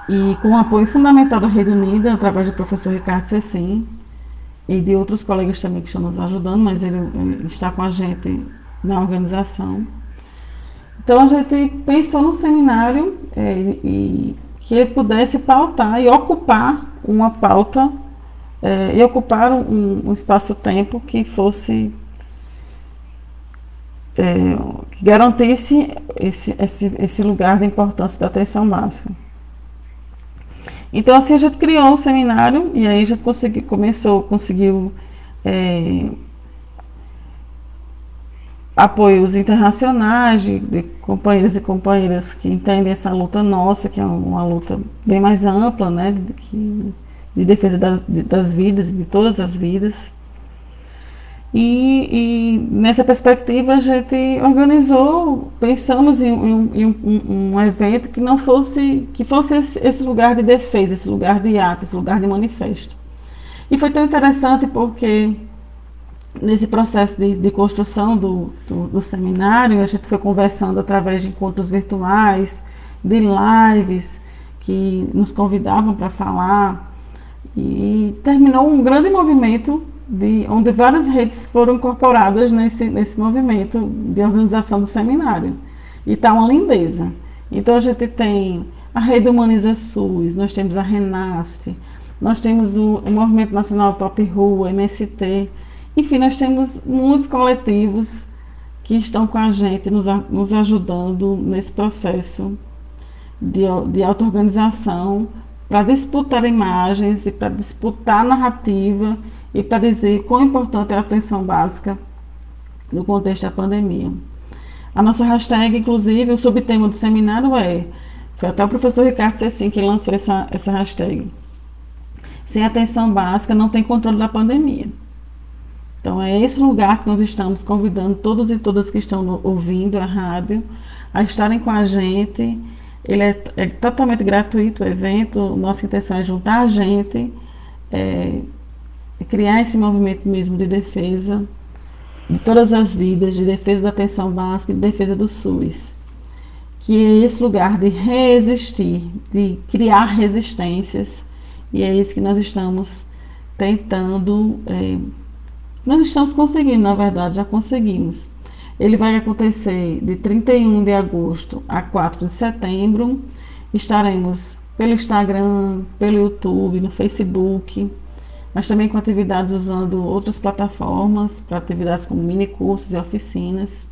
[0.09, 3.87] e com o apoio fundamental da Rede Unida, através do professor Ricardo Cecim
[4.67, 7.91] e de outros colegas também que estão nos ajudando, mas ele, ele está com a
[7.91, 8.43] gente
[8.87, 9.85] na organização.
[11.03, 13.53] Então a gente pensou num seminário é,
[13.83, 17.89] e, que ele pudesse pautar e ocupar uma pauta
[18.61, 21.93] é, e ocupar um, um espaço-tempo que fosse
[24.17, 24.33] é,
[24.91, 29.09] que garantisse esse, esse, esse lugar de importância da atenção básica.
[30.91, 34.91] Então assim a gente criou um seminário e aí a gente consegui, começou, conseguiu
[35.45, 36.09] é,
[38.77, 44.43] apoios internacionais de, de, companheiros e companheiras que entendem essa luta nossa, que é uma
[44.45, 46.93] luta bem mais ampla, né, de, que
[47.35, 50.11] de defesa das, das vidas, de todas as vidas.
[51.53, 58.19] E, e, nessa perspectiva a gente organizou, pensamos em, em, em um, um, evento que
[58.21, 62.27] não fosse, que fosse esse, lugar de defesa, esse lugar de ato, esse lugar de
[62.27, 62.95] manifesto.
[63.71, 65.33] E foi tão interessante porque
[66.41, 71.29] nesse processo de, de construção do, do, do, seminário, a gente foi conversando através de
[71.29, 72.61] encontros virtuais,
[73.03, 74.19] de lives
[74.59, 76.93] que nos convidavam para falar,
[77.55, 84.21] e terminou um grande movimento de, onde várias redes foram incorporadas nesse, nesse movimento de
[84.21, 85.55] organização do seminário.
[86.05, 87.11] E está uma lindeza.
[87.51, 91.75] Então a gente tem a Rede Humaniza SUS, nós temos a RENASF,
[92.19, 95.49] nós temos o, o Movimento Nacional Pop Rua, MST,
[95.97, 98.23] enfim, nós temos muitos coletivos
[98.83, 102.55] que estão com a gente, nos, nos ajudando nesse processo
[103.41, 105.27] de, de auto-organização
[105.67, 109.17] para disputar imagens e para disputar narrativa
[109.53, 111.97] e para dizer quão importante é a atenção básica
[112.91, 114.11] no contexto da pandemia.
[114.93, 117.87] A nossa hashtag, inclusive, o subtema do seminário é,
[118.35, 121.31] foi até o professor Ricardo Cecim que lançou essa, essa hashtag.
[122.45, 124.87] Sem atenção básica não tem controle da pandemia.
[125.99, 130.05] Então é esse lugar que nós estamos convidando todos e todas que estão ouvindo a
[130.05, 130.63] rádio
[131.13, 132.59] a estarem com a gente.
[133.03, 135.55] Ele é, é totalmente gratuito o evento.
[135.55, 137.33] Nossa intenção é juntar a gente,
[137.91, 138.41] é,
[139.29, 141.47] criar esse movimento mesmo de defesa
[142.29, 145.93] de todas as vidas, de defesa da atenção básica de defesa do SUS.
[146.81, 151.23] Que é esse lugar de resistir, de criar resistências,
[151.71, 153.05] e é isso que nós estamos
[153.57, 154.97] tentando, é,
[155.87, 158.29] nós estamos conseguindo, na verdade, já conseguimos.
[158.79, 163.21] Ele vai acontecer de 31 de agosto a 4 de setembro.
[163.73, 167.89] Estaremos pelo Instagram, pelo YouTube, no Facebook
[168.57, 173.85] mas também com atividades usando outras plataformas, para atividades como mini cursos e oficinas.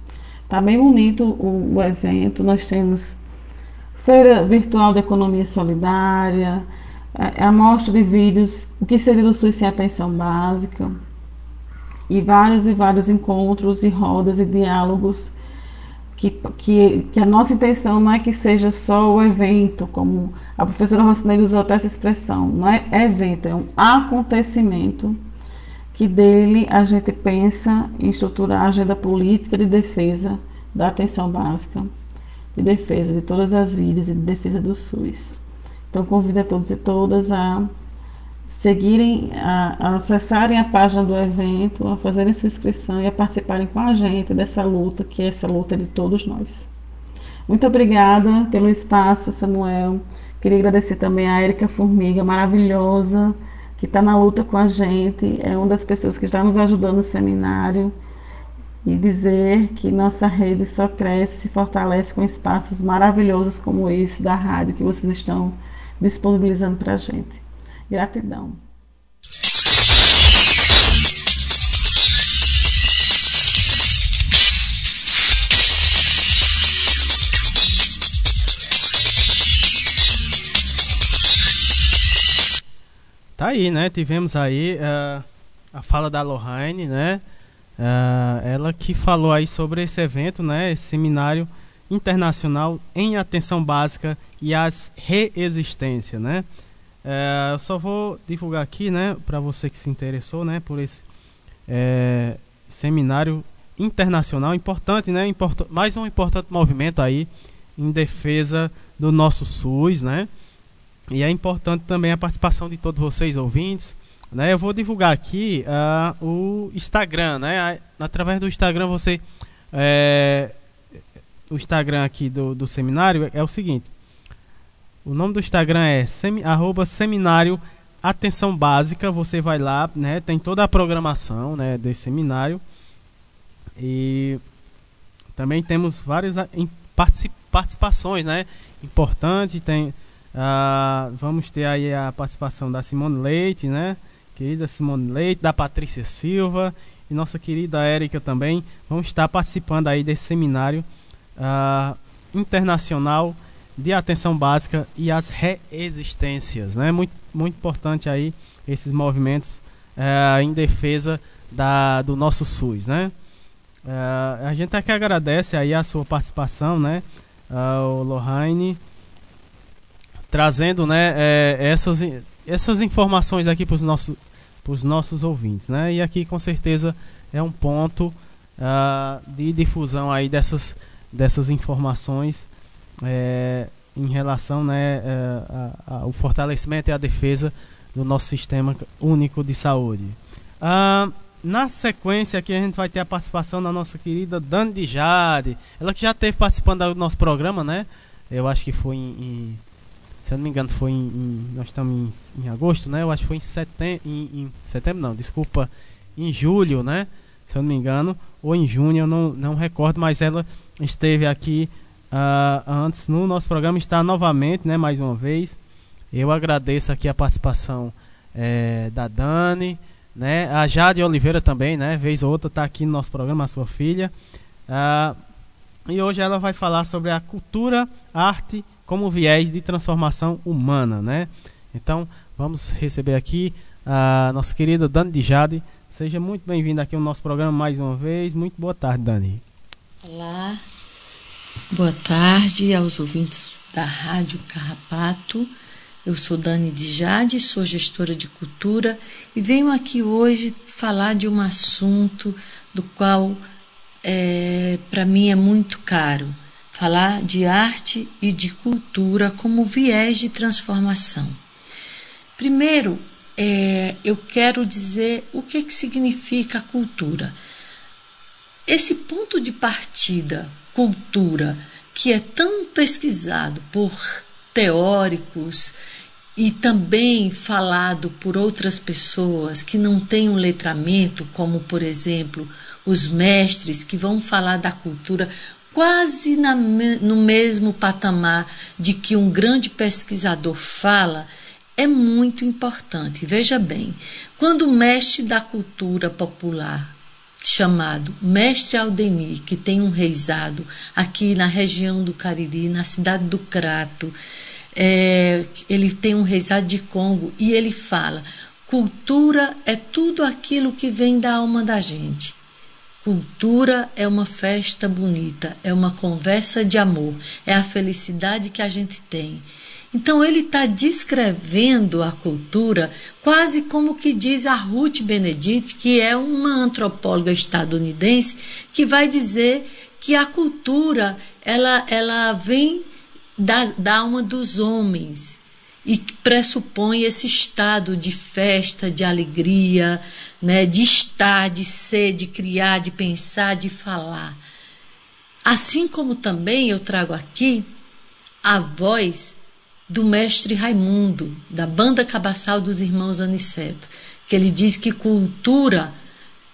[0.44, 2.44] Está bem bonito o, o evento.
[2.44, 3.16] Nós temos
[3.94, 6.64] feira virtual de economia solidária,
[7.14, 10.90] é, é a mostra de vídeos, o que seria do SUS sem atenção básica,
[12.10, 15.32] e vários e vários encontros e rodas e diálogos
[16.16, 20.66] que, que, que a nossa intenção não é que seja só o evento, como a
[20.66, 25.16] professora Rocinelli usou até essa expressão, não é evento, é um acontecimento
[25.94, 30.40] que dele a gente pensa em estruturar a agenda política de defesa
[30.74, 31.84] da atenção básica,
[32.56, 35.38] de defesa de todas as vidas e de defesa do SUS.
[35.90, 37.64] Então convido a todos e todas a
[38.48, 43.68] seguirem, a, a, acessarem a página do evento, a fazerem sua inscrição e a participarem
[43.68, 46.70] com a gente dessa luta, que é essa luta de todos nós.
[47.48, 50.00] Muito obrigada pelo espaço, Samuel.
[50.42, 53.36] Queria agradecer também a Érica Formiga, maravilhosa,
[53.78, 56.98] que está na luta com a gente, é uma das pessoas que está nos ajudando
[56.98, 57.92] no seminário.
[58.86, 64.36] E dizer que nossa rede só cresce, se fortalece com espaços maravilhosos como esse da
[64.36, 65.54] rádio que vocês estão
[66.00, 67.45] disponibilizando para a gente.
[67.90, 68.56] Gratidão.
[83.38, 83.90] Tá aí, né?
[83.90, 85.24] Tivemos aí uh,
[85.74, 87.22] a fala da Lohane, né?
[87.78, 90.72] Uh, ela que falou aí sobre esse evento, né?
[90.72, 91.48] Esse seminário
[91.92, 96.46] internacional em atenção básica e as reexistências, né?
[97.08, 101.04] É, eu só vou divulgar aqui, né, para você que se interessou, né, por esse
[101.68, 102.36] é,
[102.68, 103.44] seminário
[103.78, 107.28] internacional importante, né, import mais um importante movimento aí
[107.78, 110.28] em defesa do nosso SUS, né,
[111.12, 113.96] e é importante também a participação de todos vocês ouvintes,
[114.32, 119.22] né, eu vou divulgar aqui uh, o Instagram, né, através do Instagram você,
[119.72, 120.50] é,
[121.52, 123.86] o Instagram aqui do, do seminário é o seguinte,
[125.06, 126.06] o nome do Instagram é
[126.44, 127.62] arroba seminário
[128.02, 129.12] Atenção Básica.
[129.12, 130.20] Você vai lá, né?
[130.20, 132.60] Tem toda a programação né, desse seminário.
[133.78, 134.40] E
[135.36, 136.36] também temos várias
[137.52, 138.46] participações, né?
[138.84, 139.94] Importante, tem...
[140.34, 143.96] Uh, vamos ter aí a participação da Simone Leite, né?
[144.36, 146.76] Querida Simone Leite, da Patrícia Silva
[147.10, 150.84] e nossa querida Érica também vão estar participando aí desse seminário
[151.38, 151.98] uh,
[152.34, 153.36] internacional
[153.78, 156.92] de atenção básica e as reexistências, né?
[156.92, 158.34] Muito, muito importante aí
[158.68, 159.62] esses movimentos
[159.98, 161.20] é, em defesa
[161.52, 163.12] da, do nosso SUS, né?
[163.86, 167.04] É, a gente aqui agradece aí a sua participação, né?
[167.50, 168.76] Uh, o Lohane
[170.32, 171.14] trazendo, né?
[171.16, 172.02] É, essas
[172.48, 174.16] essas informações aqui para os nossos,
[174.84, 175.94] nossos ouvintes, né?
[175.94, 176.96] E aqui com certeza
[177.34, 180.76] é um ponto uh, de difusão aí dessas,
[181.12, 182.48] dessas informações
[183.04, 187.52] é, em relação né, uh, ao fortalecimento e a defesa
[187.96, 190.04] do nosso sistema único de saúde.
[190.62, 191.14] Uh,
[191.44, 195.58] na sequência aqui a gente vai ter a participação da nossa querida Dani de Jade.
[195.80, 197.86] Ela que já esteve participando do nosso programa, né?
[198.30, 199.60] Eu acho que foi em, em
[200.26, 203.04] se eu não me engano foi em, em nós estamos em, em, agosto, né?
[203.04, 205.70] Eu acho que foi em setembro, em, setembro não, desculpa,
[206.18, 207.08] em julho, né?
[207.46, 210.44] Se eu não me engano, ou em junho, eu não, não recordo, mas ela
[210.82, 211.70] esteve aqui
[212.12, 214.78] uh, antes no nosso programa, está novamente, né?
[214.78, 215.60] Mais uma vez.
[216.12, 217.92] Eu agradeço aqui a participação
[218.34, 219.78] é, da Dani,
[220.16, 220.50] né?
[220.52, 221.98] A Jade Oliveira também, né?
[221.98, 224.12] Vez ou outra está aqui no nosso programa, a sua filha.
[224.70, 225.16] Uh,
[225.88, 231.28] e hoje ela vai falar sobre a cultura, arte como viés de transformação humana, né?
[231.74, 232.08] Então
[232.38, 233.54] vamos receber aqui
[233.86, 235.64] a nossa querida Dani de Jade.
[235.90, 238.34] Seja muito bem-vinda aqui ao nosso programa mais uma vez.
[238.34, 239.42] Muito boa tarde, Dani.
[240.08, 240.56] Olá,
[241.72, 245.48] boa tarde aos ouvintes da Rádio Carrapato.
[246.06, 248.98] Eu sou Dani de Jade, sou gestora de cultura
[249.36, 252.36] e venho aqui hoje falar de um assunto
[252.74, 253.36] do qual
[254.04, 256.34] é, para mim é muito caro.
[256.72, 261.28] Falar de arte e de cultura como viés de transformação.
[262.38, 263.00] Primeiro,
[263.38, 267.34] é, eu quero dizer o que, que significa cultura.
[268.68, 271.58] Esse ponto de partida, cultura,
[271.94, 273.92] que é tão pesquisado por
[274.54, 275.72] teóricos
[276.38, 282.48] e também falado por outras pessoas que não têm um letramento, como por exemplo
[282.86, 285.30] os mestres que vão falar da cultura
[285.74, 291.28] quase na, no mesmo patamar de que um grande pesquisador fala,
[291.76, 293.26] é muito importante.
[293.26, 293.94] Veja bem,
[294.38, 296.95] quando o mestre da cultura popular,
[297.48, 300.66] chamado Mestre Aldeni, que tem um reizado
[300.96, 304.12] aqui na região do Cariri, na cidade do Crato,
[304.76, 308.24] é, ele tem um reisado de Congo e ele fala:
[308.66, 312.34] cultura é tudo aquilo que vem da alma da gente.
[313.04, 317.14] Cultura é uma festa bonita, é uma conversa de amor,
[317.46, 319.40] é a felicidade que a gente tem.
[319.96, 322.92] Então ele está descrevendo a cultura
[323.22, 328.36] quase como que diz a Ruth Benedict, que é uma antropóloga estadunidense,
[328.74, 329.66] que vai dizer
[330.02, 332.84] que a cultura ela, ela vem
[333.38, 335.40] da, da alma dos homens
[335.86, 340.02] e pressupõe esse estado de festa, de alegria,
[340.42, 344.38] né, de estar, de ser, de criar, de pensar, de falar.
[345.42, 347.64] Assim como também eu trago aqui
[348.44, 349.35] a voz
[349.88, 353.88] do mestre Raimundo, da banda cabaçal dos irmãos Aniceto,
[354.28, 355.94] que ele diz que cultura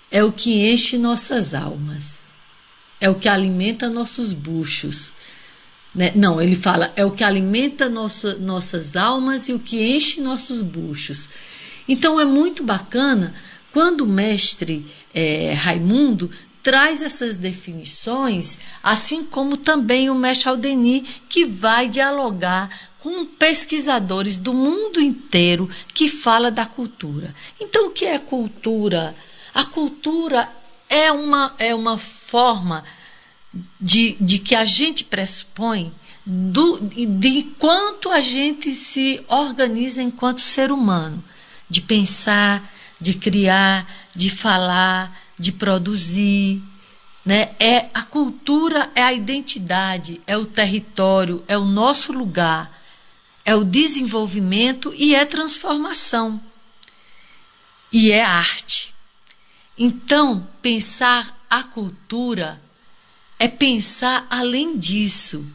[0.09, 2.19] é o que enche nossas almas,
[2.99, 5.13] é o que alimenta nossos buchos,
[5.93, 6.11] né?
[6.15, 10.61] Não, ele fala, é o que alimenta nossa, nossas almas e o que enche nossos
[10.61, 11.29] buchos.
[11.87, 13.33] Então é muito bacana
[13.71, 16.29] quando o mestre é, Raimundo
[16.63, 22.69] traz essas definições, assim como também o mestre Aldeni, que vai dialogar
[23.01, 27.33] com pesquisadores do mundo inteiro que fala da cultura.
[27.59, 29.15] Então, o que é cultura?
[29.53, 30.49] A cultura
[30.87, 32.83] é uma, é uma forma
[33.79, 35.91] de, de que a gente pressupõe
[36.25, 41.23] do, de quanto a gente se organiza enquanto ser humano,
[41.67, 46.61] de pensar, de criar, de falar, de produzir.
[47.25, 47.49] Né?
[47.59, 52.80] É a cultura é a identidade, é o território, é o nosso lugar,
[53.45, 56.41] é o desenvolvimento e é transformação.
[57.91, 58.93] E é arte.
[59.77, 62.61] Então, pensar a cultura
[63.39, 65.45] é pensar além disso.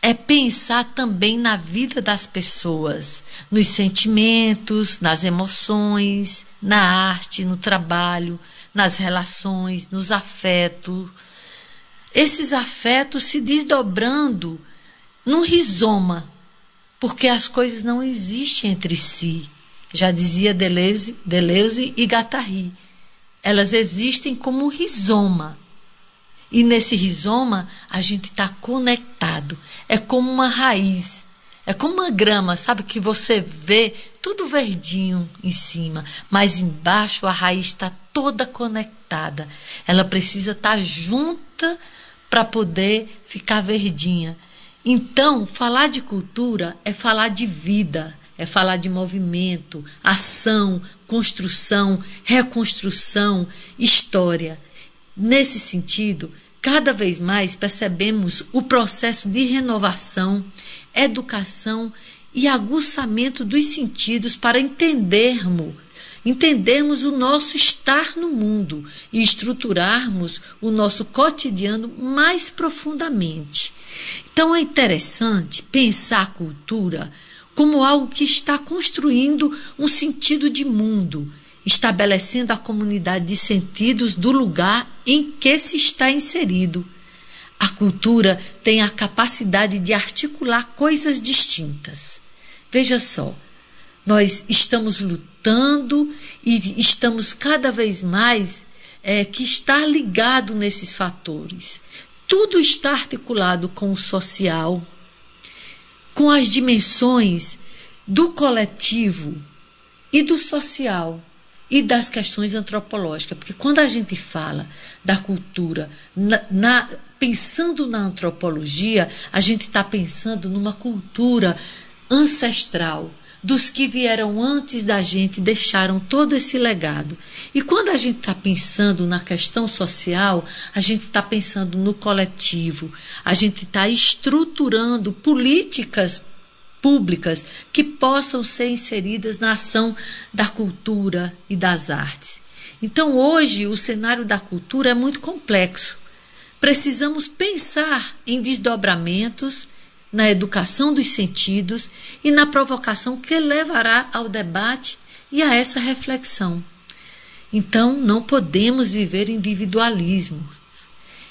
[0.00, 8.38] É pensar também na vida das pessoas, nos sentimentos, nas emoções, na arte, no trabalho,
[8.72, 11.10] nas relações, nos afetos.
[12.14, 14.56] Esses afetos se desdobrando
[15.26, 16.30] num rizoma,
[17.00, 19.48] porque as coisas não existem entre si.
[19.92, 22.72] Já dizia Deleuze, Deleuze e Guattari.
[23.42, 25.58] Elas existem como um rizoma
[26.50, 29.58] e nesse rizoma a gente está conectado.
[29.88, 31.26] É como uma raiz.
[31.66, 32.82] É como uma grama, sabe?
[32.82, 39.46] Que você vê tudo verdinho em cima, mas embaixo a raiz está toda conectada.
[39.86, 41.78] Ela precisa estar tá junta
[42.30, 44.36] para poder ficar verdinha.
[44.90, 53.46] Então, falar de cultura é falar de vida, é falar de movimento, ação, construção, reconstrução,
[53.78, 54.58] história.
[55.14, 56.30] Nesse sentido,
[56.62, 60.42] cada vez mais percebemos o processo de renovação,
[60.94, 61.92] educação
[62.32, 65.74] e aguçamento dos sentidos para entendermos
[66.24, 68.82] entendermos o nosso estar no mundo
[69.12, 73.72] e estruturarmos o nosso cotidiano mais profundamente.
[74.32, 77.10] Então é interessante pensar a cultura
[77.54, 81.30] como algo que está construindo um sentido de mundo,
[81.66, 86.86] estabelecendo a comunidade de sentidos do lugar em que se está inserido.
[87.58, 92.22] A cultura tem a capacidade de articular coisas distintas.
[92.70, 93.36] Veja só,
[94.06, 98.64] nós estamos lutando e estamos cada vez mais
[99.02, 101.80] é, que estar ligado nesses fatores.
[102.28, 104.86] Tudo está articulado com o social,
[106.14, 107.58] com as dimensões
[108.06, 109.34] do coletivo
[110.12, 111.20] e do social
[111.70, 114.66] e das questões antropológicas, porque quando a gente fala
[115.04, 116.88] da cultura na, na
[117.18, 121.58] pensando na antropologia, a gente está pensando numa cultura
[122.08, 123.10] ancestral,
[123.48, 127.16] dos que vieram antes da gente deixaram todo esse legado.
[127.54, 130.44] E quando a gente está pensando na questão social,
[130.74, 132.92] a gente está pensando no coletivo,
[133.24, 136.26] a gente está estruturando políticas
[136.82, 137.42] públicas
[137.72, 139.96] que possam ser inseridas na ação
[140.30, 142.42] da cultura e das artes.
[142.82, 145.96] Então, hoje, o cenário da cultura é muito complexo.
[146.60, 149.66] Precisamos pensar em desdobramentos
[150.12, 151.90] na educação dos sentidos
[152.24, 154.98] e na provocação que levará ao debate
[155.30, 156.62] e a essa reflexão.
[157.52, 160.46] Então, não podemos viver individualismo.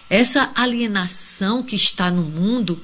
[0.09, 2.81] Essa alienação que está no mundo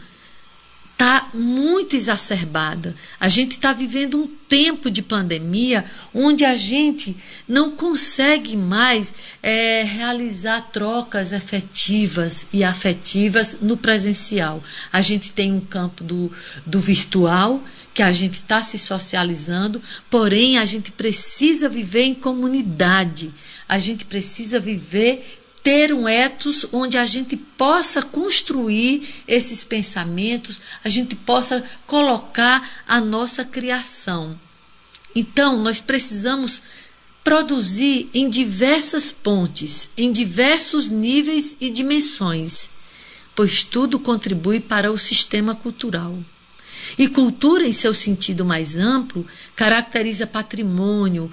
[0.94, 2.96] está muito exacerbada.
[3.20, 5.84] A gente está vivendo um tempo de pandemia
[6.14, 7.16] onde a gente
[7.48, 14.64] não consegue mais é, realizar trocas efetivas e afetivas no presencial.
[14.92, 16.32] A gente tem um campo do,
[16.66, 17.62] do virtual
[17.94, 23.34] que a gente está se socializando, porém a gente precisa viver em comunidade.
[23.68, 30.90] A gente precisa viver ter um ethos onde a gente possa construir esses pensamentos, a
[30.90, 34.38] gente possa colocar a nossa criação.
[35.16, 36.62] Então, nós precisamos
[37.24, 42.70] produzir em diversas pontes, em diversos níveis e dimensões,
[43.34, 46.18] pois tudo contribui para o sistema cultural.
[46.98, 49.26] E cultura, em seu sentido mais amplo,
[49.56, 51.32] caracteriza patrimônio,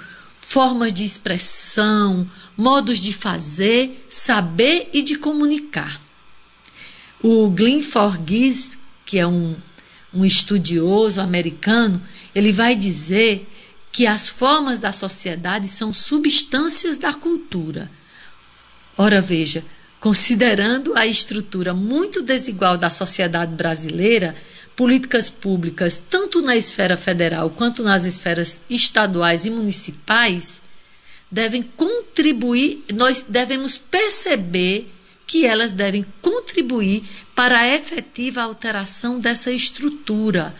[0.50, 6.00] formas de expressão, modos de fazer, saber e de comunicar.
[7.22, 9.54] O Glenn Forgis, que é um,
[10.12, 12.02] um estudioso americano,
[12.34, 13.48] ele vai dizer
[13.92, 17.88] que as formas da sociedade são substâncias da cultura.
[18.98, 19.64] Ora, veja,
[20.00, 24.34] considerando a estrutura muito desigual da sociedade brasileira,
[24.76, 30.62] políticas públicas, tanto na esfera federal quanto nas esferas estaduais e municipais,
[31.30, 34.90] devem contribuir, nós devemos perceber
[35.26, 37.04] que elas devem contribuir
[37.36, 40.54] para a efetiva alteração dessa estrutura.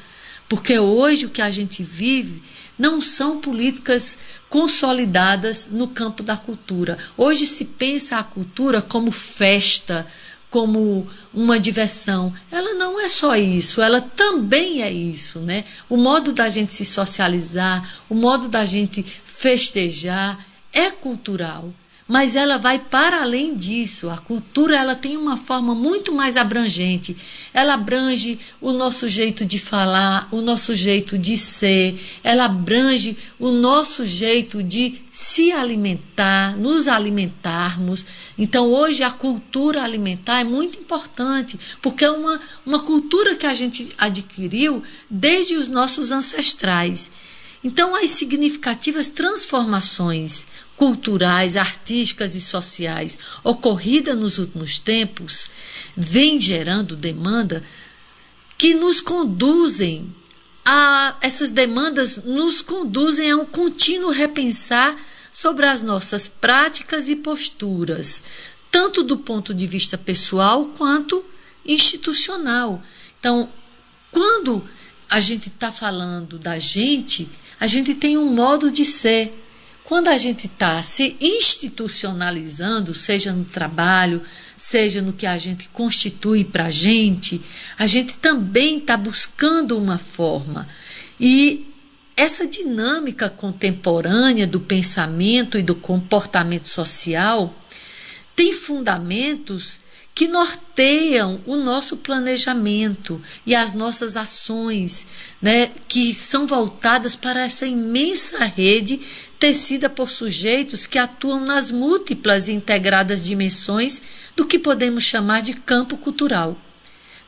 [0.48, 2.42] Porque hoje o que a gente vive
[2.78, 4.16] não são políticas
[4.48, 6.96] consolidadas no campo da cultura.
[7.16, 10.06] Hoje se pensa a cultura como festa,
[10.50, 12.32] como uma diversão.
[12.50, 15.64] Ela não é só isso, ela também é isso, né?
[15.88, 21.72] O modo da gente se socializar, o modo da gente festejar é cultural
[22.10, 24.10] mas ela vai para além disso.
[24.10, 27.16] A cultura ela tem uma forma muito mais abrangente.
[27.54, 33.52] Ela abrange o nosso jeito de falar, o nosso jeito de ser, ela abrange o
[33.52, 38.04] nosso jeito de se alimentar, nos alimentarmos.
[38.36, 43.54] Então, hoje a cultura alimentar é muito importante, porque é uma, uma cultura que a
[43.54, 47.08] gente adquiriu desde os nossos ancestrais.
[47.62, 50.44] Então, as significativas transformações
[50.80, 55.50] culturais, artísticas e sociais ocorridas nos últimos tempos
[55.94, 57.62] vêm gerando demanda
[58.56, 60.10] que nos conduzem
[60.64, 64.96] a essas demandas nos conduzem a um contínuo repensar
[65.30, 68.22] sobre as nossas práticas e posturas,
[68.70, 71.22] tanto do ponto de vista pessoal quanto
[71.62, 72.82] institucional.
[73.18, 73.50] Então,
[74.10, 74.66] quando
[75.10, 77.28] a gente está falando da gente,
[77.60, 79.36] a gente tem um modo de ser
[79.90, 84.22] quando a gente está se institucionalizando, seja no trabalho,
[84.56, 87.40] seja no que a gente constitui para a gente,
[87.76, 90.68] a gente também está buscando uma forma.
[91.18, 91.66] E
[92.16, 97.52] essa dinâmica contemporânea do pensamento e do comportamento social
[98.40, 99.80] tem fundamentos
[100.14, 105.06] que norteiam o nosso planejamento e as nossas ações,
[105.42, 108.98] né, que são voltadas para essa imensa rede
[109.38, 114.00] tecida por sujeitos que atuam nas múltiplas e integradas dimensões
[114.34, 116.56] do que podemos chamar de campo cultural.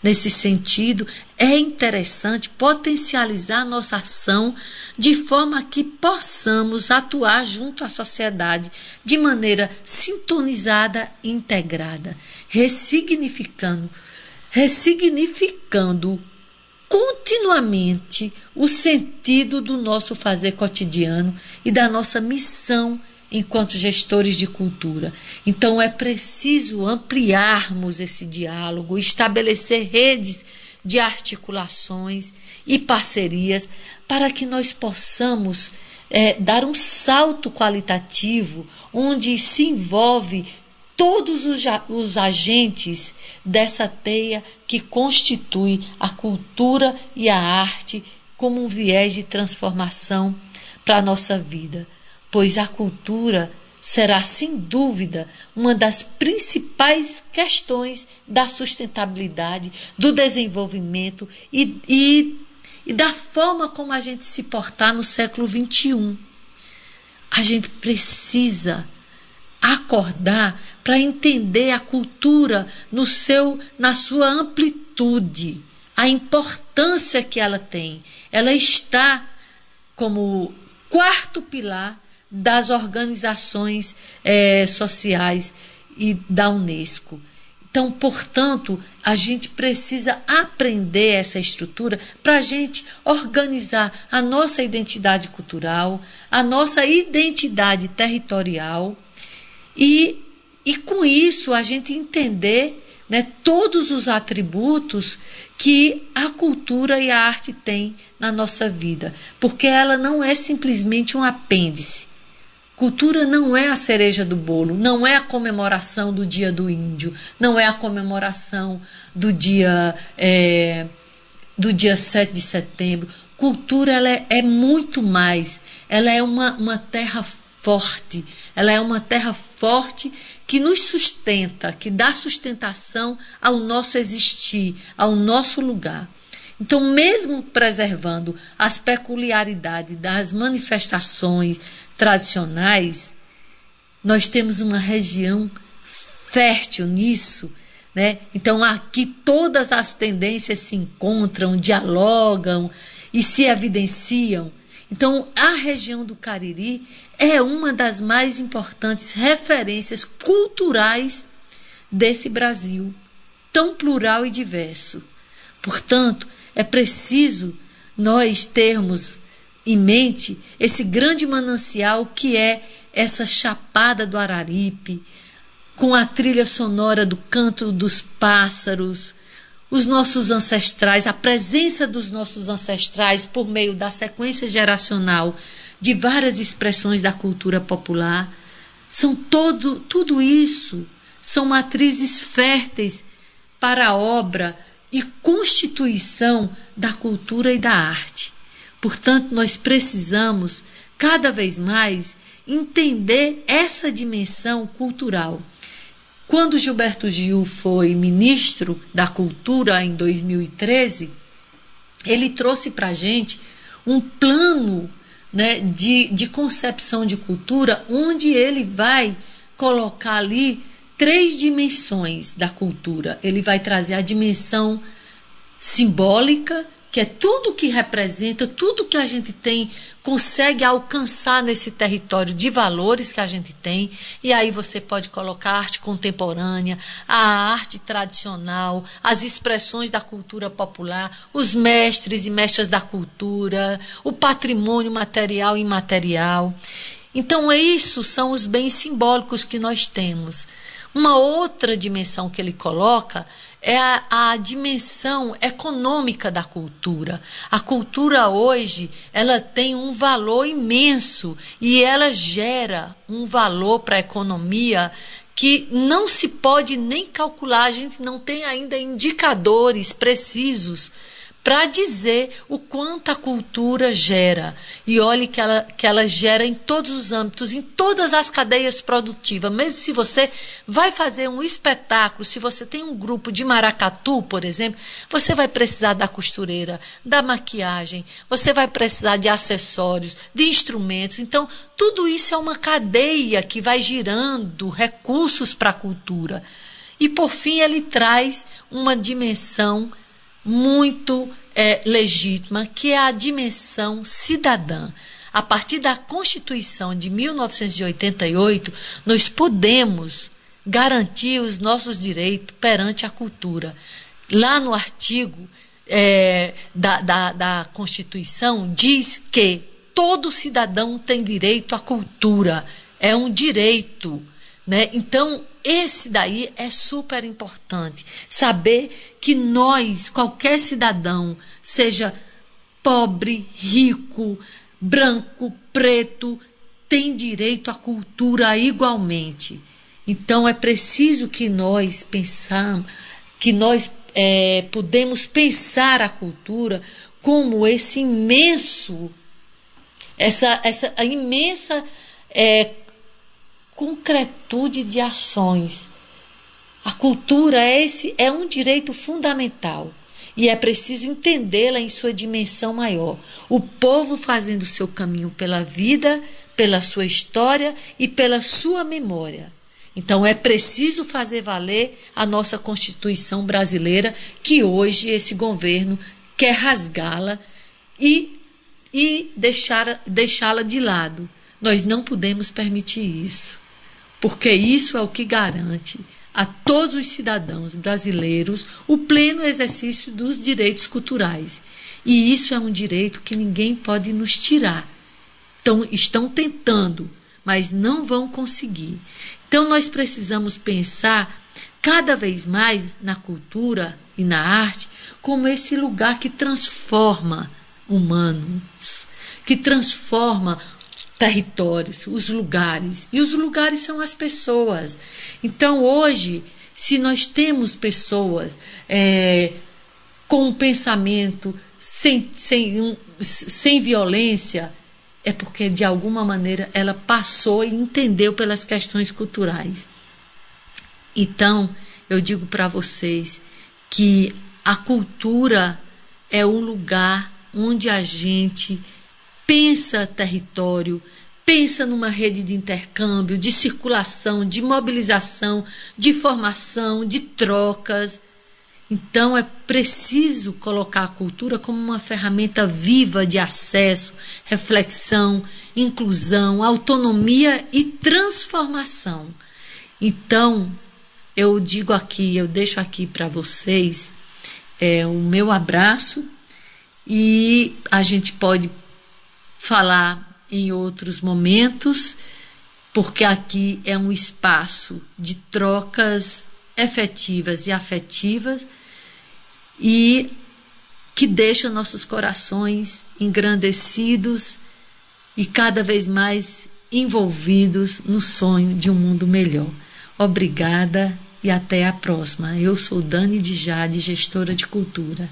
[0.02, 1.06] Nesse sentido,
[1.38, 4.52] é interessante potencializar nossa ação
[4.98, 8.70] de forma que possamos atuar junto à sociedade
[9.04, 12.16] de maneira sintonizada e integrada,
[12.48, 13.88] ressignificando,
[14.50, 16.18] ressignificando
[16.88, 21.34] continuamente o sentido do nosso fazer cotidiano
[21.64, 23.00] e da nossa missão
[23.32, 25.12] enquanto gestores de cultura.
[25.46, 30.44] Então é preciso ampliarmos esse diálogo, estabelecer redes
[30.84, 32.32] de articulações
[32.66, 33.68] e parcerias
[34.06, 35.72] para que nós possamos
[36.10, 40.44] é, dar um salto qualitativo onde se envolve
[40.94, 43.14] todos os, os agentes
[43.44, 48.04] dessa teia que constitui a cultura e a arte
[48.36, 50.34] como um viés de transformação
[50.84, 51.86] para a nossa vida
[52.32, 61.78] pois a cultura será, sem dúvida, uma das principais questões da sustentabilidade, do desenvolvimento e,
[61.86, 62.38] e,
[62.86, 66.16] e da forma como a gente se portar no século XXI.
[67.30, 68.88] A gente precisa
[69.60, 75.60] acordar para entender a cultura no seu na sua amplitude,
[75.96, 78.02] a importância que ela tem.
[78.30, 79.28] Ela está
[79.94, 80.54] como
[80.88, 82.01] quarto pilar
[82.34, 83.94] das organizações
[84.24, 85.52] é, sociais
[85.98, 87.20] e da Unesco.
[87.70, 95.28] Então, portanto, a gente precisa aprender essa estrutura para a gente organizar a nossa identidade
[95.28, 96.00] cultural,
[96.30, 98.96] a nossa identidade territorial
[99.76, 100.22] e,
[100.64, 105.18] e com isso a gente entender né, todos os atributos
[105.56, 111.16] que a cultura e a arte têm na nossa vida, porque ela não é simplesmente
[111.16, 112.11] um apêndice
[112.82, 117.14] Cultura não é a cereja do bolo, não é a comemoração do dia do índio,
[117.38, 118.80] não é a comemoração
[119.14, 120.88] do dia, é,
[121.56, 123.08] do dia 7 de setembro.
[123.36, 128.24] Cultura ela é, é muito mais, ela é uma, uma terra forte,
[128.56, 130.12] ela é uma terra forte
[130.44, 136.10] que nos sustenta, que dá sustentação ao nosso existir, ao nosso lugar.
[136.60, 141.58] Então, mesmo preservando as peculiaridades das manifestações
[141.96, 143.12] tradicionais,
[144.02, 145.50] nós temos uma região
[145.84, 147.52] fértil nisso.
[147.94, 148.18] Né?
[148.34, 152.70] Então, aqui todas as tendências se encontram, dialogam
[153.12, 154.50] e se evidenciam.
[154.90, 156.86] Então, a região do Cariri
[157.18, 161.24] é uma das mais importantes referências culturais
[161.90, 162.94] desse Brasil,
[163.52, 165.02] tão plural e diverso.
[165.60, 167.56] Portanto, é preciso
[167.96, 169.20] nós termos
[169.64, 172.62] em mente esse grande manancial que é
[172.92, 175.02] essa chapada do Araripe,
[175.76, 179.14] com a trilha sonora do canto dos pássaros,
[179.70, 185.34] os nossos ancestrais, a presença dos nossos ancestrais por meio da sequência geracional
[185.80, 188.32] de várias expressões da cultura popular,
[188.90, 190.86] são todo tudo isso
[191.22, 193.04] são matrizes férteis
[193.60, 194.58] para a obra
[194.92, 198.32] e constituição da cultura e da arte.
[198.80, 200.62] Portanto, nós precisamos
[200.98, 202.16] cada vez mais
[202.46, 205.40] entender essa dimensão cultural.
[206.28, 211.10] Quando Gilberto Gil foi ministro da Cultura em 2013,
[212.04, 213.38] ele trouxe para a gente
[213.86, 214.90] um plano
[215.32, 219.16] né, de, de concepção de cultura, onde ele vai
[219.56, 220.62] colocar ali
[221.02, 223.18] três dimensões da cultura.
[223.24, 224.80] Ele vai trazer a dimensão
[225.58, 229.68] simbólica, que é tudo que representa, tudo que a gente tem,
[230.00, 233.90] consegue alcançar nesse território de valores que a gente tem.
[234.22, 240.48] E aí você pode colocar a arte contemporânea, a arte tradicional, as expressões da cultura
[240.48, 246.54] popular, os mestres e mestras da cultura, o patrimônio material e imaterial.
[247.12, 250.46] Então, isso são os bens simbólicos que nós temos.
[250.94, 253.26] Uma outra dimensão que ele coloca
[253.62, 257.22] é a, a, dimensão econômica da cultura.
[257.50, 264.00] A cultura hoje ela tem um valor imenso e ela gera um valor para a
[264.00, 264.92] economia
[265.34, 267.64] que não se pode nem calcular.
[267.64, 270.90] A gente não tem ainda indicadores precisos
[271.42, 274.56] para dizer o quanto a cultura gera.
[274.86, 278.80] E olhe que ela, que ela gera em todos os âmbitos, em todas as cadeias
[278.80, 279.50] produtivas.
[279.50, 280.30] Mesmo se você
[280.66, 285.48] vai fazer um espetáculo, se você tem um grupo de maracatu, por exemplo, você vai
[285.48, 291.18] precisar da costureira, da maquiagem, você vai precisar de acessórios, de instrumentos.
[291.18, 296.42] Então, tudo isso é uma cadeia que vai girando recursos para a cultura.
[297.00, 299.90] E, por fim, ele traz uma dimensão
[300.44, 304.90] muito é, legítima, que é a dimensão cidadã.
[305.32, 308.72] A partir da Constituição de 1988,
[309.06, 310.30] nós podemos
[310.66, 313.74] garantir os nossos direitos perante a cultura.
[314.30, 315.48] Lá no artigo
[315.86, 319.62] é, da, da, da Constituição, diz que
[319.94, 322.64] todo cidadão tem direito à cultura.
[323.00, 324.20] É um direito.
[324.66, 324.90] Né?
[324.92, 328.04] Então, esse daí é super importante.
[328.28, 332.14] Saber que nós, qualquer cidadão, seja
[332.82, 334.38] pobre, rico,
[334.80, 336.38] branco, preto,
[336.88, 339.60] tem direito à cultura igualmente.
[340.06, 342.90] Então é preciso que nós pensamos,
[343.38, 346.82] que nós é, podemos pensar a cultura
[347.22, 349.08] como esse imenso,
[350.18, 351.84] essa, essa imensa
[352.28, 352.64] é,
[353.82, 355.88] concretude de ações.
[356.84, 359.92] A cultura é, esse, é um direito fundamental
[360.36, 363.18] e é preciso entendê-la em sua dimensão maior.
[363.48, 366.22] O povo fazendo seu caminho pela vida,
[366.54, 369.52] pela sua história e pela sua memória.
[369.96, 374.14] Então é preciso fazer valer a nossa Constituição brasileira,
[374.44, 375.98] que hoje esse governo
[376.36, 377.36] quer rasgá-la
[377.98, 378.40] e,
[378.94, 381.28] e deixá-la deixá de lado.
[381.60, 383.60] Nós não podemos permitir isso
[384.22, 385.98] porque isso é o que garante
[386.32, 391.60] a todos os cidadãos brasileiros o pleno exercício dos direitos culturais.
[392.06, 394.88] E isso é um direito que ninguém pode nos tirar.
[395.60, 397.10] Então, estão tentando,
[397.44, 398.96] mas não vão conseguir.
[399.48, 401.42] Então, nós precisamos pensar
[401.82, 404.88] cada vez mais na cultura e na arte
[405.20, 407.50] como esse lugar que transforma
[407.88, 409.08] humanos,
[409.44, 410.58] que transforma
[411.22, 413.06] territórios, os lugares.
[413.12, 414.98] E os lugares são as pessoas.
[415.40, 416.42] Então, hoje,
[416.74, 418.56] se nós temos pessoas
[418.88, 419.52] é,
[420.26, 424.72] com um pensamento sem, sem, sem violência,
[425.24, 429.86] é porque, de alguma maneira, ela passou e entendeu pelas questões culturais.
[431.14, 431.70] Então,
[432.10, 433.40] eu digo para vocês
[433.88, 434.34] que
[434.64, 435.80] a cultura
[436.28, 438.80] é um lugar onde a gente
[439.52, 441.02] pensa território,
[441.44, 445.62] pensa numa rede de intercâmbio, de circulação, de mobilização,
[445.94, 448.18] de formação, de trocas.
[448.90, 454.14] Então é preciso colocar a cultura como uma ferramenta viva de acesso,
[454.46, 455.42] reflexão,
[455.76, 459.26] inclusão, autonomia e transformação.
[460.00, 460.72] Então,
[461.36, 464.12] eu digo aqui, eu deixo aqui para vocês
[464.80, 466.24] é, o meu abraço
[467.06, 468.70] e a gente pode
[469.62, 472.16] falar em outros momentos,
[472.92, 476.42] porque aqui é um espaço de trocas
[476.76, 478.66] efetivas e afetivas
[479.78, 480.32] e
[481.14, 484.58] que deixa nossos corações engrandecidos
[485.36, 489.70] e cada vez mais envolvidos no sonho de um mundo melhor.
[490.18, 492.58] Obrigada e até a próxima.
[492.58, 495.30] Eu sou Dani de Jade, gestora de cultura.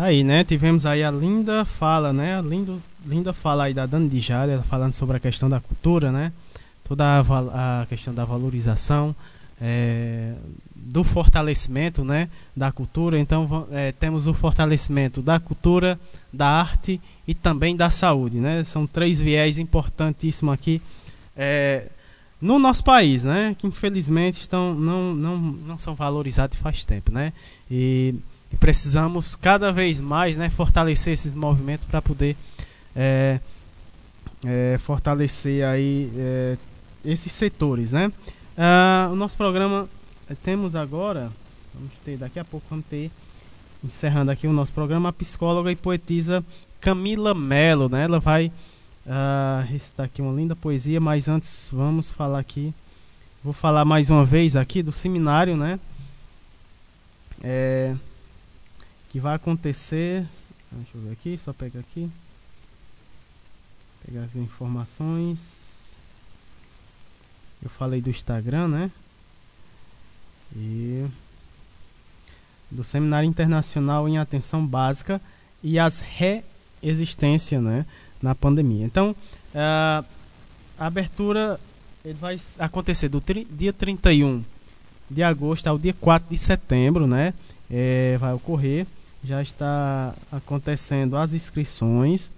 [0.00, 0.42] Tá aí, né?
[0.44, 2.38] Tivemos aí a linda fala, né?
[2.38, 6.10] A lindo, linda fala aí da Dani de Jade, falando sobre a questão da cultura,
[6.10, 6.32] né?
[6.82, 9.14] Toda a, a questão da valorização,
[9.60, 10.32] é,
[10.74, 12.30] do fortalecimento, né?
[12.56, 13.18] Da cultura.
[13.18, 16.00] Então, é, temos o fortalecimento da cultura,
[16.32, 16.98] da arte
[17.28, 18.64] e também da saúde, né?
[18.64, 20.80] São três viés importantíssimos aqui
[21.36, 21.88] é,
[22.40, 23.54] no nosso país, né?
[23.58, 27.34] Que infelizmente estão, não, não, não são valorizados faz tempo, né?
[27.70, 28.14] E
[28.52, 32.36] e precisamos cada vez mais né, fortalecer esses movimentos para poder
[32.94, 33.40] é,
[34.44, 36.56] é, fortalecer aí é,
[37.04, 38.12] esses setores, né?
[38.56, 39.88] Ah, o nosso programa
[40.28, 41.30] é, temos agora,
[41.74, 43.10] vamos ter daqui a pouco vamos ter
[43.82, 46.44] encerrando aqui o nosso programa a psicóloga e poetisa
[46.80, 48.04] Camila Melo, né?
[48.04, 48.52] Ela vai
[49.06, 52.74] uh, recitar aqui uma linda poesia, mas antes vamos falar aqui,
[53.42, 55.78] vou falar mais uma vez aqui do seminário, né?
[57.42, 57.94] É,
[59.10, 60.24] que vai acontecer.
[60.72, 62.08] Deixa eu ver aqui, só pegar aqui.
[64.06, 65.94] Pegar as informações.
[67.62, 68.90] Eu falei do Instagram, né?
[70.56, 71.06] E
[72.70, 75.20] do Seminário Internacional em Atenção Básica
[75.62, 77.84] e as reexistências né,
[78.22, 78.84] na pandemia.
[78.86, 79.14] Então,
[79.52, 80.04] a
[80.78, 81.60] abertura
[82.04, 84.42] ele vai acontecer do dia 31
[85.10, 87.34] de agosto ao dia 4 de setembro, né?
[87.70, 88.86] É, vai ocorrer.
[89.22, 92.30] Já está acontecendo as inscrições.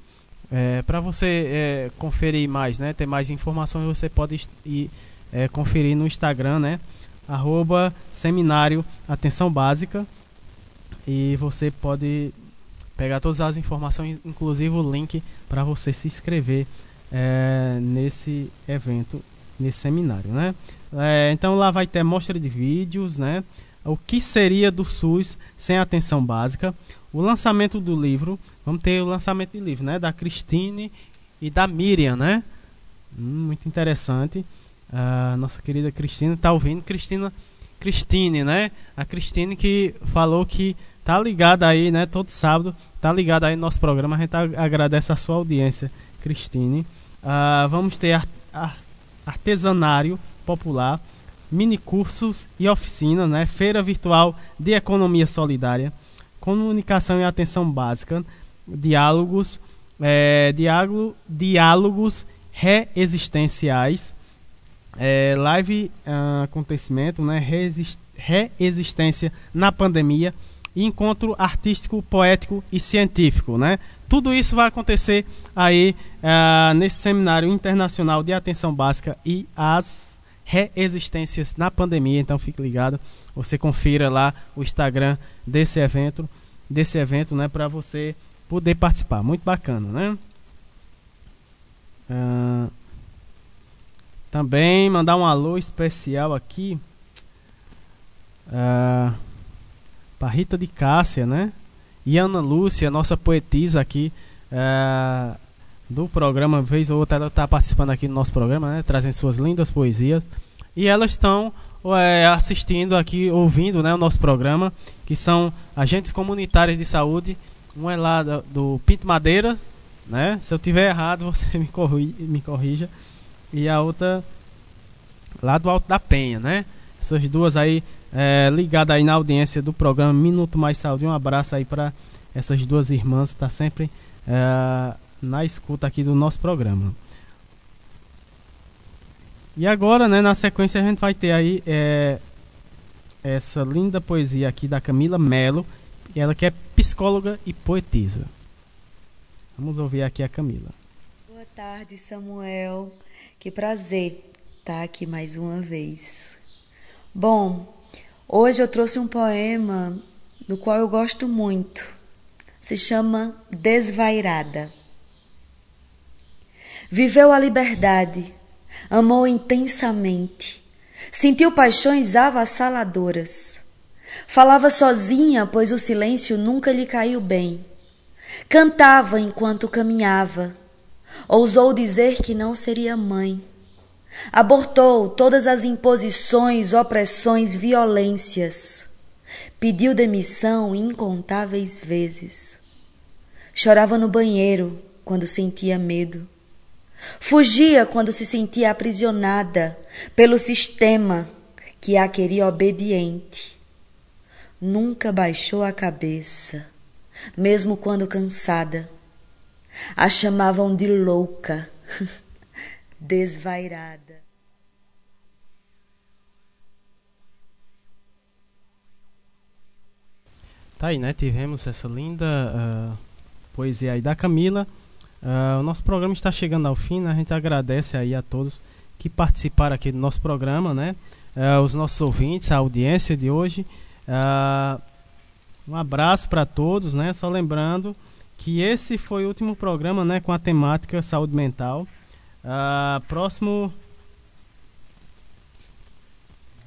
[0.50, 2.92] É, Para você é, conferir mais, né?
[2.92, 4.90] Ter mais informações, você pode ir
[5.32, 6.80] é, conferir no Instagram, né?
[7.28, 10.06] Arroba Seminário Atenção Básica.
[11.06, 12.32] E você pode
[12.96, 16.66] pegar todas as informações, inclusive o link para você se inscrever
[17.10, 19.22] é, nesse evento,
[19.58, 20.54] nesse seminário, né?
[20.94, 23.42] É, então lá vai ter mostra de vídeos, né?
[23.84, 26.74] O que seria do SUS sem atenção básica?
[27.12, 29.98] O lançamento do livro, vamos ter o lançamento de livro, né?
[29.98, 30.90] Da Cristine
[31.40, 32.42] e da Miriam, né?
[33.18, 34.44] Hum, muito interessante.
[34.92, 36.82] A nossa querida Cristina está ouvindo.
[36.82, 37.32] Cristina,
[37.80, 38.70] Cristine, né?
[38.96, 42.06] A Cristine que falou que tá ligada aí, né?
[42.06, 44.16] Todo sábado tá ligada aí no nosso programa.
[44.16, 45.90] A gente agradece a sua audiência,
[46.20, 46.86] Cristine.
[47.22, 48.28] Uh, vamos ter art
[49.24, 51.00] artesanário popular,
[51.52, 53.44] mini cursos e oficina, né?
[53.44, 55.92] Feira virtual de economia solidária,
[56.40, 58.24] comunicação e atenção básica,
[58.66, 59.60] diálogos,
[60.00, 64.14] é, diálogo, diálogos reexistenciais,
[64.98, 67.38] é, live uh, acontecimento, né?
[67.38, 70.34] Resist, reexistência na pandemia
[70.74, 73.78] encontro artístico, poético e científico, né?
[74.08, 80.11] Tudo isso vai acontecer aí uh, nesse seminário internacional de atenção básica e as
[80.44, 82.20] reexistências na pandemia.
[82.20, 82.98] Então fique ligado,
[83.34, 85.16] você confira lá o Instagram
[85.46, 86.28] desse evento,
[86.68, 88.14] desse evento, né, para você
[88.48, 89.22] poder participar.
[89.22, 90.18] Muito bacana, né?
[92.10, 92.70] Uh,
[94.30, 96.78] também mandar um alô especial aqui.
[98.48, 99.14] Uh,
[100.18, 101.52] para Rita de Cássia, né?
[102.04, 104.12] E Ana Lúcia, nossa poetisa aqui
[104.52, 105.34] é,
[105.92, 108.82] do programa, vez ou outra ela está participando aqui do nosso programa, né?
[108.82, 110.26] Trazendo suas lindas poesias.
[110.74, 111.52] E elas estão
[111.96, 114.72] é, assistindo aqui, ouvindo né, o nosso programa,
[115.04, 117.36] que são agentes comunitários de saúde.
[117.76, 119.58] Um é lá do, do Pinto Madeira,
[120.06, 120.38] né?
[120.42, 122.88] Se eu tiver errado, você me, corri, me corrija.
[123.52, 124.24] E a outra
[125.42, 126.64] lá do Alto da Penha, né?
[127.00, 127.82] Essas duas aí
[128.12, 131.06] é, ligada aí na audiência do programa Minuto Mais Saúde.
[131.06, 131.92] Um abraço aí para
[132.34, 133.90] essas duas irmãs, tá sempre
[134.26, 136.94] é, na escuta aqui do nosso programa.
[139.56, 142.18] E agora, né, na sequência a gente vai ter aí é,
[143.22, 145.64] essa linda poesia aqui da Camila Melo,
[146.14, 148.26] ela que é psicóloga e poetisa.
[149.56, 150.70] Vamos ouvir aqui a Camila.
[151.28, 152.92] Boa tarde, Samuel.
[153.38, 156.36] Que prazer estar aqui mais uma vez.
[157.14, 157.72] Bom,
[158.34, 159.98] Hoje eu trouxe um poema
[160.48, 161.86] do qual eu gosto muito.
[162.62, 164.72] Se chama Desvairada.
[166.94, 168.34] Viveu a liberdade,
[168.90, 170.62] amou intensamente,
[171.10, 173.62] sentiu paixões avassaladoras.
[174.26, 177.64] Falava sozinha, pois o silêncio nunca lhe caiu bem.
[178.46, 180.52] Cantava enquanto caminhava.
[181.26, 183.42] Ousou dizer que não seria mãe.
[184.30, 188.90] Abortou todas as imposições, opressões, violências.
[189.58, 192.58] Pediu demissão incontáveis vezes.
[193.54, 196.28] Chorava no banheiro quando sentia medo.
[197.20, 199.78] Fugia quando se sentia aprisionada
[200.14, 201.28] pelo sistema
[201.80, 203.60] que a queria obediente.
[204.60, 206.66] Nunca baixou a cabeça,
[207.36, 208.88] mesmo quando cansada.
[209.96, 211.68] A chamavam de louca.
[213.02, 214.22] desvairada.
[220.78, 221.12] Tá aí, né?
[221.12, 222.98] Tivemos essa linda uh,
[223.52, 224.66] poesia aí da Camila.
[225.22, 227.12] Uh, o nosso programa está chegando ao fim, né?
[227.12, 228.62] A gente agradece aí a todos
[228.98, 230.96] que participaram aqui do nosso programa, né?
[231.36, 233.64] Uh, os nossos ouvintes, a audiência de hoje.
[235.66, 237.12] um abraço para todos, né?
[237.12, 237.94] Só lembrando
[238.36, 240.20] que esse foi o último programa, né?
[240.20, 241.86] Com a temática saúde mental.
[242.44, 243.72] Uh, próximo.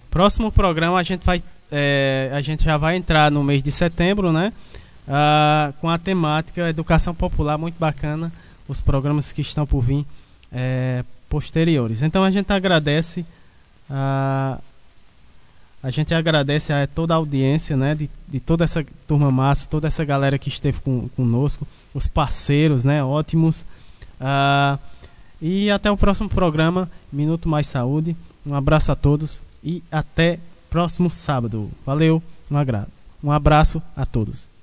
[0.10, 1.44] Próximo programa a gente vai.
[1.70, 4.54] É, a gente já vai entrar no mês de setembro, né?
[5.06, 8.32] Uh, com a temática Educação Popular, muito bacana.
[8.68, 10.06] Os programas que estão por vir
[10.52, 12.02] é, posteriores.
[12.02, 13.26] Então a gente agradece.
[13.90, 14.62] Uh,
[15.84, 19.88] a gente agradece a toda a audiência, né, de, de toda essa turma massa, toda
[19.88, 23.64] essa galera que esteve com, conosco, os parceiros, né, ótimos.
[25.40, 28.16] E até o próximo programa, Minuto Mais Saúde.
[28.44, 30.40] Um abraço a todos e até
[30.72, 31.70] próximo sábado.
[31.86, 32.90] Valeu, um agrado.
[33.24, 34.55] Um abraço a todos.